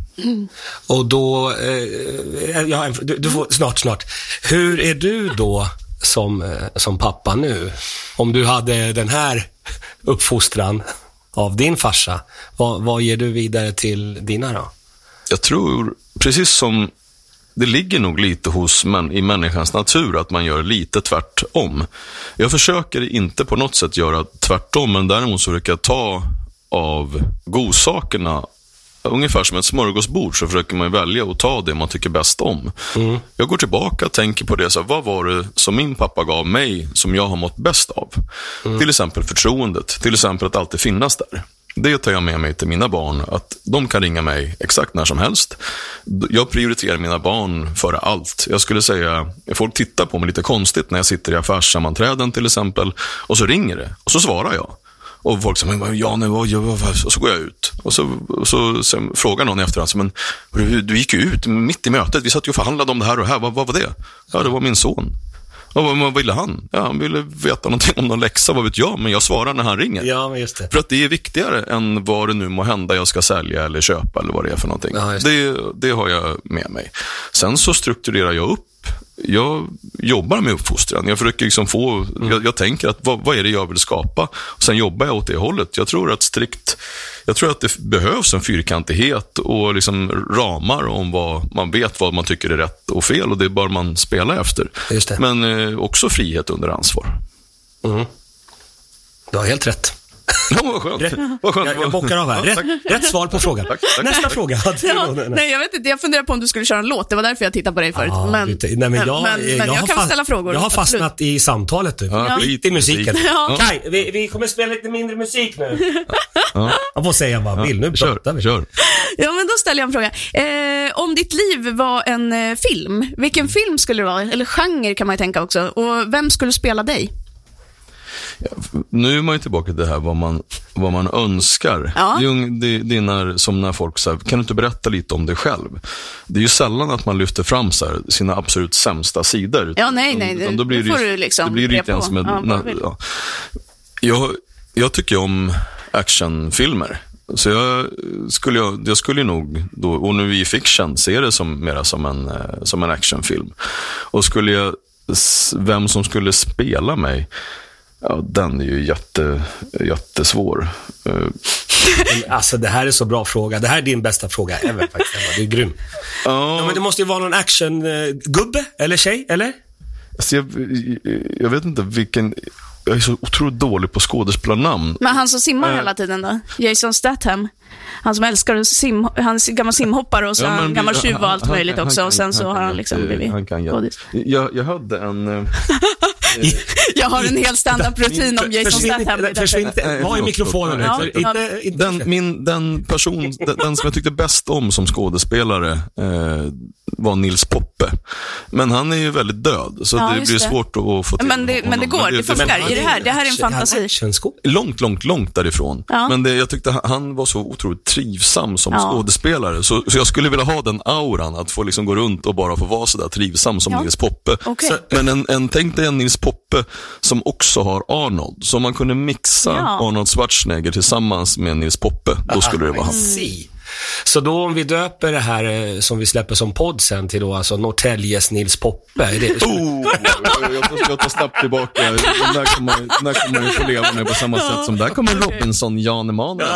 Och 0.88 1.06
då, 1.06 1.52
eh, 1.52 2.62
ja, 2.62 2.90
du, 3.02 3.18
du 3.18 3.30
får, 3.32 3.48
snart, 3.50 3.80
snart. 3.80 4.04
Hur 4.44 4.80
är 4.80 4.96
du 4.96 5.30
då 5.30 5.68
som, 6.02 6.42
eh, 6.42 6.68
som 6.76 6.98
pappa 6.98 7.36
nu? 7.36 7.72
Om 8.16 8.34
du 8.34 8.46
hade 8.46 8.94
den 8.94 9.10
här 9.10 9.48
uppfostran 10.02 10.84
av 11.34 11.56
din 11.56 11.78
farsa, 11.78 12.22
vad, 12.58 12.82
vad 12.82 13.02
ger 13.02 13.17
du 13.17 13.32
vidare 13.32 13.72
till 13.72 14.26
dina 14.26 14.54
då? 14.54 14.72
Jag 15.30 15.41
tror, 15.41 15.93
precis 16.19 16.50
som 16.50 16.89
det 17.54 17.65
ligger 17.65 18.00
nog 18.00 18.19
lite 18.19 18.50
hos 18.50 18.86
män, 18.86 19.12
i 19.12 19.22
människans 19.22 19.74
natur 19.74 20.19
att 20.19 20.32
man 20.32 20.46
gör 20.46 20.63
lite 20.63 21.02
tvärtom. 21.02 21.86
Jag 22.36 22.52
försöker 22.52 23.10
inte 23.10 23.46
på 23.46 23.56
något 23.56 23.76
sätt 23.76 23.98
göra 23.98 24.26
tvärtom, 24.39 24.91
men 24.91 25.08
däremot 25.08 25.41
så 25.41 25.52
försöker 25.52 25.72
jag 25.72 25.82
ta 25.82 26.24
av 26.69 27.22
godsakerna 27.46 28.46
Ungefär 29.04 29.44
som 29.44 29.58
ett 29.58 29.66
smörgåsbord 29.66 30.39
så 30.39 30.48
försöker 30.48 30.76
man 30.76 30.92
välja 30.92 31.24
och 31.24 31.39
ta 31.39 31.62
det 31.62 31.74
man 31.74 31.88
tycker 31.88 32.10
bäst 32.10 32.42
om. 32.42 32.72
Jag 33.36 33.48
går 33.48 33.58
tillbaka 33.58 34.06
och 34.06 34.12
tänker 34.12 34.46
på 34.46 34.56
det, 34.56 34.70
så 34.70 34.80
här, 34.80 34.88
vad 34.88 35.04
var 35.04 35.26
det 35.26 35.48
som 35.56 35.76
min 35.76 35.96
pappa 35.96 36.24
gav 36.24 36.48
mig 36.48 36.88
som 36.94 37.16
jag 37.16 37.28
har 37.28 37.36
mått 37.36 37.56
bäst 37.58 37.92
av? 37.92 38.13
Till 38.80 38.89
exempel 38.89 39.24
förtroendet, 39.24 39.88
till 39.88 40.13
exempel 40.13 40.48
att 40.48 40.56
alltid 40.56 40.80
finnas 40.80 41.18
där. 41.18 41.44
Det 41.76 41.98
tar 41.98 42.12
jag 42.12 42.24
med 42.24 42.39
mig 42.39 42.54
till 42.54 42.68
mina 42.68 42.88
barn, 42.88 43.22
att 43.28 43.58
de 43.63 43.88
kan 43.88 44.02
ringa 44.02 44.22
mig 44.22 44.56
exakt 44.60 44.94
när 44.94 45.06
som 45.06 45.18
helst. 45.18 45.58
Jag 46.30 46.50
prioriterar 46.50 46.98
mina 46.98 47.20
barn 47.20 47.76
före 47.76 47.98
allt. 47.98 48.48
Jag 48.50 48.62
skulle 48.62 48.82
säga, 48.82 49.32
folk 49.54 49.74
tittar 49.74 50.06
på 50.06 50.20
mig 50.20 50.28
lite 50.28 50.42
konstigt 50.42 50.92
när 50.92 51.00
jag 51.00 51.06
sitter 51.06 51.32
i 51.32 51.36
affärssammanträden 51.36 52.32
till 52.32 52.46
exempel, 52.46 52.94
och 53.00 53.38
så 53.38 53.46
ringer 53.46 53.76
det, 53.76 53.96
och 54.04 54.12
så 54.12 54.20
svarar 54.20 54.54
jag. 54.54 54.76
Och 55.24 55.42
folk 55.42 55.58
säger, 55.58 55.74
men 55.74 55.98
ja, 55.98 56.16
nej, 56.16 56.30
vad, 56.30 56.50
vad, 56.50 56.80
vad, 56.80 57.06
och 57.06 57.14
så 57.14 57.20
går 57.20 57.30
jag 57.30 57.40
ut. 57.40 57.72
Och 57.84 57.94
så, 57.94 58.10
och 58.30 58.48
så 58.48 58.84
sen 58.84 59.12
frågar 59.16 59.46
någon 59.46 59.60
i 59.60 59.64
efterhand, 59.64 59.90
så, 59.90 59.98
men 59.98 60.12
du, 60.54 60.82
du 60.82 60.98
gick 60.98 61.14
ju 61.14 61.20
ut 61.20 61.48
mitt 61.48 61.88
i 61.88 61.90
mötet, 61.90 62.24
vi 62.24 62.30
satt 62.30 62.48
ju 62.48 62.50
och 62.50 62.56
förhandlade 62.56 62.92
om 62.92 63.00
det 63.00 63.06
här 63.06 63.20
och 63.20 63.26
det 63.26 63.32
här, 63.32 63.40
vad, 63.40 63.54
vad 63.54 63.68
var 63.68 63.74
det? 63.74 63.94
Ja, 64.32 64.44
det 64.44 64.50
var 64.50 64.62
min 64.62 64.76
son. 64.76 65.12
Och 65.74 65.84
vad, 65.84 65.98
vad 65.98 66.16
ville 66.16 66.34
han? 66.34 66.70
Ja, 66.72 66.82
han 66.82 67.00
ville 67.00 67.22
veta 67.22 67.70
någonting 67.70 67.94
om 67.96 68.08
någon 68.08 68.20
läxa, 68.20 68.54
vad 68.54 68.64
vet 68.64 68.78
jag, 68.78 69.00
men 69.00 69.12
jag 69.12 69.22
svarar 69.22 69.54
när 69.54 69.64
han 69.64 69.78
ringer. 69.78 70.04
Ja, 70.04 70.30
men 70.30 70.40
just 70.40 70.58
det. 70.58 70.70
För 70.72 70.80
att 70.80 70.90
det 70.90 71.04
är 71.04 71.08
viktigare 71.08 71.64
än 71.64 72.04
vad 72.04 72.28
det 72.30 72.34
nu 72.34 72.50
må 72.50 72.64
hända 72.64 72.96
jag 72.96 73.08
ska 73.08 73.22
sälja 73.22 73.66
eller 73.66 73.82
köpa 73.82 74.20
eller 74.20 74.34
vad 74.34 74.46
det 74.46 74.52
är 74.52 74.58
för 74.58 74.68
någonting. 74.68 74.92
Ja, 74.96 75.14
just 75.14 75.26
det, 75.26 75.56
det 75.76 75.90
har 75.90 76.10
jag 76.10 76.40
med 76.44 76.70
mig. 76.70 76.92
Sen 77.34 77.58
så 77.58 77.74
strukturerar 77.74 78.32
jag 78.32 78.50
upp. 78.50 78.66
Jag 79.15 79.67
jobbar 79.99 80.41
med 80.41 80.54
uppfostran. 80.54 81.08
Jag 81.08 81.19
försöker 81.19 81.45
liksom 81.45 81.67
få, 81.67 82.08
jag, 82.30 82.45
jag 82.45 82.56
tänker 82.56 82.88
att 82.88 82.97
vad, 83.02 83.19
vad 83.26 83.38
är 83.38 83.43
det 83.43 83.49
jag 83.49 83.69
vill 83.69 83.78
skapa? 83.78 84.28
Och 84.34 84.63
sen 84.63 84.78
jobbar 84.78 85.06
jag 85.06 85.15
åt 85.15 85.28
det 85.28 85.36
hållet. 85.38 85.78
Jag 85.78 85.88
tror 85.88 86.12
att 86.12 86.23
strikt, 86.23 86.78
jag 87.26 87.36
tror 87.36 87.52
att 87.52 87.60
det 87.60 87.78
behövs 87.78 88.34
en 88.34 88.41
fyrkantighet 88.41 89.39
och 89.39 89.76
liksom 89.76 90.12
ramar 90.36 90.88
om 90.88 91.12
vad 91.12 91.56
man 91.56 91.71
vet 91.71 91.99
vad 91.99 92.13
man 92.13 92.23
tycker 92.26 92.49
är 92.49 92.58
rätt 92.58 92.89
och 92.89 93.04
fel 93.04 93.32
och 93.32 93.38
det 93.38 93.49
bör 93.49 93.67
man 93.67 93.97
spela 93.97 94.39
efter. 94.41 94.71
Men 95.19 95.43
eh, 95.43 95.80
också 95.80 96.10
frihet 96.10 96.49
under 96.49 96.67
ansvar. 96.69 97.06
Du 99.32 99.38
har 99.38 99.45
helt 99.45 99.67
rätt. 99.67 99.93
Ja, 100.50 100.58
vad 100.64 100.82
skönt. 100.82 101.14
Vad 101.42 101.54
skönt. 101.54 101.68
Jag, 101.68 101.82
jag 101.82 101.92
bockar 101.92 102.18
av 102.18 102.32
här. 102.32 102.38
Ja, 102.40 102.46
Rätt, 102.52 102.56
tack. 102.56 102.66
rätt 102.92 103.06
svar 103.06 103.28
på 103.28 103.40
frågan. 103.40 103.66
Tack, 103.66 103.80
tack. 103.96 104.06
Nästa 104.06 104.30
fråga. 104.30 104.56
Hade 104.56 104.78
du 104.82 104.88
Ja, 104.88 105.16
nej, 105.30 105.52
jag 105.52 105.60
vet 105.60 105.74
inte. 105.74 105.90
Jag 105.90 106.02
funderar 106.02 106.24
på 106.24 106.34
om 106.34 106.40
du 106.40 106.48
skulle 106.48 106.66
köra 106.66 106.80
en 106.80 106.86
låt. 106.88 107.10
Det 107.10 107.16
var 107.16 107.24
därför 107.24 107.46
jag 107.46 107.54
tittade 107.54 107.74
på 107.76 107.82
dig 107.82 107.94
förut. 107.94 108.10
Ja, 108.12 108.30
men, 108.32 108.58
nej, 108.62 108.90
men 108.90 108.94
jag, 109.08 109.24
men, 109.24 109.40
men 109.58 109.58
jag, 109.58 109.66
har 109.74 109.88
kan 109.88 109.96
fast- 109.96 110.08
ställa 110.08 110.26
frågor. 110.26 110.54
Jag 110.54 110.60
har 110.60 110.66
absolut. 110.68 111.02
fastnat 111.02 111.22
i 111.22 111.40
samtalet 111.40 112.02
nu. 112.02 112.08
Ja, 112.08 112.40
i 112.64 112.72
musiken. 112.72 113.16
Ja. 113.26 113.58
Kaj, 113.60 113.82
vi, 113.90 114.12
vi 114.12 114.28
kommer 114.28 114.48
spela 114.48 114.74
lite 114.74 114.90
mindre 114.90 115.16
musik 115.16 115.58
nu. 115.58 115.94
Jag 116.96 117.04
får 117.04 117.12
säga 117.12 117.40
vad 117.40 117.58
man 117.58 117.68
vill. 117.68 117.80
Nu 117.80 117.92
Kör, 117.96 118.08
pratar 118.14 118.34
vi. 118.34 118.42
kör. 118.42 118.66
Ja, 119.18 119.32
men 119.32 119.48
då 119.48 119.54
ställer 119.60 119.82
jag 119.82 119.88
en 119.88 119.94
fråga. 119.94 120.12
Eh, 120.34 120.92
om 121.00 121.16
ditt 121.16 121.34
liv 121.34 121.74
var 121.74 122.04
en 122.06 122.34
eh, 122.34 122.56
film, 122.72 123.06
vilken 123.18 123.48
film 123.48 123.78
skulle 123.78 124.02
det 124.02 124.06
vara? 124.06 124.22
Eller 124.22 124.46
genre 124.46 124.96
kan 124.96 125.08
man 125.08 125.14
ju 125.14 125.18
tänka 125.18 125.42
också. 125.42 125.62
Och 125.68 126.14
vem 126.14 126.30
skulle 126.30 126.52
spela 126.54 126.84
dig? 126.84 127.10
Nu 128.89 129.17
är 129.17 129.22
man 129.22 129.36
ju 129.36 129.39
tillbaka 129.39 129.65
till 129.65 129.76
det 129.76 129.86
här 129.88 130.00
vad 130.00 130.15
man, 130.15 130.43
vad 130.74 130.91
man 130.93 131.08
önskar. 131.13 131.93
Ja. 131.96 132.17
Det 132.19 132.26
är, 132.26 132.30
ung- 132.30 132.60
det, 132.60 132.78
det 132.78 132.98
är 132.98 133.02
när, 133.02 133.38
som 133.38 133.62
när 133.62 133.74
folk 133.74 134.00
säger, 134.00 134.17
kan 134.17 134.39
du 134.39 134.43
inte 134.43 134.54
berätta 134.54 134.89
lite 134.89 135.13
om 135.13 135.26
dig 135.26 135.36
själv? 135.36 135.80
Det 136.28 136.39
är 136.39 136.41
ju 136.41 136.48
sällan 136.48 136.91
att 136.91 137.06
man 137.06 137.17
lyfter 137.17 137.43
fram 137.43 137.65
här, 137.82 138.12
sina 138.12 138.36
absolut 138.36 138.74
sämsta 138.74 139.24
sidor. 139.24 139.74
Ja, 139.78 139.91
nej, 139.91 140.15
nej, 140.15 140.36
det- 140.58 140.65
blir 140.65 140.84
det 140.84 140.91
får 140.91 140.98
du 140.98 141.17
liksom 141.17 141.46
Det 141.46 141.52
blir 141.52 141.67
lite 141.67 141.91
grann 141.91 142.02
som 142.02 142.17
en... 142.17 142.26
Ja, 142.50 142.62
ja. 142.82 142.98
jag, 144.02 144.30
jag 144.74 144.91
tycker 144.91 145.17
om 145.17 145.54
actionfilmer. 145.91 147.02
Så 147.36 147.50
jag 147.50 147.88
skulle, 148.30 148.60
jag, 148.60 148.84
jag 148.88 148.98
skulle 148.98 149.24
nog, 149.24 149.63
då, 149.72 149.93
och 149.93 150.15
nu 150.15 150.36
i 150.36 150.46
fiction, 150.46 150.98
se 150.98 151.19
det 151.19 151.32
som, 151.32 151.60
mera 151.60 151.84
som 151.84 152.06
en, 152.06 152.28
eh, 152.28 152.63
som 152.63 152.84
en 152.84 152.91
actionfilm. 152.91 153.54
Och 154.12 154.26
skulle 154.26 154.52
jag, 154.52 154.76
vem 155.56 155.88
som 155.88 156.04
skulle 156.04 156.34
spela 156.34 156.96
mig, 156.96 157.28
ja, 158.04 158.26
den 158.30 158.62
är 158.62 158.66
ju 158.66 158.86
jätte, 158.86 159.42
jättesvår. 159.80 160.68
Eh, 161.06 161.14
Alltså 162.30 162.58
det 162.58 162.68
här 162.68 162.88
är 162.88 162.91
så 162.91 163.06
bra 163.06 163.26
fråga. 163.26 163.60
Det 163.60 163.68
här 163.68 163.78
är 163.78 163.82
din 163.82 164.01
bästa 164.01 164.30
fråga 164.30 164.58
ever 164.58 164.82
faktiskt. 164.82 165.16
Emma. 165.16 165.36
Du 165.38 165.41
är 165.43 165.47
grym. 165.47 165.74
Ja, 166.26 166.58
Ja, 166.60 166.66
men 166.66 166.76
det 166.76 166.82
måste 166.82 167.01
ju 167.01 167.08
vara 167.08 167.20
någon 167.20 167.34
actiongubbe 167.34 168.66
eller 168.80 168.97
tjej, 168.97 169.26
eller? 169.30 169.54
alltså 170.18 170.36
jag, 170.36 170.45
jag 171.39 171.49
vet 171.49 171.66
inte 171.66 171.82
vilken, 171.82 172.34
jag 172.86 172.95
är 172.95 172.99
så 172.99 173.18
otroligt 173.22 173.60
dålig 173.60 173.91
på 173.91 173.99
skådespelarnamn. 173.99 174.97
Men 174.99 175.16
han 175.16 175.28
som 175.28 175.39
simmar 175.39 175.70
Eh. 175.72 175.76
hela 175.76 175.93
tiden 175.93 176.22
då? 176.22 176.39
Jason 176.58 176.93
Statham. 176.93 177.47
Han 178.04 178.16
som 178.16 178.24
älskar 178.24 178.56
att 178.56 178.68
sim, 178.68 179.08
han 179.16 179.36
är 179.36 179.51
gammal 179.51 179.74
simhoppare 179.74 180.30
och 180.30 180.38
så 180.38 180.43
Ja, 180.43 180.49
han 180.49 180.64
men- 180.64 180.74
gammal 180.74 180.95
tjuv 180.95 181.16
och 181.16 181.30
allt 181.30 181.41
han- 181.41 181.49
han- 181.49 181.58
möjligt 181.58 181.78
han 181.78 181.88
också. 181.88 181.95
kan- 182.01 182.08
och 182.08 182.14
sen 182.14 182.34
så 182.34 182.47
har 182.47 182.62
han 182.62 182.76
liksom 182.76 183.01
eh, 183.01 183.08
blivit 183.08 183.32
han 183.32 183.45
skådis. 183.70 183.99
jag, 184.12 184.56
jag 184.56 184.64
hade 184.64 184.99
en... 184.99 185.47
Jag 186.96 187.10
har 187.10 187.24
en 187.24 187.38
hel 187.38 187.58
standup-rutin 187.58 188.40
om 188.46 188.52
Jason 188.52 188.72
Statham. 188.82 189.26
försvinn 189.36 189.68
inte. 189.68 189.82
Är 189.82 190.02
förlåt, 190.02 190.26
mikrofonen 190.26 190.78
nu? 190.78 190.84
Ja, 190.86 191.04
inte, 191.06 191.60
inte, 191.64 191.84
Den, 191.84 192.02
min, 192.06 192.46
den 192.46 192.84
person, 192.84 193.32
den, 193.46 193.58
den 193.58 193.76
som 193.78 193.88
jag 193.88 193.94
tyckte 193.94 194.12
bäst 194.12 194.50
om 194.50 194.72
som 194.72 194.86
skådespelare 194.88 195.72
eh, 195.72 196.52
var 196.98 197.16
Nils 197.16 197.46
Poppe. 197.46 197.90
Men 198.52 198.72
han 198.72 198.92
är 198.94 198.98
ju 198.98 199.12
väldigt 199.12 199.44
död, 199.44 199.80
så 199.84 199.98
Ja, 199.98 200.14
det 200.16 200.22
blir 200.22 200.34
det. 200.34 200.40
svårt 200.40 200.76
att 200.78 201.06
få 201.08 201.18
till 201.18 201.28
Men 201.28 201.46
det- 201.46 201.62
men 201.64 201.80
det 201.80 201.86
honom. 201.86 201.90
går, 201.90 202.12
det 202.18 202.24
funkar. 202.24 202.72
i 202.72 202.76
det 202.76 202.82
här. 202.82 203.00
Det 203.00 203.12
här 203.12 203.26
är 203.26 203.30
en 203.30 203.38
fantasi. 203.38 203.88
Långt, 204.44 204.82
långt, 204.82 205.04
långt 205.04 205.36
därifrån. 205.36 205.84
Ja. 205.88 206.10
Men 206.10 206.24
det, 206.24 206.34
jag 206.36 206.50
tyckte 206.50 206.72
han- 206.84 207.16
var 207.16 207.26
så 207.26 207.40
otroligt 207.40 207.86
trivsam 207.86 208.58
som 208.58 208.74
Ja. 208.74 208.80
skådespelare. 208.92 209.64
Så, 209.64 209.84
så 209.88 209.98
jag 209.98 210.08
skulle 210.08 210.30
vilja 210.30 210.46
ha 210.46 210.62
den 210.62 210.82
auran, 210.86 211.36
att 211.36 211.52
få 211.52 211.64
liksom 211.64 211.86
gå 211.86 211.96
runt 211.96 212.26
och 212.26 212.36
bara 212.36 212.58
få 212.58 212.66
vara 212.66 212.86
så 212.86 212.98
där 212.98 213.08
trivsam 213.10 213.60
som 213.60 213.74
Ja. 213.74 213.82
Nils 213.82 213.96
Poppe. 213.96 214.38
Okej. 214.46 214.70
Så- 214.70 214.96
Men 214.96 215.08
en, 215.08 215.26
en, 215.30 215.50
tänk 215.50 215.76
dig 215.76 215.86
en 215.88 215.98
Nils 215.98 216.18
Poppe 216.24 216.63
som 217.01 217.21
också 217.26 217.61
har 217.61 217.84
Arnold. 217.88 218.43
Så 218.43 218.57
om 218.57 218.63
man 218.63 218.74
kunde 218.74 218.95
mixa 218.95 219.53
Ja. 219.55 219.88
Arnold 219.88 220.07
Schwarzenegger 220.07 220.71
tillsammans 220.71 221.38
med 221.38 221.57
Nils 221.57 221.78
Poppe, 221.78 222.11
då 222.34 222.41
skulle 222.41 222.65
det 222.65 222.71
vara 222.71 222.84
han. 222.84 222.93
Si. 222.93 223.49
Så 224.03 224.19
då 224.19 224.43
om 224.43 224.53
vi 224.53 224.63
döper 224.63 225.11
det 225.11 225.19
här 225.19 225.43
eh, 225.43 225.80
som 225.80 225.97
vi 225.97 226.05
släpper 226.05 226.36
som 226.36 226.53
podd 226.53 226.82
sen 226.82 227.07
till 227.07 227.19
då 227.21 227.34
alltså 227.34 227.57
Norrtäljes 227.57 228.32
Nils 228.32 228.55
Poppe. 228.55 229.03
Är 229.03 229.19
det, 229.19 229.45
Oh, 229.45 229.82
jag, 230.53 230.63
tar, 230.63 230.78
jag 230.89 230.99
tar 230.99 231.09
snabbt 231.09 231.39
tillbaka. 231.39 231.82
Den 231.84 231.93
där 232.34 232.55
kommer 232.55 232.74
där 233.03 233.13
kommer 233.28 233.39
man 233.39 233.43
ju 233.49 233.49
få 233.55 233.67
leva 233.67 233.91
med 233.93 234.07
på 234.07 234.13
samma 234.13 234.39
sätt 234.39 234.65
som 234.65 234.78
där 234.78 234.89
kommer 234.89 235.11
Robinson, 235.15 235.80
Jan 235.80 236.09
Emanuel. 236.09 236.49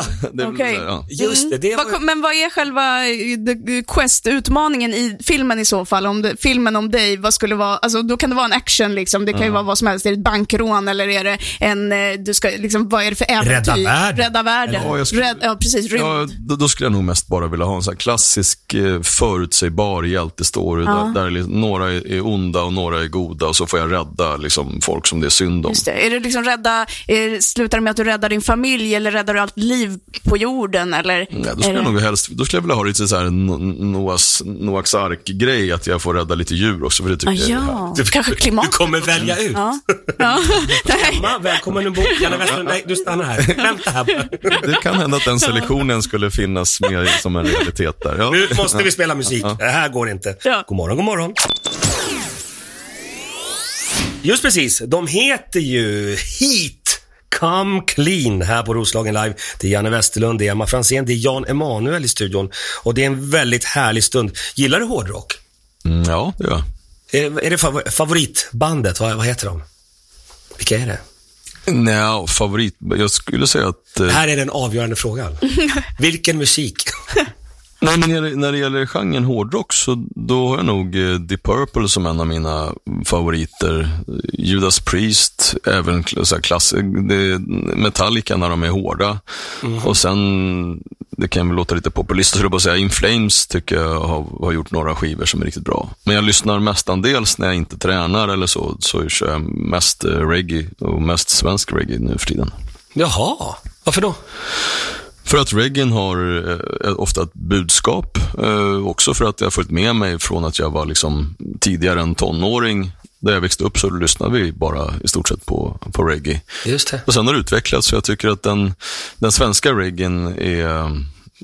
Ja. 0.75 1.05
Just 1.09 1.51
det, 1.51 1.57
det 1.57 1.75
var... 1.75 1.99
Men 1.99 2.21
vad 2.21 2.31
är 2.31 2.49
själva 2.49 3.07
eh, 3.07 3.55
the 3.65 3.83
quest, 3.93 4.27
utmaningen 4.27 4.93
i 4.93 5.17
filmen 5.23 5.59
i 5.59 5.65
så 5.65 5.85
fall? 5.85 6.05
Om 6.05 6.21
det, 6.21 6.35
filmen 6.41 6.75
om 6.75 6.91
dig, 6.91 7.17
vad 7.17 7.33
skulle 7.33 7.55
vara, 7.55 7.77
alltså 7.77 8.01
då 8.01 8.17
kan 8.17 8.29
det 8.29 8.35
vara 8.35 8.45
en 8.45 8.53
action 8.53 8.95
liksom, 8.95 9.25
det 9.25 9.33
kan 9.33 9.41
ju 9.43 9.49
vara 9.49 9.63
vad 9.63 9.77
som 9.77 9.87
helst, 9.87 10.05
är 10.05 10.09
det 10.09 10.15
ett 10.17 10.23
bankrån 10.23 10.87
eller 10.87 11.07
är 11.07 11.23
det 11.23 11.37
en, 11.59 11.91
eh, 11.91 11.97
du 12.19 12.33
ska 12.33 12.49
liksom, 12.57 12.89
vad 12.89 13.03
är 13.03 13.09
det 13.09 13.15
för 13.15 13.25
äventyr? 13.31 13.51
Rädda 13.51 13.75
världen. 13.75 14.17
Rädda 14.17 14.43
världen. 14.43 14.81
Ja, 14.85 14.97
jag 14.97 15.07
skulle- 15.07 15.21
Rädd, 15.23 15.37
ja 15.41 15.55
precis, 15.61 15.91
rymd. 15.91 16.03
Ja, 16.03 16.27
då, 16.39 16.55
då 16.55 16.69
skulle 16.69 16.85
jag 16.85 16.91
nog 16.93 17.03
mest 17.07 17.27
bara 17.27 17.47
vilja 17.47 17.65
ha 17.65 17.75
en 17.75 17.81
här 17.87 17.95
klassisk 17.95 18.73
eh, 18.73 19.01
förutsägbar 19.01 20.03
hjältestory 20.03 20.85
där, 20.85 21.13
där 21.13 21.29
liksom, 21.29 21.61
några 21.61 21.91
är, 21.91 22.25
onda 22.25 22.61
och 22.63 22.73
några 22.73 23.01
är 23.03 23.07
goda 23.07 23.45
och 23.45 23.55
så 23.55 23.65
får 23.67 23.79
jag 23.79 23.91
rädda 23.91 24.37
liksom, 24.37 24.81
folk 24.81 25.07
som 25.07 25.19
det 25.21 25.27
är 25.27 25.29
synd 25.29 25.65
om. 25.65 25.71
Just 25.71 25.85
det. 25.85 25.91
Är 26.05 26.09
det 26.09 26.19
liksom 26.19 26.43
rädda, 26.43 26.85
är, 27.07 27.39
slutar 27.41 27.77
det 27.77 27.81
med 27.83 27.91
att 27.91 27.97
du 27.97 28.03
räddar 28.03 28.29
din 28.29 28.41
familj 28.41 28.95
eller 28.95 29.11
räddar 29.11 29.33
du 29.33 29.39
allt 29.39 29.57
liv 29.57 29.99
på 30.23 30.37
jorden 30.37 30.93
eller? 30.93 31.19
Ja, 31.29 31.53
då 31.55 31.61
skulle 31.61 31.75
jag 31.77 31.85
det- 31.85 31.91
nog 31.91 32.01
helst, 32.01 32.27
då 32.29 32.45
skulle 32.45 32.57
jag 32.57 32.61
vilja 32.61 32.75
ha 32.75 32.83
lite 32.83 33.07
så 33.07 33.15
här 33.17 33.25
No- 33.25 33.83
Noahs, 33.83 34.41
Noahs 34.45 34.95
ark-grej, 34.95 35.71
att 35.71 35.87
jag 35.87 36.01
får 36.01 36.13
rädda 36.13 36.35
lite 36.35 36.55
djur 36.55 36.83
också, 36.83 37.03
för 37.03 37.09
det 37.09 37.17
tycker 37.17 37.31
Ah, 37.31 37.35
jag 37.35 37.63
är 37.63 37.67
ja, 37.67 37.95
kanske 38.11 38.31
Du 38.31 38.35
klimat. 38.35 38.71
kommer 38.71 38.99
välja 38.99 39.37
ut. 39.37 39.51
Ja. 39.53 39.79
ja. 40.17 40.37
Nej. 40.85 41.17
Emma, 41.17 41.39
välkommen 41.41 41.87
ombord. 41.87 42.05
Janne 42.21 42.37
Westlund, 42.37 42.69
nej, 42.69 42.83
du 42.87 42.95
stannar 42.95 43.23
här. 43.23 43.55
Vänta 43.57 43.91
här. 43.91 44.29
Det 44.67 44.73
kan 44.83 44.95
hända 44.95 45.17
att 45.17 45.25
den 45.25 45.39
selektionen 45.39 46.01
skulle 46.03 46.31
finnas 46.31 46.81
med 46.91 47.09
som 47.09 47.35
en 47.35 47.45
realitet 47.45 47.95
där. 48.01 48.15
Ja. 48.19 48.29
Nu 48.31 48.47
måste 48.57 48.83
vi 48.83 48.91
spela 48.91 49.15
musik. 49.15 49.43
Det 49.59 49.65
här 49.65 49.89
går 49.89 50.09
inte. 50.09 50.35
Ja. 50.43 50.63
God 50.67 50.77
morgon, 50.77 50.95
god 50.97 51.05
morgon. 51.05 51.33
Just 54.21 54.43
precis, 54.43 54.81
de 54.87 55.07
heter 55.07 55.59
ju 55.59 56.09
Heat. 56.39 56.73
Come 57.39 57.81
Clean 57.87 58.41
här 58.41 58.63
på 58.63 58.73
Roslagen 58.73 59.13
Live. 59.13 59.33
Det 59.59 59.67
är 59.67 59.71
Janne 59.71 59.89
Westerlund, 59.89 60.39
det 60.39 60.47
är 60.47 60.51
Emma 60.51 60.67
Fransén, 60.67 61.05
det 61.05 61.13
är 61.13 61.25
Jan 61.25 61.45
Emanuel 61.45 62.05
i 62.05 62.07
studion. 62.07 62.51
Och 62.83 62.93
det 62.93 63.01
är 63.01 63.05
en 63.05 63.29
väldigt 63.29 63.63
härlig 63.63 64.03
stund. 64.03 64.37
Gillar 64.55 64.79
du 64.79 64.85
hårdrock? 64.85 65.33
Mm, 65.85 66.03
ja, 66.09 66.33
det 66.37 66.43
gör 66.43 66.51
jag. 66.51 66.63
Är, 67.23 67.41
är 67.45 67.49
det 67.49 67.57
favor- 67.57 67.89
favoritbandet? 67.89 68.99
Vad, 68.99 69.17
vad 69.17 69.25
heter 69.25 69.45
de? 69.45 69.63
Vilka 70.57 70.77
är 70.77 70.87
det? 70.87 70.99
Nej, 71.71 72.27
favorit. 72.27 72.75
Jag 72.97 73.11
skulle 73.11 73.47
säga 73.47 73.67
att... 73.67 73.99
Eh, 73.99 74.07
Här 74.07 74.27
är 74.27 74.37
den 74.37 74.49
avgörande 74.49 74.95
frågan. 74.95 75.37
Vilken 75.99 76.37
musik? 76.37 76.75
Nej, 77.79 77.97
men 77.97 78.09
när 78.09 78.21
det, 78.21 78.35
när 78.35 78.51
det 78.51 78.57
gäller 78.57 78.85
genren 78.85 79.23
hårdrock 79.23 79.73
så 79.73 80.05
då 80.15 80.47
har 80.47 80.55
jag 80.57 80.65
nog 80.65 80.95
eh, 80.95 81.13
Deep 81.13 81.43
Purple 81.43 81.89
som 81.89 82.05
en 82.05 82.19
av 82.19 82.27
mina 82.27 82.73
favoriter. 83.05 83.89
Judas 84.33 84.79
Priest, 84.79 85.55
även 85.65 86.03
så 86.03 86.35
här 86.35 86.41
klass, 86.41 86.73
det, 87.09 87.39
Metallica 87.75 88.37
när 88.37 88.49
de 88.49 88.63
är 88.63 88.69
hårda. 88.69 89.19
Och 89.85 89.97
sen, 89.97 90.83
det 91.09 91.27
kan 91.27 91.47
väl 91.47 91.55
låta 91.55 91.75
lite 91.75 91.91
populistiskt 91.91 92.53
att 92.53 92.61
säga, 92.61 92.77
In 92.77 92.89
Flames 92.89 93.47
tycker 93.47 93.75
jag 93.75 93.99
har, 93.99 94.25
har 94.41 94.51
gjort 94.51 94.71
några 94.71 94.95
skivor 94.95 95.25
som 95.25 95.41
är 95.41 95.45
riktigt 95.45 95.63
bra. 95.63 95.89
Men 96.03 96.15
jag 96.15 96.23
lyssnar 96.23 96.59
mestadels 96.59 97.37
när 97.37 97.47
jag 97.47 97.55
inte 97.55 97.77
tränar 97.77 98.27
eller 98.27 98.47
så, 98.47 98.77
så 98.79 99.09
kör 99.09 99.31
jag 99.31 99.41
mest 99.41 100.03
eh, 100.03 100.09
reggae 100.09 100.69
och 100.79 101.01
mest 101.01 101.29
svensk 101.29 101.73
reggae 101.73 101.99
nu 101.99 102.17
för 102.17 102.27
tiden. 102.27 102.51
Jaha, 102.93 103.55
varför 103.83 104.01
då? 104.01 104.15
För 105.27 105.37
att 105.37 105.53
reggaen 105.53 105.91
har 105.91 106.17
eh, 106.85 106.99
ofta 106.99 107.23
ett 107.23 107.33
budskap. 107.33 108.17
Eh, 108.43 108.87
också 108.87 109.13
för 109.13 109.25
att 109.25 109.41
jag 109.41 109.45
har 109.45 109.51
följt 109.51 109.71
med 109.71 109.95
mig 109.95 110.19
från 110.19 110.45
att 110.45 110.59
jag 110.59 110.69
var 110.69 110.85
liksom 110.85 111.35
tidigare 111.59 112.01
en 112.01 112.15
tonåring. 112.15 112.91
Där 113.19 113.33
jag 113.33 113.41
växte 113.41 113.63
upp 113.63 113.79
så 113.79 113.89
lyssnade 113.89 114.39
vi 114.39 114.51
bara 114.51 114.93
i 115.03 115.07
stort 115.07 115.27
sett 115.27 115.45
på, 115.45 115.79
på 115.93 116.03
reggae. 116.03 116.41
Just 116.65 116.91
det. 116.91 117.01
Och 117.05 117.13
sen 117.13 117.27
har 117.27 117.33
det 117.33 117.39
utvecklats 117.39 117.87
så 117.87 117.95
jag 117.95 118.03
tycker 118.03 118.29
att 118.29 118.43
den, 118.43 118.73
den 119.17 119.31
svenska 119.31 119.73
reggaen 119.73 120.27
är, 120.39 120.91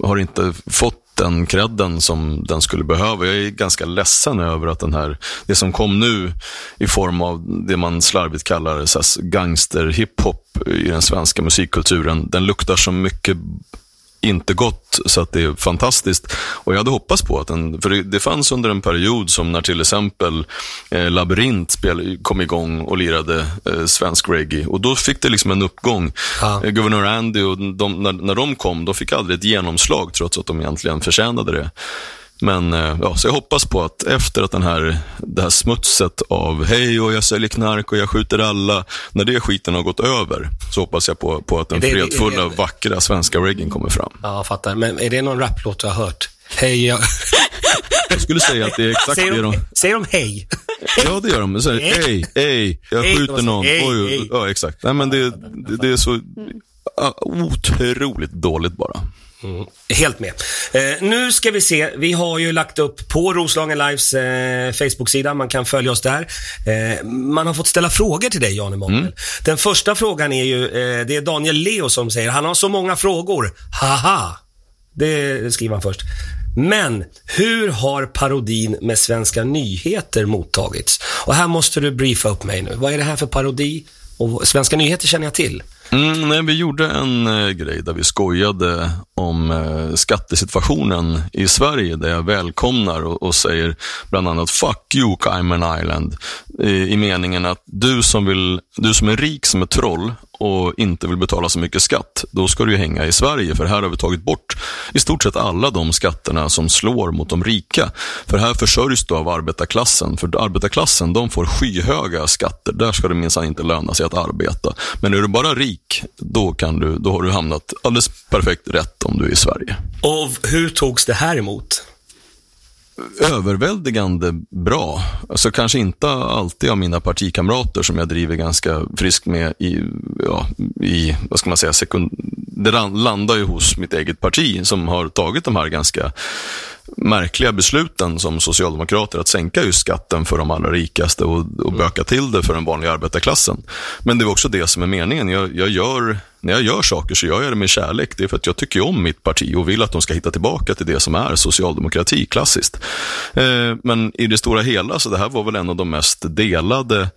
har 0.04 0.18
inte 0.18 0.54
fått 0.68 1.03
den 1.16 1.46
credden 1.46 2.02
som 2.02 2.44
den 2.44 2.62
skulle 2.62 2.84
behöva. 2.84 3.26
Jag 3.26 3.36
är 3.36 3.50
ganska 3.50 3.86
ledsen 3.86 4.40
över 4.40 4.68
att 4.68 4.80
den 4.80 4.94
här, 4.94 5.18
det 5.46 5.56
som 5.56 5.72
kom 5.72 6.00
nu 6.00 6.32
i 6.78 6.88
form 6.88 7.22
av 7.22 7.66
det 7.68 7.78
man 7.78 8.02
slarvigt 8.02 8.44
kallar 8.44 8.78
gangsterhiphop 9.22 9.34
gangster-hiphop 9.34 10.68
i 10.68 10.90
den 10.90 11.02
svenska 11.02 11.42
musikkulturen, 11.42 12.30
den 12.30 12.46
luktar 12.46 12.76
så 12.76 12.92
mycket 12.92 13.38
inte 14.24 14.54
gott 14.54 15.00
så 15.06 15.22
att 15.22 15.32
det 15.32 15.42
är 15.42 15.54
fantastiskt. 15.54 16.34
Och 16.38 16.74
jag 16.74 16.78
hade 16.78 16.92
hoppats 16.92 17.22
på 17.22 17.40
att 17.40 17.48
den, 17.48 17.82
för 17.82 17.90
det, 17.90 18.04
det 18.04 18.20
fanns 18.20 18.52
under 18.52 18.70
en 18.70 18.82
period 18.82 19.30
som 19.30 19.52
när 19.52 19.62
till 19.62 19.82
exempel 19.82 20.46
eh, 20.90 21.10
Labyrint 21.10 21.72
spel, 21.72 22.18
kom 22.22 22.42
igång 22.42 22.82
och 22.82 22.98
lirade 22.98 23.46
eh, 23.66 23.86
svensk 23.86 24.30
reggae. 24.30 24.66
Och 24.66 24.82
då 24.82 24.96
fick 24.96 25.22
det 25.22 25.30
liksom 25.30 25.52
en 25.52 25.62
uppgång. 25.62 26.12
Ja. 26.42 26.66
Eh, 26.66 26.72
Governor 26.72 27.06
Andy 27.06 27.42
och 27.42 27.58
de, 27.58 28.04
när, 28.04 28.14
när 28.14 28.36
de 28.36 28.56
kom, 28.56 28.86
de 28.86 28.96
fick 28.96 29.12
aldrig 29.12 29.38
ett 29.38 29.44
genomslag 29.44 30.14
trots 30.14 30.38
att 30.38 30.46
de 30.46 30.62
egentligen 30.62 31.02
förtjänade 31.02 31.52
det. 31.52 31.72
Men 32.42 32.74
eh, 32.74 32.98
ja, 33.02 33.16
så 33.16 33.28
jag 33.28 33.34
hoppas 33.34 33.66
på 33.66 33.84
att 33.84 34.04
efter 34.04 34.44
att 34.44 34.52
den 34.52 34.64
här, 34.64 34.98
det 35.18 35.42
här 35.42 35.50
smutset 35.50 36.22
av 36.30 36.66
hej 36.66 37.00
och 37.00 37.14
jag 37.14 37.24
säljer 37.24 37.50
knark 37.50 37.92
och 37.92 37.98
jag 37.98 38.10
skjuter 38.10 38.40
alla, 38.40 38.86
när 39.12 39.26
det 39.26 39.40
skiten 39.40 39.74
har 39.76 39.82
gått 39.84 40.00
över, 40.00 40.50
så 40.74 40.82
hoppas 40.82 41.08
jag 41.08 41.20
på, 41.20 41.42
på 41.42 41.60
att 41.60 41.70
den 41.70 41.80
Det- 41.80 41.92
fredfulla, 41.92 42.44
det- 42.44 42.56
vackra 42.56 43.02
svenska 43.02 43.40
reggaen 43.40 43.70
kommer 43.70 43.90
fram. 43.90 44.12
Ja, 44.24 44.36
jag 44.36 44.48
fattar. 44.48 44.76
Men 44.76 45.00
är 45.00 45.10
det 45.10 45.22
någon 45.22 45.40
raplåt 45.40 45.80
du 45.80 45.88
har 45.88 45.94
hört? 45.94 46.30
Hej, 46.56 46.86
jag... 46.86 47.00
Jag 48.10 48.22
skulle 48.22 48.40
säga 48.40 48.66
att 48.66 48.76
det 48.78 48.84
är 48.84 48.90
exakt 48.90 49.16
Säger 49.16 49.32
det 49.32 49.42
de, 49.42 49.54
säger 49.76 49.94
de 49.94 50.06
hej? 50.10 50.48
Ja, 51.06 51.20
det 51.20 51.30
gör 51.30 51.40
de. 51.42 51.62
Så 51.62 51.72
här, 51.72 51.80
Hej. 51.80 51.94
hej, 52.06 52.26
hej, 52.36 52.80
jag 52.92 53.04
skjuter 53.18 53.42
någon. 53.42 53.66
hej, 53.66 53.84
Oj, 53.88 54.10
hej. 54.10 54.20
oj, 54.22 54.28
ja, 54.32 54.50
exakt. 54.50 54.84
Nej, 54.84 54.94
men 54.94 55.10
det, 55.10 55.30
det, 55.30 55.78
det 55.82 55.88
är 55.88 55.98
så 55.98 56.20
ja, 56.98 57.14
otroligt 57.22 58.32
dåligt 58.32 58.74
bara. 58.74 59.00
Helt 59.90 60.20
med. 60.20 60.34
Eh, 60.72 61.02
nu 61.02 61.32
ska 61.32 61.52
vi 61.52 61.62
se, 61.62 61.90
vi 61.98 62.12
har 62.14 62.40
ju 62.40 62.52
lagt 62.52 62.80
upp 62.80 63.10
på 63.10 63.34
Roslagen 63.34 63.78
Lives 63.78 64.14
eh, 64.14 64.72
Facebook-sida, 64.72 65.34
man 65.34 65.50
kan 65.50 65.66
följa 65.66 65.92
oss 65.92 66.02
där. 66.02 66.28
Eh, 66.68 67.04
man 67.06 67.48
har 67.48 67.54
fått 67.54 67.68
ställa 67.68 67.90
frågor 67.90 68.30
till 68.30 68.42
dig, 68.42 68.56
Jan 68.56 68.74
Emanuel. 68.74 69.16
Den 69.46 69.58
första 69.58 69.96
frågan 69.96 70.34
är 70.34 70.44
ju, 70.44 70.66
eh, 70.66 71.06
det 71.06 71.16
är 71.16 71.22
Daniel 71.22 71.56
Leo 71.56 71.90
som 71.90 72.12
säger, 72.12 72.30
han 72.30 72.46
har 72.46 72.54
så 72.54 72.70
många 72.70 72.96
frågor. 72.96 73.54
Haha! 73.82 74.38
Det 74.96 75.54
skriver 75.54 75.76
han 75.76 75.82
först. 75.82 76.02
Men 76.56 77.04
hur 77.26 77.70
har 77.70 78.06
parodin 78.06 78.78
med 78.82 79.00
Svenska 79.00 79.44
nyheter 79.44 80.26
mottagits? 80.26 81.00
Och 81.26 81.34
här 81.36 81.48
måste 81.48 81.80
du 81.80 81.92
briefa 81.92 82.30
upp 82.30 82.44
mig 82.44 82.62
nu. 82.62 82.76
Vad 82.76 82.94
är 82.94 82.98
det 82.98 83.04
här 83.04 83.16
för 83.16 83.26
parodi? 83.28 83.84
Och 84.18 84.48
Svenska 84.48 84.78
nyheter 84.78 85.08
känner 85.08 85.26
jag 85.26 85.34
till. 85.34 85.64
Mm, 85.90 86.30
nej, 86.30 86.42
vi 86.42 86.54
gjorde 86.54 86.88
en 86.88 87.28
eh, 87.28 87.50
grej 87.50 87.82
där 87.84 87.94
vi 87.94 88.04
skojade 88.04 88.92
om 89.16 89.52
eh, 89.52 89.96
skattesituationen 89.96 91.22
i 91.34 91.48
Sverige, 91.48 91.96
där 91.96 92.10
jag 92.10 92.26
välkomnar 92.26 93.02
och, 93.02 93.24
och 93.24 93.36
säger 93.36 93.76
bland 94.10 94.28
annat 94.28 94.50
“fuck 94.50 94.96
you 94.96 95.18
Cayman 95.20 95.80
Island” 95.80 96.16
i, 96.60 96.72
i 96.72 96.98
meningen 96.98 97.46
att 97.46 97.64
du 97.66 98.04
som, 98.04 98.26
vill, 98.26 98.60
du 98.78 98.94
som 98.94 99.10
är 99.10 99.18
rik 99.18 99.46
som 99.46 99.62
ett 99.62 99.70
troll 99.70 100.14
och 100.40 100.74
inte 100.78 101.08
vill 101.08 101.18
betala 101.18 101.50
så 101.50 101.60
mycket 101.60 101.82
skatt, 101.82 102.26
då 102.32 102.48
ska 102.48 102.66
du 102.66 102.72
ju 102.72 102.78
hänga 102.78 103.06
i 103.06 103.12
Sverige, 103.12 103.56
för 103.56 103.66
här 103.66 103.82
har 103.82 103.90
vi 103.90 103.98
tagit 103.98 104.24
bort 104.24 104.58
i 104.94 105.00
stort 105.00 105.24
sett 105.24 105.36
alla 105.36 105.70
de 105.70 105.94
skatterna 105.94 106.50
som 106.50 106.70
slår 106.70 107.12
mot 107.12 107.30
de 107.30 107.44
rika. 107.44 107.92
För 108.28 108.38
här 108.38 108.54
försörjs 108.54 109.06
du 109.06 109.16
av 109.16 109.30
arbetarklassen, 109.30 110.18
för 110.18 110.44
arbetarklassen 110.44 111.14
de 111.14 111.30
får 111.30 111.46
skyhöga 111.46 112.28
skatter. 112.28 112.74
Där 112.74 112.92
ska 112.92 113.08
det 113.08 113.14
minsann 113.14 113.46
inte 113.46 113.64
löna 113.64 113.94
sig 113.94 114.06
att 114.06 114.14
arbeta. 114.14 114.74
Men 115.02 115.14
är 115.14 115.18
du 115.18 115.28
bara 115.28 115.54
rik, 115.54 116.04
då, 116.18 116.54
kan 116.54 116.80
du, 116.80 116.98
då 116.98 117.12
har 117.12 117.22
du 117.22 117.32
hamnat 117.32 117.74
alldeles 117.84 118.10
perfekt 118.30 118.68
rätt 118.68 119.03
om 119.04 119.18
du 119.18 119.26
är 119.26 119.32
i 119.32 119.36
Sverige. 119.36 119.76
Och 120.02 120.48
hur 120.48 120.70
togs 120.70 121.06
det 121.06 121.14
här 121.14 121.38
emot? 121.38 121.84
överväldigande 123.22 124.32
bra. 124.50 125.02
Alltså 125.30 125.52
kanske 125.52 125.80
inte 125.80 126.10
alltid 126.10 126.70
av 126.70 126.78
mina 126.78 127.00
partikamrater 127.00 127.82
som 127.82 127.98
jag 127.98 128.08
driver 128.08 128.36
ganska 128.36 128.82
friskt 128.98 129.26
med 129.26 129.54
i, 129.60 129.80
ja, 130.20 130.48
i 130.82 131.16
vad 131.30 131.40
ska 131.40 131.50
man 131.50 131.58
säga, 131.58 131.74
sekund... 131.74 132.12
det 132.38 132.72
landar 132.72 133.36
ju 133.36 133.44
hos 133.44 133.78
mitt 133.78 133.94
eget 133.94 134.20
parti 134.20 134.68
som 134.68 134.88
har 134.88 135.10
tagit 135.10 135.44
de 135.44 135.56
här 135.56 135.68
ganska 135.68 136.12
märkliga 136.98 137.52
besluten 137.52 138.20
som 138.20 138.40
socialdemokrater 138.40 139.20
att 139.20 139.28
sänka 139.28 139.64
just 139.64 139.80
skatten 139.80 140.26
för 140.26 140.38
de 140.38 140.52
allra 140.52 140.72
rikaste 140.72 141.24
och, 141.24 141.46
och 141.60 141.74
böka 141.74 142.04
till 142.04 142.32
det 142.32 142.44
för 142.44 142.54
den 142.54 142.66
vanliga 142.66 142.92
arbetarklassen. 142.92 143.64
Men 144.00 144.18
det 144.18 144.26
är 144.26 144.30
också 144.30 144.50
det 144.50 144.68
som 144.68 144.84
är 144.84 144.88
meningen. 144.88 145.30
Jag, 145.30 145.56
jag 145.56 145.70
gör, 145.70 146.18
när 146.44 146.54
jag 146.54 146.62
gör 146.62 146.82
saker 146.82 147.16
så 147.16 147.26
gör 147.26 147.42
jag 147.42 147.52
det 147.52 147.56
med 147.56 147.70
kärlek. 147.70 148.18
Det 148.18 148.24
är 148.24 148.28
för 148.28 148.38
att 148.38 148.46
jag 148.46 148.56
tycker 148.56 148.82
om 148.82 149.04
mitt 149.04 149.24
parti 149.24 149.56
och 149.56 149.70
vill 149.70 149.82
att 149.82 149.92
de 149.92 150.02
ska 150.02 150.14
hitta 150.14 150.32
tillbaka 150.32 150.76
till 150.76 150.86
det 150.86 151.00
som 151.00 151.16
är 151.16 151.36
socialdemokrati 151.36 152.26
klassiskt. 152.26 152.80
Eh, 153.34 153.76
men 153.84 154.12
i 154.16 154.28
det 154.28 154.38
stora 154.38 154.62
hela, 154.62 155.00
så 155.00 155.10
det 155.10 155.18
här 155.18 155.30
var 155.30 155.44
väl 155.44 155.56
en 155.56 155.70
av 155.70 155.76
de 155.76 155.90
mest 155.90 156.20
delade 156.22 157.10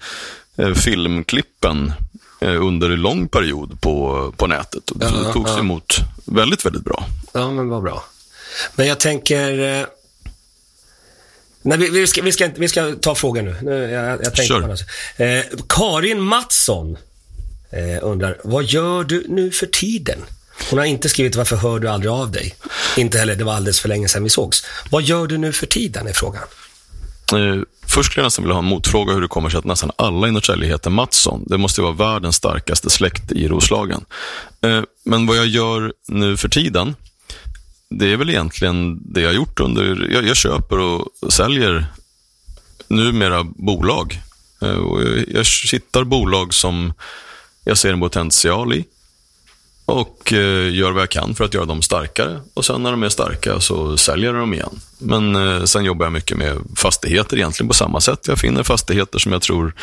eh, 0.57 0.74
filmklippen 0.74 1.93
eh, 2.41 2.64
under 2.64 2.91
en 2.91 3.01
lång 3.01 3.29
period 3.29 3.81
på, 3.81 4.33
på 4.37 4.47
nätet. 4.47 4.91
Och 4.91 4.99
det 4.99 5.33
togs 5.33 5.51
ja. 5.51 5.59
emot 5.59 5.97
väldigt, 6.24 6.66
väldigt 6.66 6.85
bra. 6.85 7.07
Ja, 7.33 7.51
men 7.51 7.68
vad 7.68 7.83
bra. 7.83 8.05
Men 8.77 8.87
jag 8.87 9.01
tänker... 9.01 9.87
Nej, 11.62 11.79
vi, 11.79 11.91
vi, 11.91 12.07
ska, 12.07 12.22
vi, 12.22 12.33
ska, 12.33 12.49
vi 12.57 12.68
ska 12.68 12.95
ta 13.01 13.14
frågan 13.14 13.45
nu. 13.45 13.57
nu 13.62 13.91
jag, 13.91 14.18
jag 14.22 14.37
Kör. 14.37 14.61
På 14.61 15.22
eh, 15.22 15.45
Karin 15.68 16.20
Mattsson 16.20 16.97
eh, 17.71 17.99
undrar, 18.03 18.39
vad 18.45 18.64
gör 18.64 19.05
du 19.05 19.25
nu 19.29 19.51
för 19.51 19.67
tiden? 19.67 20.19
Hon 20.71 20.79
har 20.79 20.87
inte 20.87 21.09
skrivit 21.09 21.37
varför 21.37 21.57
hör 21.57 21.79
du 21.79 21.89
aldrig 21.89 22.12
av 22.12 22.33
dig? 22.33 22.55
Inte 22.97 23.19
heller, 23.19 23.35
det 23.35 23.45
var 23.45 23.55
alldeles 23.55 23.81
för 23.81 23.89
länge 23.89 24.09
sedan 24.09 24.25
vi 24.25 24.31
sågs. 24.31 24.67
Vad 24.91 25.03
gör 25.03 25.27
du 25.27 25.39
nu 25.39 25.53
för 25.53 25.67
tiden 25.67 26.07
är 26.07 26.12
frågan. 26.12 26.43
Eh, 27.33 27.62
först 27.87 28.11
skulle 28.11 28.23
jag 28.23 28.27
nästan 28.27 28.45
vilja 28.45 28.55
ha 28.55 28.62
en 28.62 28.69
motfråga 28.69 29.14
hur 29.14 29.21
det 29.21 29.29
kommer 29.29 29.51
sig 29.51 29.59
att 29.59 29.64
nästan 29.64 29.91
alla 29.97 30.29
i 30.29 30.31
Norrtälje 30.31 30.69
heter 30.69 30.91
Mattsson. 30.91 31.45
Det 31.47 31.59
måste 31.59 31.81
ju 31.81 31.83
vara 31.83 32.12
världens 32.12 32.37
starkaste 32.37 32.91
släkt 32.91 33.33
i 33.33 33.49
Roslagen. 33.49 34.05
Eh, 34.61 34.83
men 35.05 35.27
vad 35.27 35.37
jag 35.37 35.47
gör 35.47 35.93
nu 36.09 36.37
för 36.37 36.49
tiden, 36.49 36.95
det 37.91 38.12
är 38.12 38.17
väl 38.17 38.31
egentligen 38.31 39.12
det 39.12 39.21
jag 39.21 39.29
har 39.29 39.35
gjort 39.35 39.61
under, 39.61 40.09
jag, 40.12 40.27
jag 40.27 40.37
köper 40.37 40.79
och 40.79 41.33
säljer 41.33 41.87
numera 42.89 43.45
bolag. 43.45 44.21
Eh, 44.62 44.69
och 44.69 45.03
jag, 45.03 45.25
jag 45.29 45.45
hittar 45.73 46.05
bolag 46.05 46.55
som 46.55 46.93
jag 47.69 47.79
ser 47.79 47.93
en 47.93 48.01
potential 48.01 48.73
i 48.73 48.85
och 49.85 50.33
eh, 50.33 50.75
gör 50.75 50.91
vad 50.91 51.03
jag 51.03 51.11
kan 51.11 51.35
för 51.35 51.45
att 51.45 51.55
göra 51.55 51.64
dem 51.64 51.83
starkare. 51.83 52.41
Och 52.55 52.64
sen 52.64 52.83
när 52.83 52.91
de 52.91 53.03
är 53.03 53.09
starka 53.09 53.61
så 53.61 53.97
säljer 53.97 54.27
jag 54.27 54.35
dem 54.43 54.55
igen. 54.55 54.81
Men 54.99 55.37
eh, 55.37 55.64
sen 55.64 55.85
jobbar 55.85 56.07
jag 56.07 56.12
mycket 56.12 56.37
med 56.37 56.59
fastigheter 56.77 57.37
egentligen 57.37 57.69
på 57.69 57.75
samma 57.75 58.01
sätt. 58.01 58.29
Jag 58.29 58.39
finner 58.39 58.62
fastigheter 58.62 59.19
som 59.19 59.33
jag 59.33 59.43
tror 59.43 59.75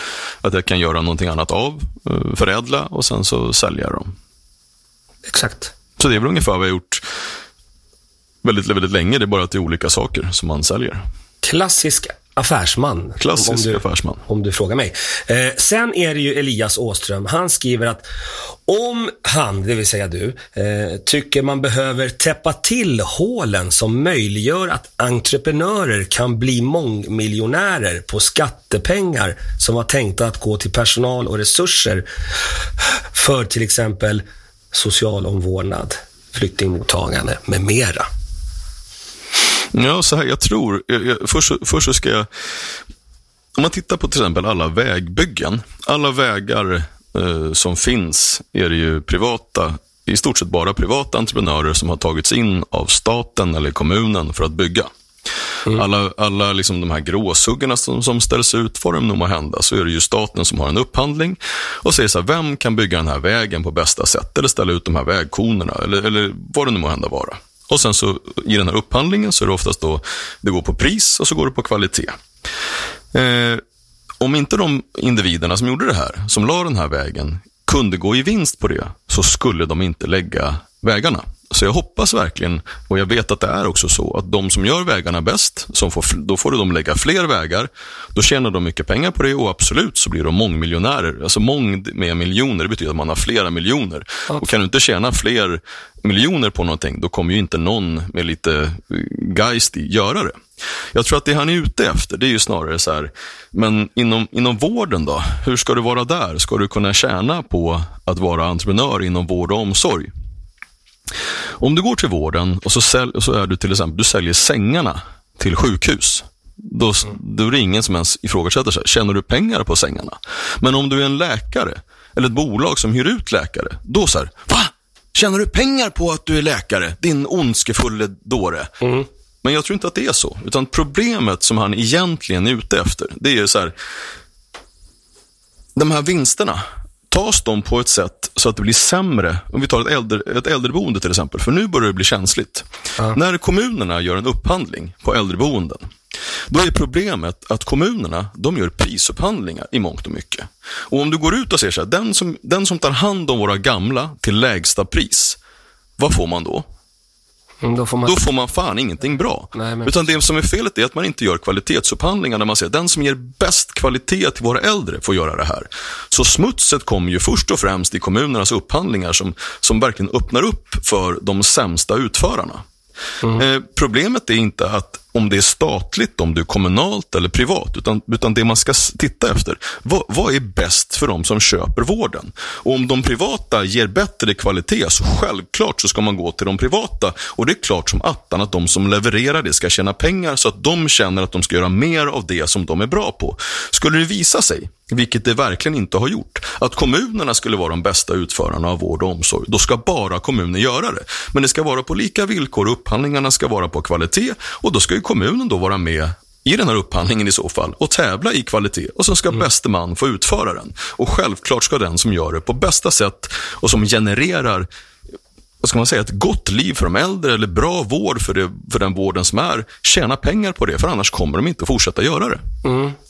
att 0.41 0.53
jag 0.53 0.65
kan 0.65 0.79
göra 0.79 1.01
någonting 1.01 1.27
annat 1.27 1.51
av, 1.51 1.81
eh, 2.09 2.35
förädla 2.35 2.85
och 2.85 3.05
sen 3.05 3.23
så 3.23 3.53
säljer 3.53 3.81
jag 3.81 3.91
dem. 3.91 4.15
Exakt. 5.27 5.73
Så 5.97 6.07
det 6.07 6.15
är 6.15 6.19
väl 6.19 6.29
ungefär 6.29 6.51
vad 6.51 6.61
jag 6.61 6.71
har 6.71 6.75
gjort 6.75 7.01
väldigt, 8.41 8.67
väldigt 8.67 8.91
länge. 8.91 9.17
Det 9.17 9.25
är 9.25 9.27
bara 9.27 9.43
att 9.43 9.51
det 9.51 9.57
är 9.57 9.63
olika 9.63 9.89
saker 9.89 10.29
som 10.31 10.47
man 10.47 10.63
säljer. 10.63 10.99
Klassisk 11.39 12.07
affärsman. 12.33 13.13
Klassisk 13.19 13.49
om 13.49 13.71
du, 13.71 13.77
affärsman. 13.77 14.19
Om 14.27 14.43
du 14.43 14.51
frågar 14.51 14.75
mig. 14.75 14.93
Eh, 15.27 15.35
sen 15.57 15.93
är 15.95 16.13
det 16.13 16.19
ju 16.19 16.33
Elias 16.33 16.77
Åström. 16.77 17.25
Han 17.25 17.49
skriver 17.49 17.87
att 17.87 18.05
om 18.65 19.09
han, 19.21 19.63
det 19.63 19.75
vill 19.75 19.87
säga 19.87 20.07
du, 20.07 20.35
eh, 20.53 20.97
tycker 21.05 21.41
man 21.41 21.61
behöver 21.61 22.09
täppa 22.09 22.53
till 22.53 22.99
hålen 22.99 23.71
som 23.71 24.03
möjliggör 24.03 24.67
att 24.67 24.91
entreprenörer 24.95 26.03
kan 26.03 26.39
bli 26.39 26.61
mångmiljonärer 26.61 27.99
på 27.99 28.19
skattepengar 28.19 29.35
som 29.59 29.75
var 29.75 29.83
tänkta 29.83 30.27
att 30.27 30.39
gå 30.39 30.57
till 30.57 30.71
personal 30.71 31.27
och 31.27 31.37
resurser 31.37 32.05
för 33.13 33.45
till 33.45 33.61
exempel 33.61 34.21
social 34.71 35.25
omvårdnad, 35.25 35.95
flyktingmottagande 36.31 37.37
med 37.45 37.61
mera. 37.61 38.05
Ja, 39.73 40.03
så 40.03 40.15
här, 40.15 40.23
jag 40.23 40.39
tror, 40.39 40.83
jag, 40.87 41.05
jag, 41.05 41.17
först, 41.25 41.51
först 41.65 41.85
så 41.85 41.93
ska 41.93 42.09
jag, 42.09 42.25
om 43.57 43.61
man 43.61 43.71
tittar 43.71 43.97
på 43.97 44.07
till 44.07 44.21
exempel 44.21 44.45
alla 44.45 44.67
vägbyggen, 44.67 45.61
alla 45.87 46.11
vägar 46.11 46.83
eh, 47.19 47.53
som 47.53 47.75
finns 47.75 48.41
är 48.53 48.69
det 48.69 48.75
ju 48.75 49.01
privata, 49.01 49.73
i 50.05 50.17
stort 50.17 50.37
sett 50.37 50.47
bara 50.47 50.73
privata 50.73 51.17
entreprenörer 51.17 51.73
som 51.73 51.89
har 51.89 51.97
tagits 51.97 52.31
in 52.31 52.63
av 52.69 52.85
staten 52.85 53.55
eller 53.55 53.71
kommunen 53.71 54.33
för 54.33 54.43
att 54.43 54.51
bygga. 54.51 54.85
Mm. 55.65 55.79
Alla, 55.79 56.11
alla 56.17 56.53
liksom 56.53 56.81
de 56.81 56.91
här 56.91 56.99
gråsuggorna 56.99 57.77
som, 57.77 58.03
som 58.03 58.21
ställs 58.21 58.55
ut, 58.55 58.85
vad 58.85 58.93
de 58.93 59.07
nu 59.07 59.13
må 59.13 59.25
hända, 59.25 59.61
så 59.61 59.75
är 59.75 59.85
det 59.85 59.91
ju 59.91 60.01
staten 60.01 60.45
som 60.45 60.59
har 60.59 60.69
en 60.69 60.77
upphandling 60.77 61.35
och 61.55 61.93
säger 61.93 62.09
så 62.09 62.19
här, 62.19 62.27
vem 62.27 62.57
kan 62.57 62.75
bygga 62.75 62.97
den 62.97 63.07
här 63.07 63.19
vägen 63.19 63.63
på 63.63 63.71
bästa 63.71 64.05
sätt? 64.05 64.37
Eller 64.37 64.47
ställa 64.47 64.73
ut 64.73 64.85
de 64.85 64.95
här 64.95 65.03
vägkonerna, 65.03 65.73
eller, 65.83 66.03
eller 66.03 66.33
vad 66.53 66.67
det 66.67 66.71
nu 66.71 66.79
må 66.79 66.87
hända 66.87 67.07
vara. 67.07 67.37
Och 67.73 67.81
sen 67.81 67.93
så 67.93 68.19
i 68.45 68.57
den 68.57 68.67
här 68.67 68.75
upphandlingen 68.75 69.31
så 69.31 69.45
är 69.45 69.47
det 69.47 69.53
oftast 69.53 69.81
då 69.81 69.99
det 70.41 70.51
går 70.51 70.61
på 70.61 70.73
pris 70.73 71.19
och 71.19 71.27
så 71.27 71.35
går 71.35 71.45
det 71.45 71.51
på 71.51 71.61
kvalitet. 71.61 72.09
Eh, 73.13 73.57
om 74.17 74.35
inte 74.35 74.57
de 74.57 74.81
individerna 74.97 75.57
som 75.57 75.67
gjorde 75.67 75.85
det 75.85 75.93
här, 75.93 76.27
som 76.27 76.47
la 76.47 76.63
den 76.63 76.77
här 76.77 76.87
vägen, 76.87 77.39
kunde 77.65 77.97
gå 77.97 78.15
i 78.15 78.23
vinst 78.23 78.59
på 78.59 78.67
det, 78.67 78.87
så 79.07 79.23
skulle 79.23 79.65
de 79.65 79.81
inte 79.81 80.07
lägga 80.07 80.55
vägarna. 80.81 81.23
Så 81.53 81.65
jag 81.65 81.73
hoppas 81.73 82.13
verkligen, 82.13 82.61
och 82.87 82.99
jag 82.99 83.05
vet 83.05 83.31
att 83.31 83.39
det 83.39 83.47
är 83.47 83.67
också 83.67 83.89
så, 83.89 84.17
att 84.17 84.31
de 84.31 84.49
som 84.49 84.65
gör 84.65 84.83
vägarna 84.83 85.21
bäst, 85.21 85.67
som 85.73 85.91
får, 85.91 86.05
då 86.15 86.37
får 86.37 86.51
de 86.51 86.71
lägga 86.71 86.95
fler 86.95 87.23
vägar. 87.23 87.67
Då 88.09 88.21
tjänar 88.21 88.51
de 88.51 88.63
mycket 88.63 88.87
pengar 88.87 89.11
på 89.11 89.23
det 89.23 89.33
och 89.33 89.49
absolut 89.49 89.97
så 89.97 90.09
blir 90.09 90.23
de 90.23 90.35
mångmiljonärer. 90.35 91.23
Alltså 91.23 91.39
mång 91.39 91.85
med 91.93 92.17
miljoner, 92.17 92.63
det 92.63 92.69
betyder 92.69 92.89
att 92.89 92.95
man 92.95 93.09
har 93.09 93.15
flera 93.15 93.49
miljoner. 93.49 94.05
Okay. 94.29 94.37
Och 94.37 94.49
kan 94.49 94.59
du 94.59 94.63
inte 94.63 94.79
tjäna 94.79 95.11
fler 95.11 95.61
miljoner 96.03 96.49
på 96.49 96.63
någonting, 96.63 97.01
då 97.01 97.09
kommer 97.09 97.33
ju 97.33 97.39
inte 97.39 97.57
någon 97.57 98.01
med 98.13 98.25
lite 98.25 98.71
geist 99.37 99.77
i 99.77 99.87
göra 99.87 100.23
det. 100.23 100.31
Jag 100.91 101.05
tror 101.05 101.17
att 101.17 101.25
det 101.25 101.33
han 101.33 101.49
är 101.49 101.53
ute 101.53 101.87
efter, 101.87 102.17
det 102.17 102.25
är 102.25 102.29
ju 102.29 102.39
snarare 102.39 102.79
så 102.79 102.93
här, 102.93 103.11
men 103.51 103.89
inom, 103.95 104.27
inom 104.31 104.57
vården 104.57 105.05
då? 105.05 105.23
Hur 105.45 105.55
ska 105.55 105.73
du 105.73 105.81
vara 105.81 106.03
där? 106.03 106.37
Ska 106.37 106.57
du 106.57 106.67
kunna 106.67 106.93
tjäna 106.93 107.43
på 107.43 107.81
att 108.05 108.19
vara 108.19 108.45
entreprenör 108.45 109.03
inom 109.03 109.27
vård 109.27 109.51
och 109.51 109.59
omsorg? 109.59 110.09
Om 111.53 111.75
du 111.75 111.81
går 111.81 111.95
till 111.95 112.09
vården 112.09 112.59
och 112.65 112.71
så, 112.71 112.81
sälj, 112.81 113.11
så 113.19 113.33
är 113.33 113.47
du 113.47 113.55
till 113.55 113.71
exempel, 113.71 113.97
du 113.97 114.03
säljer 114.03 114.33
sängarna 114.33 115.01
till 115.37 115.55
sjukhus. 115.55 116.23
Då, 116.55 116.93
då 117.19 117.47
är 117.47 117.51
det 117.51 117.59
ingen 117.59 117.83
som 117.83 117.95
ens 117.95 118.17
ifrågasätter 118.21 118.71
sig. 118.71 118.83
Tjänar 118.85 119.13
du 119.13 119.21
pengar 119.21 119.63
på 119.63 119.75
sängarna? 119.75 120.17
Men 120.59 120.75
om 120.75 120.89
du 120.89 121.01
är 121.01 121.05
en 121.05 121.17
läkare 121.17 121.81
eller 122.15 122.27
ett 122.27 122.33
bolag 122.33 122.79
som 122.79 122.93
hyr 122.93 123.05
ut 123.05 123.31
läkare, 123.31 123.77
då 123.83 124.07
så 124.07 124.17
här, 124.19 124.29
va? 124.45 124.59
Tjänar 125.13 125.39
du 125.39 125.45
pengar 125.45 125.89
på 125.89 126.11
att 126.11 126.25
du 126.25 126.37
är 126.37 126.41
läkare? 126.41 126.95
Din 126.99 127.25
ondskefulle 127.29 128.09
dåre. 128.23 128.67
Mm. 128.79 129.05
Men 129.41 129.53
jag 129.53 129.65
tror 129.65 129.73
inte 129.73 129.87
att 129.87 129.95
det 129.95 130.05
är 130.05 130.13
så. 130.13 130.37
Utan 130.45 130.65
problemet 130.65 131.43
som 131.43 131.57
han 131.57 131.73
egentligen 131.73 132.47
är 132.47 132.51
ute 132.51 132.79
efter, 132.79 133.07
det 133.15 133.37
är 133.37 133.45
så 133.45 133.59
här, 133.59 133.73
de 135.75 135.91
här 135.91 136.01
vinsterna, 136.01 136.61
tas 137.13 137.43
de 137.43 137.61
på 137.61 137.79
ett 137.79 137.87
sätt 137.87 138.31
så 138.35 138.49
att 138.49 138.55
det 138.55 138.61
blir 138.61 138.73
sämre, 138.73 139.37
om 139.53 139.61
vi 139.61 139.67
tar 139.67 139.81
ett, 139.81 139.87
äldre, 139.87 140.37
ett 140.37 140.47
äldreboende 140.47 140.99
till 140.99 141.09
exempel, 141.09 141.39
för 141.39 141.51
nu 141.51 141.67
börjar 141.67 141.87
det 141.87 141.93
bli 141.93 142.03
känsligt. 142.03 142.63
Ja. 142.97 143.15
När 143.15 143.37
kommunerna 143.37 144.01
gör 144.01 144.17
en 144.17 144.27
upphandling 144.27 144.95
på 145.03 145.15
äldreboenden, 145.15 145.77
då 146.47 146.59
är 146.59 146.71
problemet 146.71 147.51
att 147.51 147.63
kommunerna 147.63 148.25
de 148.35 148.57
gör 148.57 148.69
prisupphandlingar 148.69 149.67
i 149.71 149.79
mångt 149.79 150.05
och 150.05 150.11
mycket. 150.11 150.45
Och 150.65 151.01
om 151.01 151.09
du 151.09 151.17
går 151.17 151.35
ut 151.35 151.53
och 151.53 151.59
säger 151.59 151.71
så 151.71 151.81
här, 151.81 151.87
den 151.87 152.13
som, 152.13 152.37
den 152.41 152.65
som 152.65 152.79
tar 152.79 152.91
hand 152.91 153.31
om 153.31 153.39
våra 153.39 153.57
gamla 153.57 154.09
till 154.21 154.39
lägsta 154.39 154.85
pris, 154.85 155.37
vad 155.95 156.13
får 156.13 156.27
man 156.27 156.43
då? 156.43 156.63
Mm, 157.63 157.75
då 157.75 157.85
får 157.85 157.97
man... 157.97 158.09
då 158.09 158.15
får 158.15 158.31
man 158.31 158.47
fan 158.47 158.79
ingenting 158.79 159.17
bra. 159.17 159.49
Nej, 159.55 159.75
men- 159.75 159.87
Utan 159.87 160.05
det 160.05 160.21
som 160.21 160.37
är 160.37 160.41
felet 160.41 160.77
är 160.77 160.85
att 160.85 160.95
man 160.95 161.05
inte 161.05 161.25
gör 161.25 161.37
kvalitetsupphandlingar 161.37 162.37
när 162.37 162.45
man 162.45 162.55
säger 162.55 162.69
den 162.71 162.89
som 162.89 163.03
ger 163.03 163.15
bäst 163.39 163.73
kvalitet 163.73 164.31
till 164.31 164.43
våra 164.43 164.59
äldre 164.59 165.01
får 165.01 165.15
göra 165.15 165.35
det 165.35 165.45
här. 165.45 165.67
Så 166.09 166.23
smutset 166.23 166.85
kommer 166.85 167.11
ju 167.11 167.19
först 167.19 167.51
och 167.51 167.59
främst 167.59 167.95
i 167.95 167.99
kommunernas 167.99 168.51
upphandlingar 168.51 169.13
som, 169.13 169.33
som 169.59 169.79
verkligen 169.79 170.15
öppnar 170.15 170.41
upp 170.43 170.67
för 170.85 171.17
de 171.21 171.43
sämsta 171.43 171.95
utförarna. 171.95 172.61
Eh, 173.23 173.61
problemet 173.75 174.29
är 174.29 174.33
inte 174.33 174.69
att 174.69 174.99
om 175.13 175.29
det 175.29 175.37
är 175.37 175.41
statligt, 175.41 176.21
om 176.21 176.33
det 176.33 176.41
är 176.41 176.45
kommunalt 176.45 177.15
eller 177.15 177.29
privat, 177.29 177.77
utan, 177.77 178.01
utan 178.11 178.33
det 178.33 178.43
man 178.43 178.55
ska 178.55 178.73
titta 178.99 179.31
efter. 179.31 179.57
Vad, 179.83 180.03
vad 180.07 180.35
är 180.35 180.39
bäst 180.39 180.95
för 180.95 181.07
de 181.07 181.23
som 181.23 181.39
köper 181.39 181.81
vården? 181.81 182.31
Och 182.39 182.73
om 182.73 182.87
de 182.87 183.03
privata 183.03 183.63
ger 183.63 183.87
bättre 183.87 184.33
kvalitet, 184.33 184.89
så 184.89 185.03
självklart 185.03 185.81
så 185.81 185.87
ska 185.87 186.01
man 186.01 186.17
gå 186.17 186.31
till 186.31 186.45
de 186.45 186.57
privata. 186.57 187.13
Och 187.19 187.45
det 187.45 187.51
är 187.51 187.63
klart 187.63 187.89
som 187.89 188.01
attan 188.01 188.41
att 188.41 188.51
de 188.51 188.67
som 188.67 188.89
levererar 188.89 189.43
det 189.43 189.53
ska 189.53 189.69
tjäna 189.69 189.93
pengar 189.93 190.35
så 190.35 190.47
att 190.47 190.63
de 190.63 190.89
känner 190.89 191.23
att 191.23 191.31
de 191.31 191.43
ska 191.43 191.55
göra 191.55 191.69
mer 191.69 192.07
av 192.07 192.25
det 192.25 192.49
som 192.49 192.65
de 192.65 192.81
är 192.81 192.87
bra 192.87 193.11
på. 193.11 193.37
Skulle 193.71 193.97
det 193.97 194.05
visa 194.05 194.41
sig, 194.41 194.69
vilket 194.91 195.25
det 195.25 195.33
verkligen 195.33 195.75
inte 195.75 195.97
har 195.97 196.07
gjort, 196.07 196.39
att 196.59 196.75
kommunerna 196.75 197.33
skulle 197.33 197.57
vara 197.57 197.69
de 197.69 197.83
bästa 197.83 198.13
utförarna 198.13 198.69
av 198.69 198.79
vård 198.79 199.03
och 199.03 199.09
omsorg, 199.09 199.45
då 199.47 199.57
ska 199.57 199.77
bara 199.77 200.19
kommunen 200.19 200.61
göra 200.61 200.91
det. 200.91 201.03
Men 201.33 201.43
det 201.43 201.49
ska 201.49 201.63
vara 201.63 201.83
på 201.83 201.93
lika 201.93 202.25
villkor 202.25 202.67
upphandlingarna 202.69 203.31
ska 203.31 203.47
vara 203.47 203.69
på 203.69 203.81
kvalitet 203.81 204.33
och 204.41 204.71
då 204.71 204.79
ska 204.79 204.93
ju 204.93 205.01
kommunen 205.03 205.47
då 205.47 205.57
vara 205.57 205.77
med 205.77 206.09
i 206.43 206.57
den 206.57 206.67
här 206.67 206.75
upphandlingen 206.75 207.27
i 207.27 207.31
så 207.31 207.49
fall 207.49 207.73
och 207.77 207.91
tävla 207.91 208.33
i 208.33 208.43
kvalitet 208.43 208.87
och 208.95 209.05
så 209.05 209.15
ska 209.15 209.31
bäste 209.31 209.69
man 209.69 209.95
få 209.95 210.07
utföra 210.07 210.53
den. 210.53 210.73
Och 210.91 211.09
självklart 211.09 211.63
ska 211.63 211.77
den 211.77 211.97
som 211.97 212.13
gör 212.13 212.33
det 212.33 212.41
på 212.41 212.53
bästa 212.53 212.91
sätt 212.91 213.29
och 213.33 213.69
som 213.69 213.85
genererar 213.85 214.67
vad 215.63 215.69
ska 215.69 215.77
man 215.77 215.85
säga, 215.85 216.01
ett 216.01 216.09
gott 216.09 216.49
liv 216.49 216.73
för 216.73 216.85
de 216.85 216.95
äldre 216.95 217.33
eller 217.33 217.47
bra 217.47 217.83
vård 217.83 218.21
för, 218.21 218.33
det, 218.33 218.51
för 218.71 218.79
den 218.79 218.93
vården 218.93 219.25
som 219.25 219.39
är, 219.39 219.65
tjäna 219.81 220.15
pengar 220.15 220.51
på 220.51 220.65
det, 220.65 220.79
för 220.79 220.87
annars 220.87 221.09
kommer 221.09 221.37
de 221.37 221.47
inte 221.47 221.63
att 221.63 221.67
fortsätta 221.67 222.03
göra 222.03 222.29
det. 222.29 222.39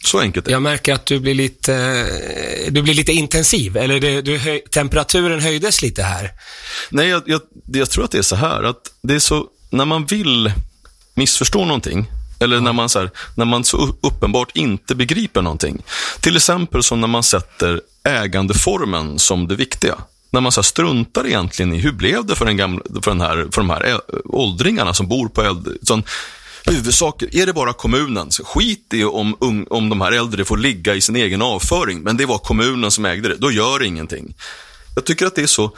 Så 0.03 0.19
enkelt 0.19 0.45
är 0.45 0.49
det. 0.49 0.53
Jag 0.53 0.61
märker 0.61 0.93
att 0.93 1.05
du 1.05 1.19
blir 1.19 1.33
lite, 1.33 2.05
du 2.69 2.81
blir 2.81 2.93
lite 2.93 3.11
intensiv, 3.11 3.77
eller 3.77 3.99
det, 3.99 4.21
du, 4.21 4.37
höj, 4.37 4.63
temperaturen 4.71 5.39
höjdes 5.39 5.81
lite 5.81 6.03
här. 6.03 6.31
Nej, 6.89 7.07
jag, 7.07 7.23
jag, 7.25 7.41
jag 7.65 7.89
tror 7.89 8.03
att 8.03 8.11
det 8.11 8.17
är 8.17 8.21
så 8.21 8.35
här 8.35 8.63
att 8.63 8.91
det 9.01 9.15
är 9.15 9.19
så, 9.19 9.47
när 9.69 9.85
man 9.85 10.05
vill 10.05 10.51
missförstå 11.13 11.65
någonting, 11.65 12.05
eller 12.39 12.59
när 12.59 12.73
man, 12.73 12.89
så 12.89 12.99
här, 12.99 13.09
när 13.35 13.45
man 13.45 13.63
så 13.63 13.95
uppenbart 14.01 14.51
inte 14.53 14.95
begriper 14.95 15.41
någonting. 15.41 15.83
Till 16.19 16.35
exempel 16.35 16.83
som 16.83 17.01
när 17.01 17.07
man 17.07 17.23
sätter 17.23 17.81
ägandeformen 18.03 19.19
som 19.19 19.47
det 19.47 19.55
viktiga. 19.55 19.95
När 20.29 20.41
man 20.41 20.51
så 20.51 20.61
här 20.61 20.63
struntar 20.63 21.27
egentligen 21.27 21.73
i 21.73 21.79
hur 21.79 21.91
blev 21.91 22.25
det 22.25 22.35
för, 22.35 22.45
den 22.45 22.57
gamla, 22.57 22.81
för, 23.01 23.11
den 23.11 23.21
här, 23.21 23.47
för 23.51 23.61
de 23.61 23.69
här 23.69 23.83
ä- 23.83 24.19
åldringarna 24.25 24.93
som 24.93 25.07
bor 25.07 25.27
på 25.29 25.41
äldre... 25.41 25.73
Sån, 25.81 26.03
huvudsaker, 26.65 27.35
är 27.35 27.45
det 27.45 27.53
bara 27.53 27.73
kommunen, 27.73 28.31
så 28.31 28.43
skit 28.43 28.93
i 28.93 29.03
om, 29.03 29.37
ung, 29.39 29.67
om 29.69 29.89
de 29.89 30.01
här 30.01 30.11
äldre 30.11 30.45
får 30.45 30.57
ligga 30.57 30.95
i 30.95 31.01
sin 31.01 31.15
egen 31.15 31.41
avföring, 31.41 32.01
men 32.01 32.17
det 32.17 32.25
var 32.25 32.37
kommunen 32.37 32.91
som 32.91 33.05
ägde 33.05 33.29
det, 33.29 33.35
då 33.37 33.51
gör 33.51 33.79
det 33.79 33.85
ingenting. 33.85 34.33
Jag 34.95 35.05
tycker 35.05 35.25
att 35.25 35.35
det 35.35 35.41
är 35.41 35.47
så 35.47 35.71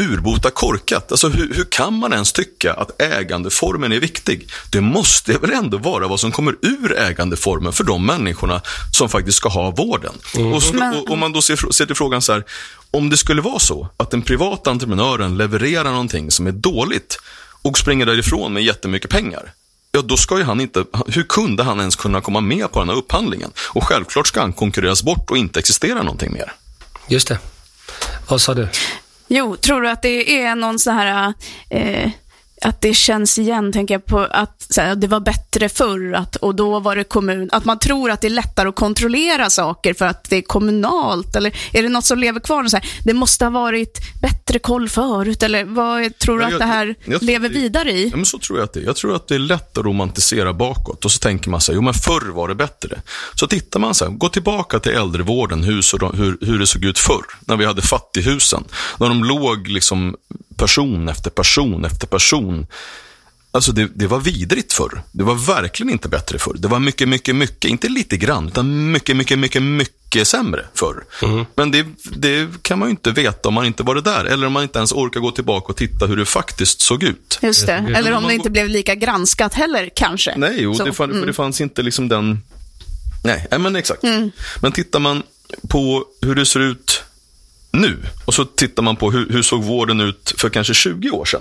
urbota 0.00 0.50
korkat. 0.50 1.10
Alltså 1.12 1.28
hur, 1.28 1.54
hur 1.54 1.64
kan 1.64 1.94
man 1.94 2.12
ens 2.12 2.32
tycka 2.32 2.72
att 2.74 3.02
ägandeformen 3.02 3.92
är 3.92 4.00
viktig? 4.00 4.48
Det 4.70 4.80
måste 4.80 5.32
väl 5.38 5.50
ändå 5.50 5.78
vara 5.78 6.08
vad 6.08 6.20
som 6.20 6.32
kommer 6.32 6.54
ur 6.62 6.98
ägandeformen 6.98 7.72
för 7.72 7.84
de 7.84 8.06
människorna 8.06 8.60
som 8.92 9.08
faktiskt 9.08 9.38
ska 9.38 9.48
ha 9.48 9.70
vården. 9.70 10.12
Och, 10.54 10.62
Men- 10.74 10.94
och, 10.96 11.10
om 11.10 11.18
man 11.18 11.32
då 11.32 11.42
ser, 11.42 11.72
ser 11.72 11.86
till 11.86 11.94
frågan 11.96 12.22
så 12.22 12.32
här, 12.32 12.44
om 12.90 13.10
det 13.10 13.16
skulle 13.16 13.42
vara 13.42 13.58
så 13.58 13.88
att 13.96 14.10
den 14.10 14.22
privata 14.22 14.70
entreprenören 14.70 15.36
levererar 15.36 15.90
någonting 15.90 16.30
som 16.30 16.46
är 16.46 16.52
dåligt 16.52 17.18
och 17.62 17.78
springer 17.78 18.06
därifrån 18.06 18.52
med 18.52 18.62
jättemycket 18.64 19.10
pengar. 19.10 19.52
Ja, 19.92 20.02
då 20.02 20.16
ska 20.16 20.38
ju 20.38 20.44
han 20.44 20.60
inte, 20.60 20.84
hur 21.06 21.22
kunde 21.22 21.62
han 21.62 21.78
ens 21.80 21.96
kunna 21.96 22.20
komma 22.20 22.40
med 22.40 22.72
på 22.72 22.78
den 22.78 22.88
här 22.88 22.96
upphandlingen? 22.96 23.50
Och 23.58 23.84
självklart 23.84 24.26
ska 24.26 24.40
han 24.40 24.52
konkurreras 24.52 25.02
bort 25.02 25.30
och 25.30 25.36
inte 25.38 25.58
existera 25.58 26.02
någonting 26.02 26.32
mer. 26.32 26.52
Just 27.08 27.28
det. 27.28 27.38
Vad 28.28 28.40
sa 28.40 28.54
du? 28.54 28.68
Jo, 29.28 29.56
tror 29.56 29.80
du 29.80 29.90
att 29.90 30.02
det 30.02 30.42
är 30.42 30.54
någon 30.54 30.78
så 30.78 30.90
här, 30.90 31.34
eh, 31.70 32.10
att 32.62 32.80
det 32.80 32.94
känns 32.94 33.38
igen, 33.38 33.72
tänker 33.72 33.94
jag 33.94 34.06
på 34.06 34.18
att 34.18 34.66
så 34.70 34.80
här, 34.80 34.94
det 34.94 35.06
var 35.06 35.20
bättre 35.20 35.68
förr 35.68 36.12
att, 36.14 36.36
och 36.36 36.54
då 36.54 36.80
var 36.80 36.96
det 36.96 37.04
kommun, 37.04 37.48
att 37.52 37.64
man 37.64 37.78
tror 37.78 38.10
att 38.10 38.20
det 38.20 38.26
är 38.28 38.30
lättare 38.30 38.68
att 38.68 38.74
kontrollera 38.76 39.50
saker 39.50 39.94
för 39.94 40.06
att 40.06 40.30
det 40.30 40.36
är 40.36 40.42
kommunalt, 40.42 41.36
eller 41.36 41.56
är 41.72 41.82
det 41.82 41.88
något 41.88 42.04
som 42.04 42.18
lever 42.18 42.40
kvar? 42.40 42.64
Så 42.68 42.76
här, 42.76 42.86
det 43.04 43.14
måste 43.14 43.44
ha 43.44 43.50
varit 43.50 43.98
bättre 44.22 44.58
koll 44.58 44.88
förut, 44.88 45.42
eller 45.42 45.64
vad 45.64 46.18
tror 46.18 46.36
du 46.38 46.42
Ja, 46.42 46.46
att 46.46 46.52
jag- 46.52 46.60
det 46.60 46.64
här 46.64 46.94
jag 47.04 47.20
tror 47.20 47.26
lever 47.26 47.48
det- 47.48 47.54
vidare 47.54 47.92
i? 47.92 48.08
Ja, 48.08 48.16
men 48.16 48.26
så 48.26 48.38
tror 48.38 48.58
jag 48.58 48.64
att 48.64 48.72
det 48.72 48.80
är. 48.80 48.84
Jag 48.84 48.96
tror 48.96 49.16
att 49.16 49.28
det 49.28 49.34
är 49.34 49.38
lätt 49.38 49.78
att 49.78 49.84
romantisera 49.84 50.52
bakåt 50.52 51.04
och 51.04 51.12
så 51.12 51.18
tänker 51.18 51.50
man 51.50 51.60
sig, 51.60 51.74
jo 51.74 51.80
men 51.82 51.94
förr 51.94 52.32
var 52.32 52.48
det 52.48 52.54
bättre. 52.54 53.00
Så 53.34 53.46
tittar 53.46 53.80
man 53.80 53.94
så 53.94 54.04
här, 54.04 54.12
gå 54.12 54.28
tillbaka 54.28 54.78
till 54.78 54.92
äldrevården, 54.92 55.62
hus 55.64 55.92
och 55.92 55.98
de- 55.98 56.16
hur, 56.18 56.38
hur 56.40 56.58
det 56.58 56.66
såg 56.66 56.84
ut 56.84 56.98
förr, 56.98 57.24
när 57.40 57.56
vi 57.56 57.64
hade 57.64 57.82
fattighusen. 57.82 58.64
När 59.00 59.08
de 59.08 59.24
låg 59.24 59.68
liksom 59.68 60.16
person 60.56 61.08
efter 61.08 61.30
person 61.30 61.84
efter 61.84 62.06
person. 62.06 62.66
Alltså 63.50 63.72
det, 63.72 63.88
det 63.94 64.06
var 64.06 64.20
vidrigt 64.20 64.72
förr. 64.72 65.02
Det 65.12 65.24
var 65.24 65.34
verkligen 65.34 65.92
inte 65.92 66.08
bättre 66.08 66.38
förr. 66.38 66.56
Det 66.58 66.68
var 66.68 66.78
mycket, 66.78 67.08
mycket, 67.08 67.36
mycket, 67.36 67.70
inte 67.70 67.88
lite 67.88 68.16
grann, 68.16 68.48
utan 68.48 68.92
mycket, 68.92 69.16
mycket, 69.16 69.38
mycket, 69.38 69.62
mycket 69.62 70.28
sämre 70.28 70.66
förr. 70.74 71.04
Men 71.54 71.70
det, 71.70 71.86
det 72.02 72.62
kan 72.62 72.78
man 72.78 72.88
ju 72.88 72.90
inte 72.90 73.10
veta 73.10 73.48
om 73.48 73.54
man 73.54 73.66
inte 73.66 73.82
varit 73.82 74.04
där, 74.04 74.24
eller 74.24 74.46
om 74.46 74.52
man 74.52 74.62
inte 74.62 74.78
ens 74.78 74.92
orkar 74.92 75.20
gå 75.20 75.30
tillbaka 75.30 75.66
och 75.66 75.76
titta 75.76 76.06
hur 76.06 76.16
det 76.16 76.24
faktiskt 76.24 76.80
såg 76.80 77.02
ut. 77.02 77.38
Just 77.42 77.66
det, 77.66 77.72
eller 77.96 78.12
om 78.12 78.24
det 78.26 78.34
inte 78.34 78.50
blev 78.50 78.68
lika 78.68 78.94
granskat 78.94 79.54
heller, 79.54 79.90
kanske. 79.94 80.34
Nej, 80.36 80.56
jo, 80.58 80.74
Så, 80.74 80.84
det, 80.84 80.92
fann, 80.92 81.10
mm. 81.10 81.26
det 81.26 81.32
fanns 81.32 81.60
inte 81.60 81.82
liksom 81.82 82.08
den... 82.08 82.42
Nej, 83.24 83.46
men 83.58 83.76
exakt. 83.76 84.02
Men 84.60 84.72
tittar 84.72 84.98
man 84.98 85.22
på 85.68 86.04
hur 86.22 86.34
det 86.34 86.46
ser 86.46 86.60
ut 86.60 87.02
nu 87.76 87.96
och 88.24 88.34
så 88.34 88.44
tittar 88.44 88.82
man 88.82 88.96
på 88.96 89.10
hur, 89.10 89.28
hur 89.30 89.42
såg 89.42 89.64
vården 89.64 90.00
ut 90.00 90.34
för 90.38 90.48
kanske 90.48 90.74
20 90.74 91.10
år 91.10 91.24
sedan. 91.24 91.40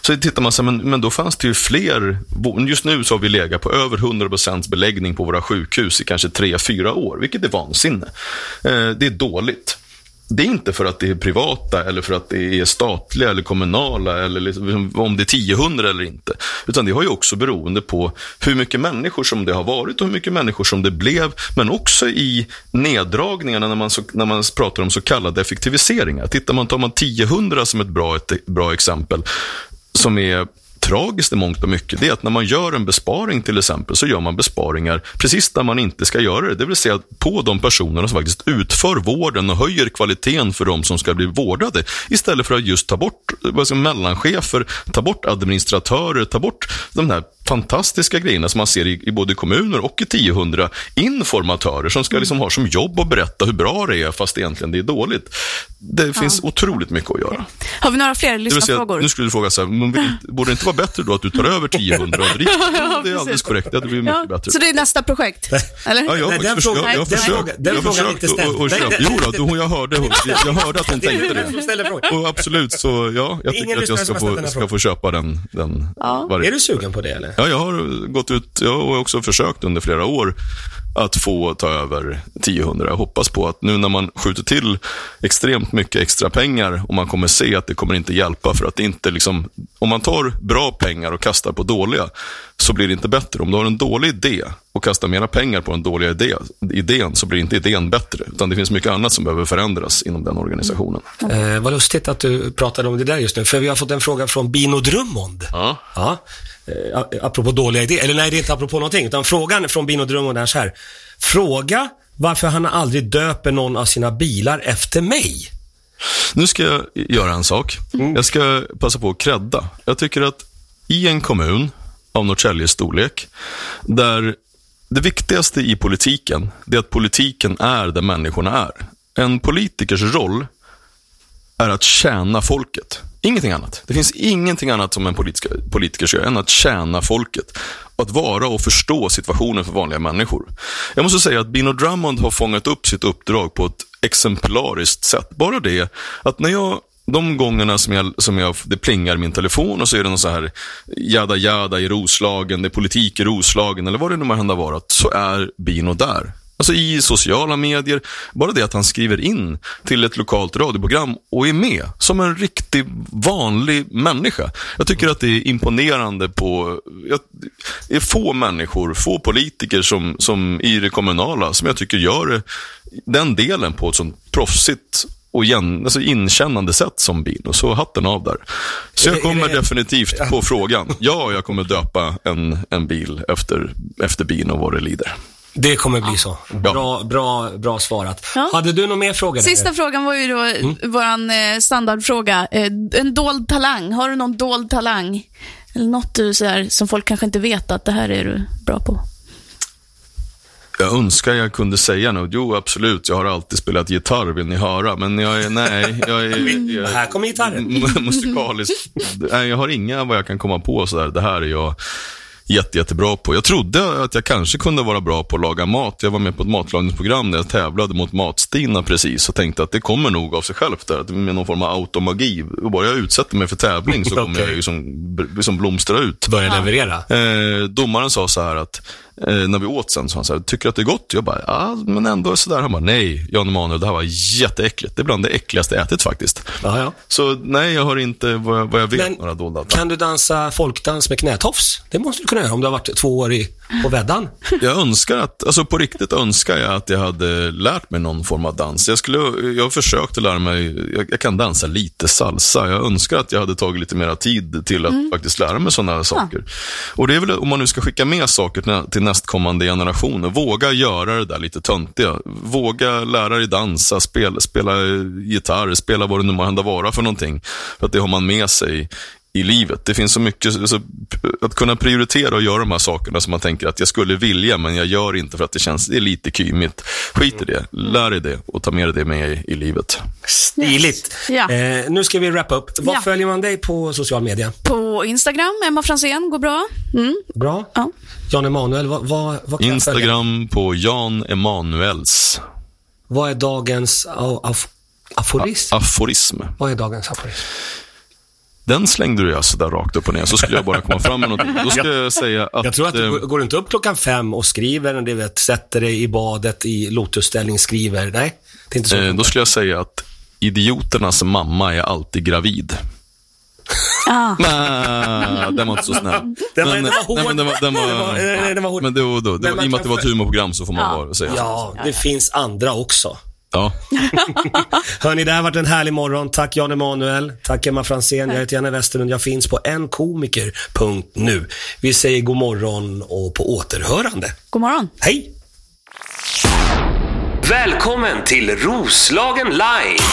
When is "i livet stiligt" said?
279.52-281.14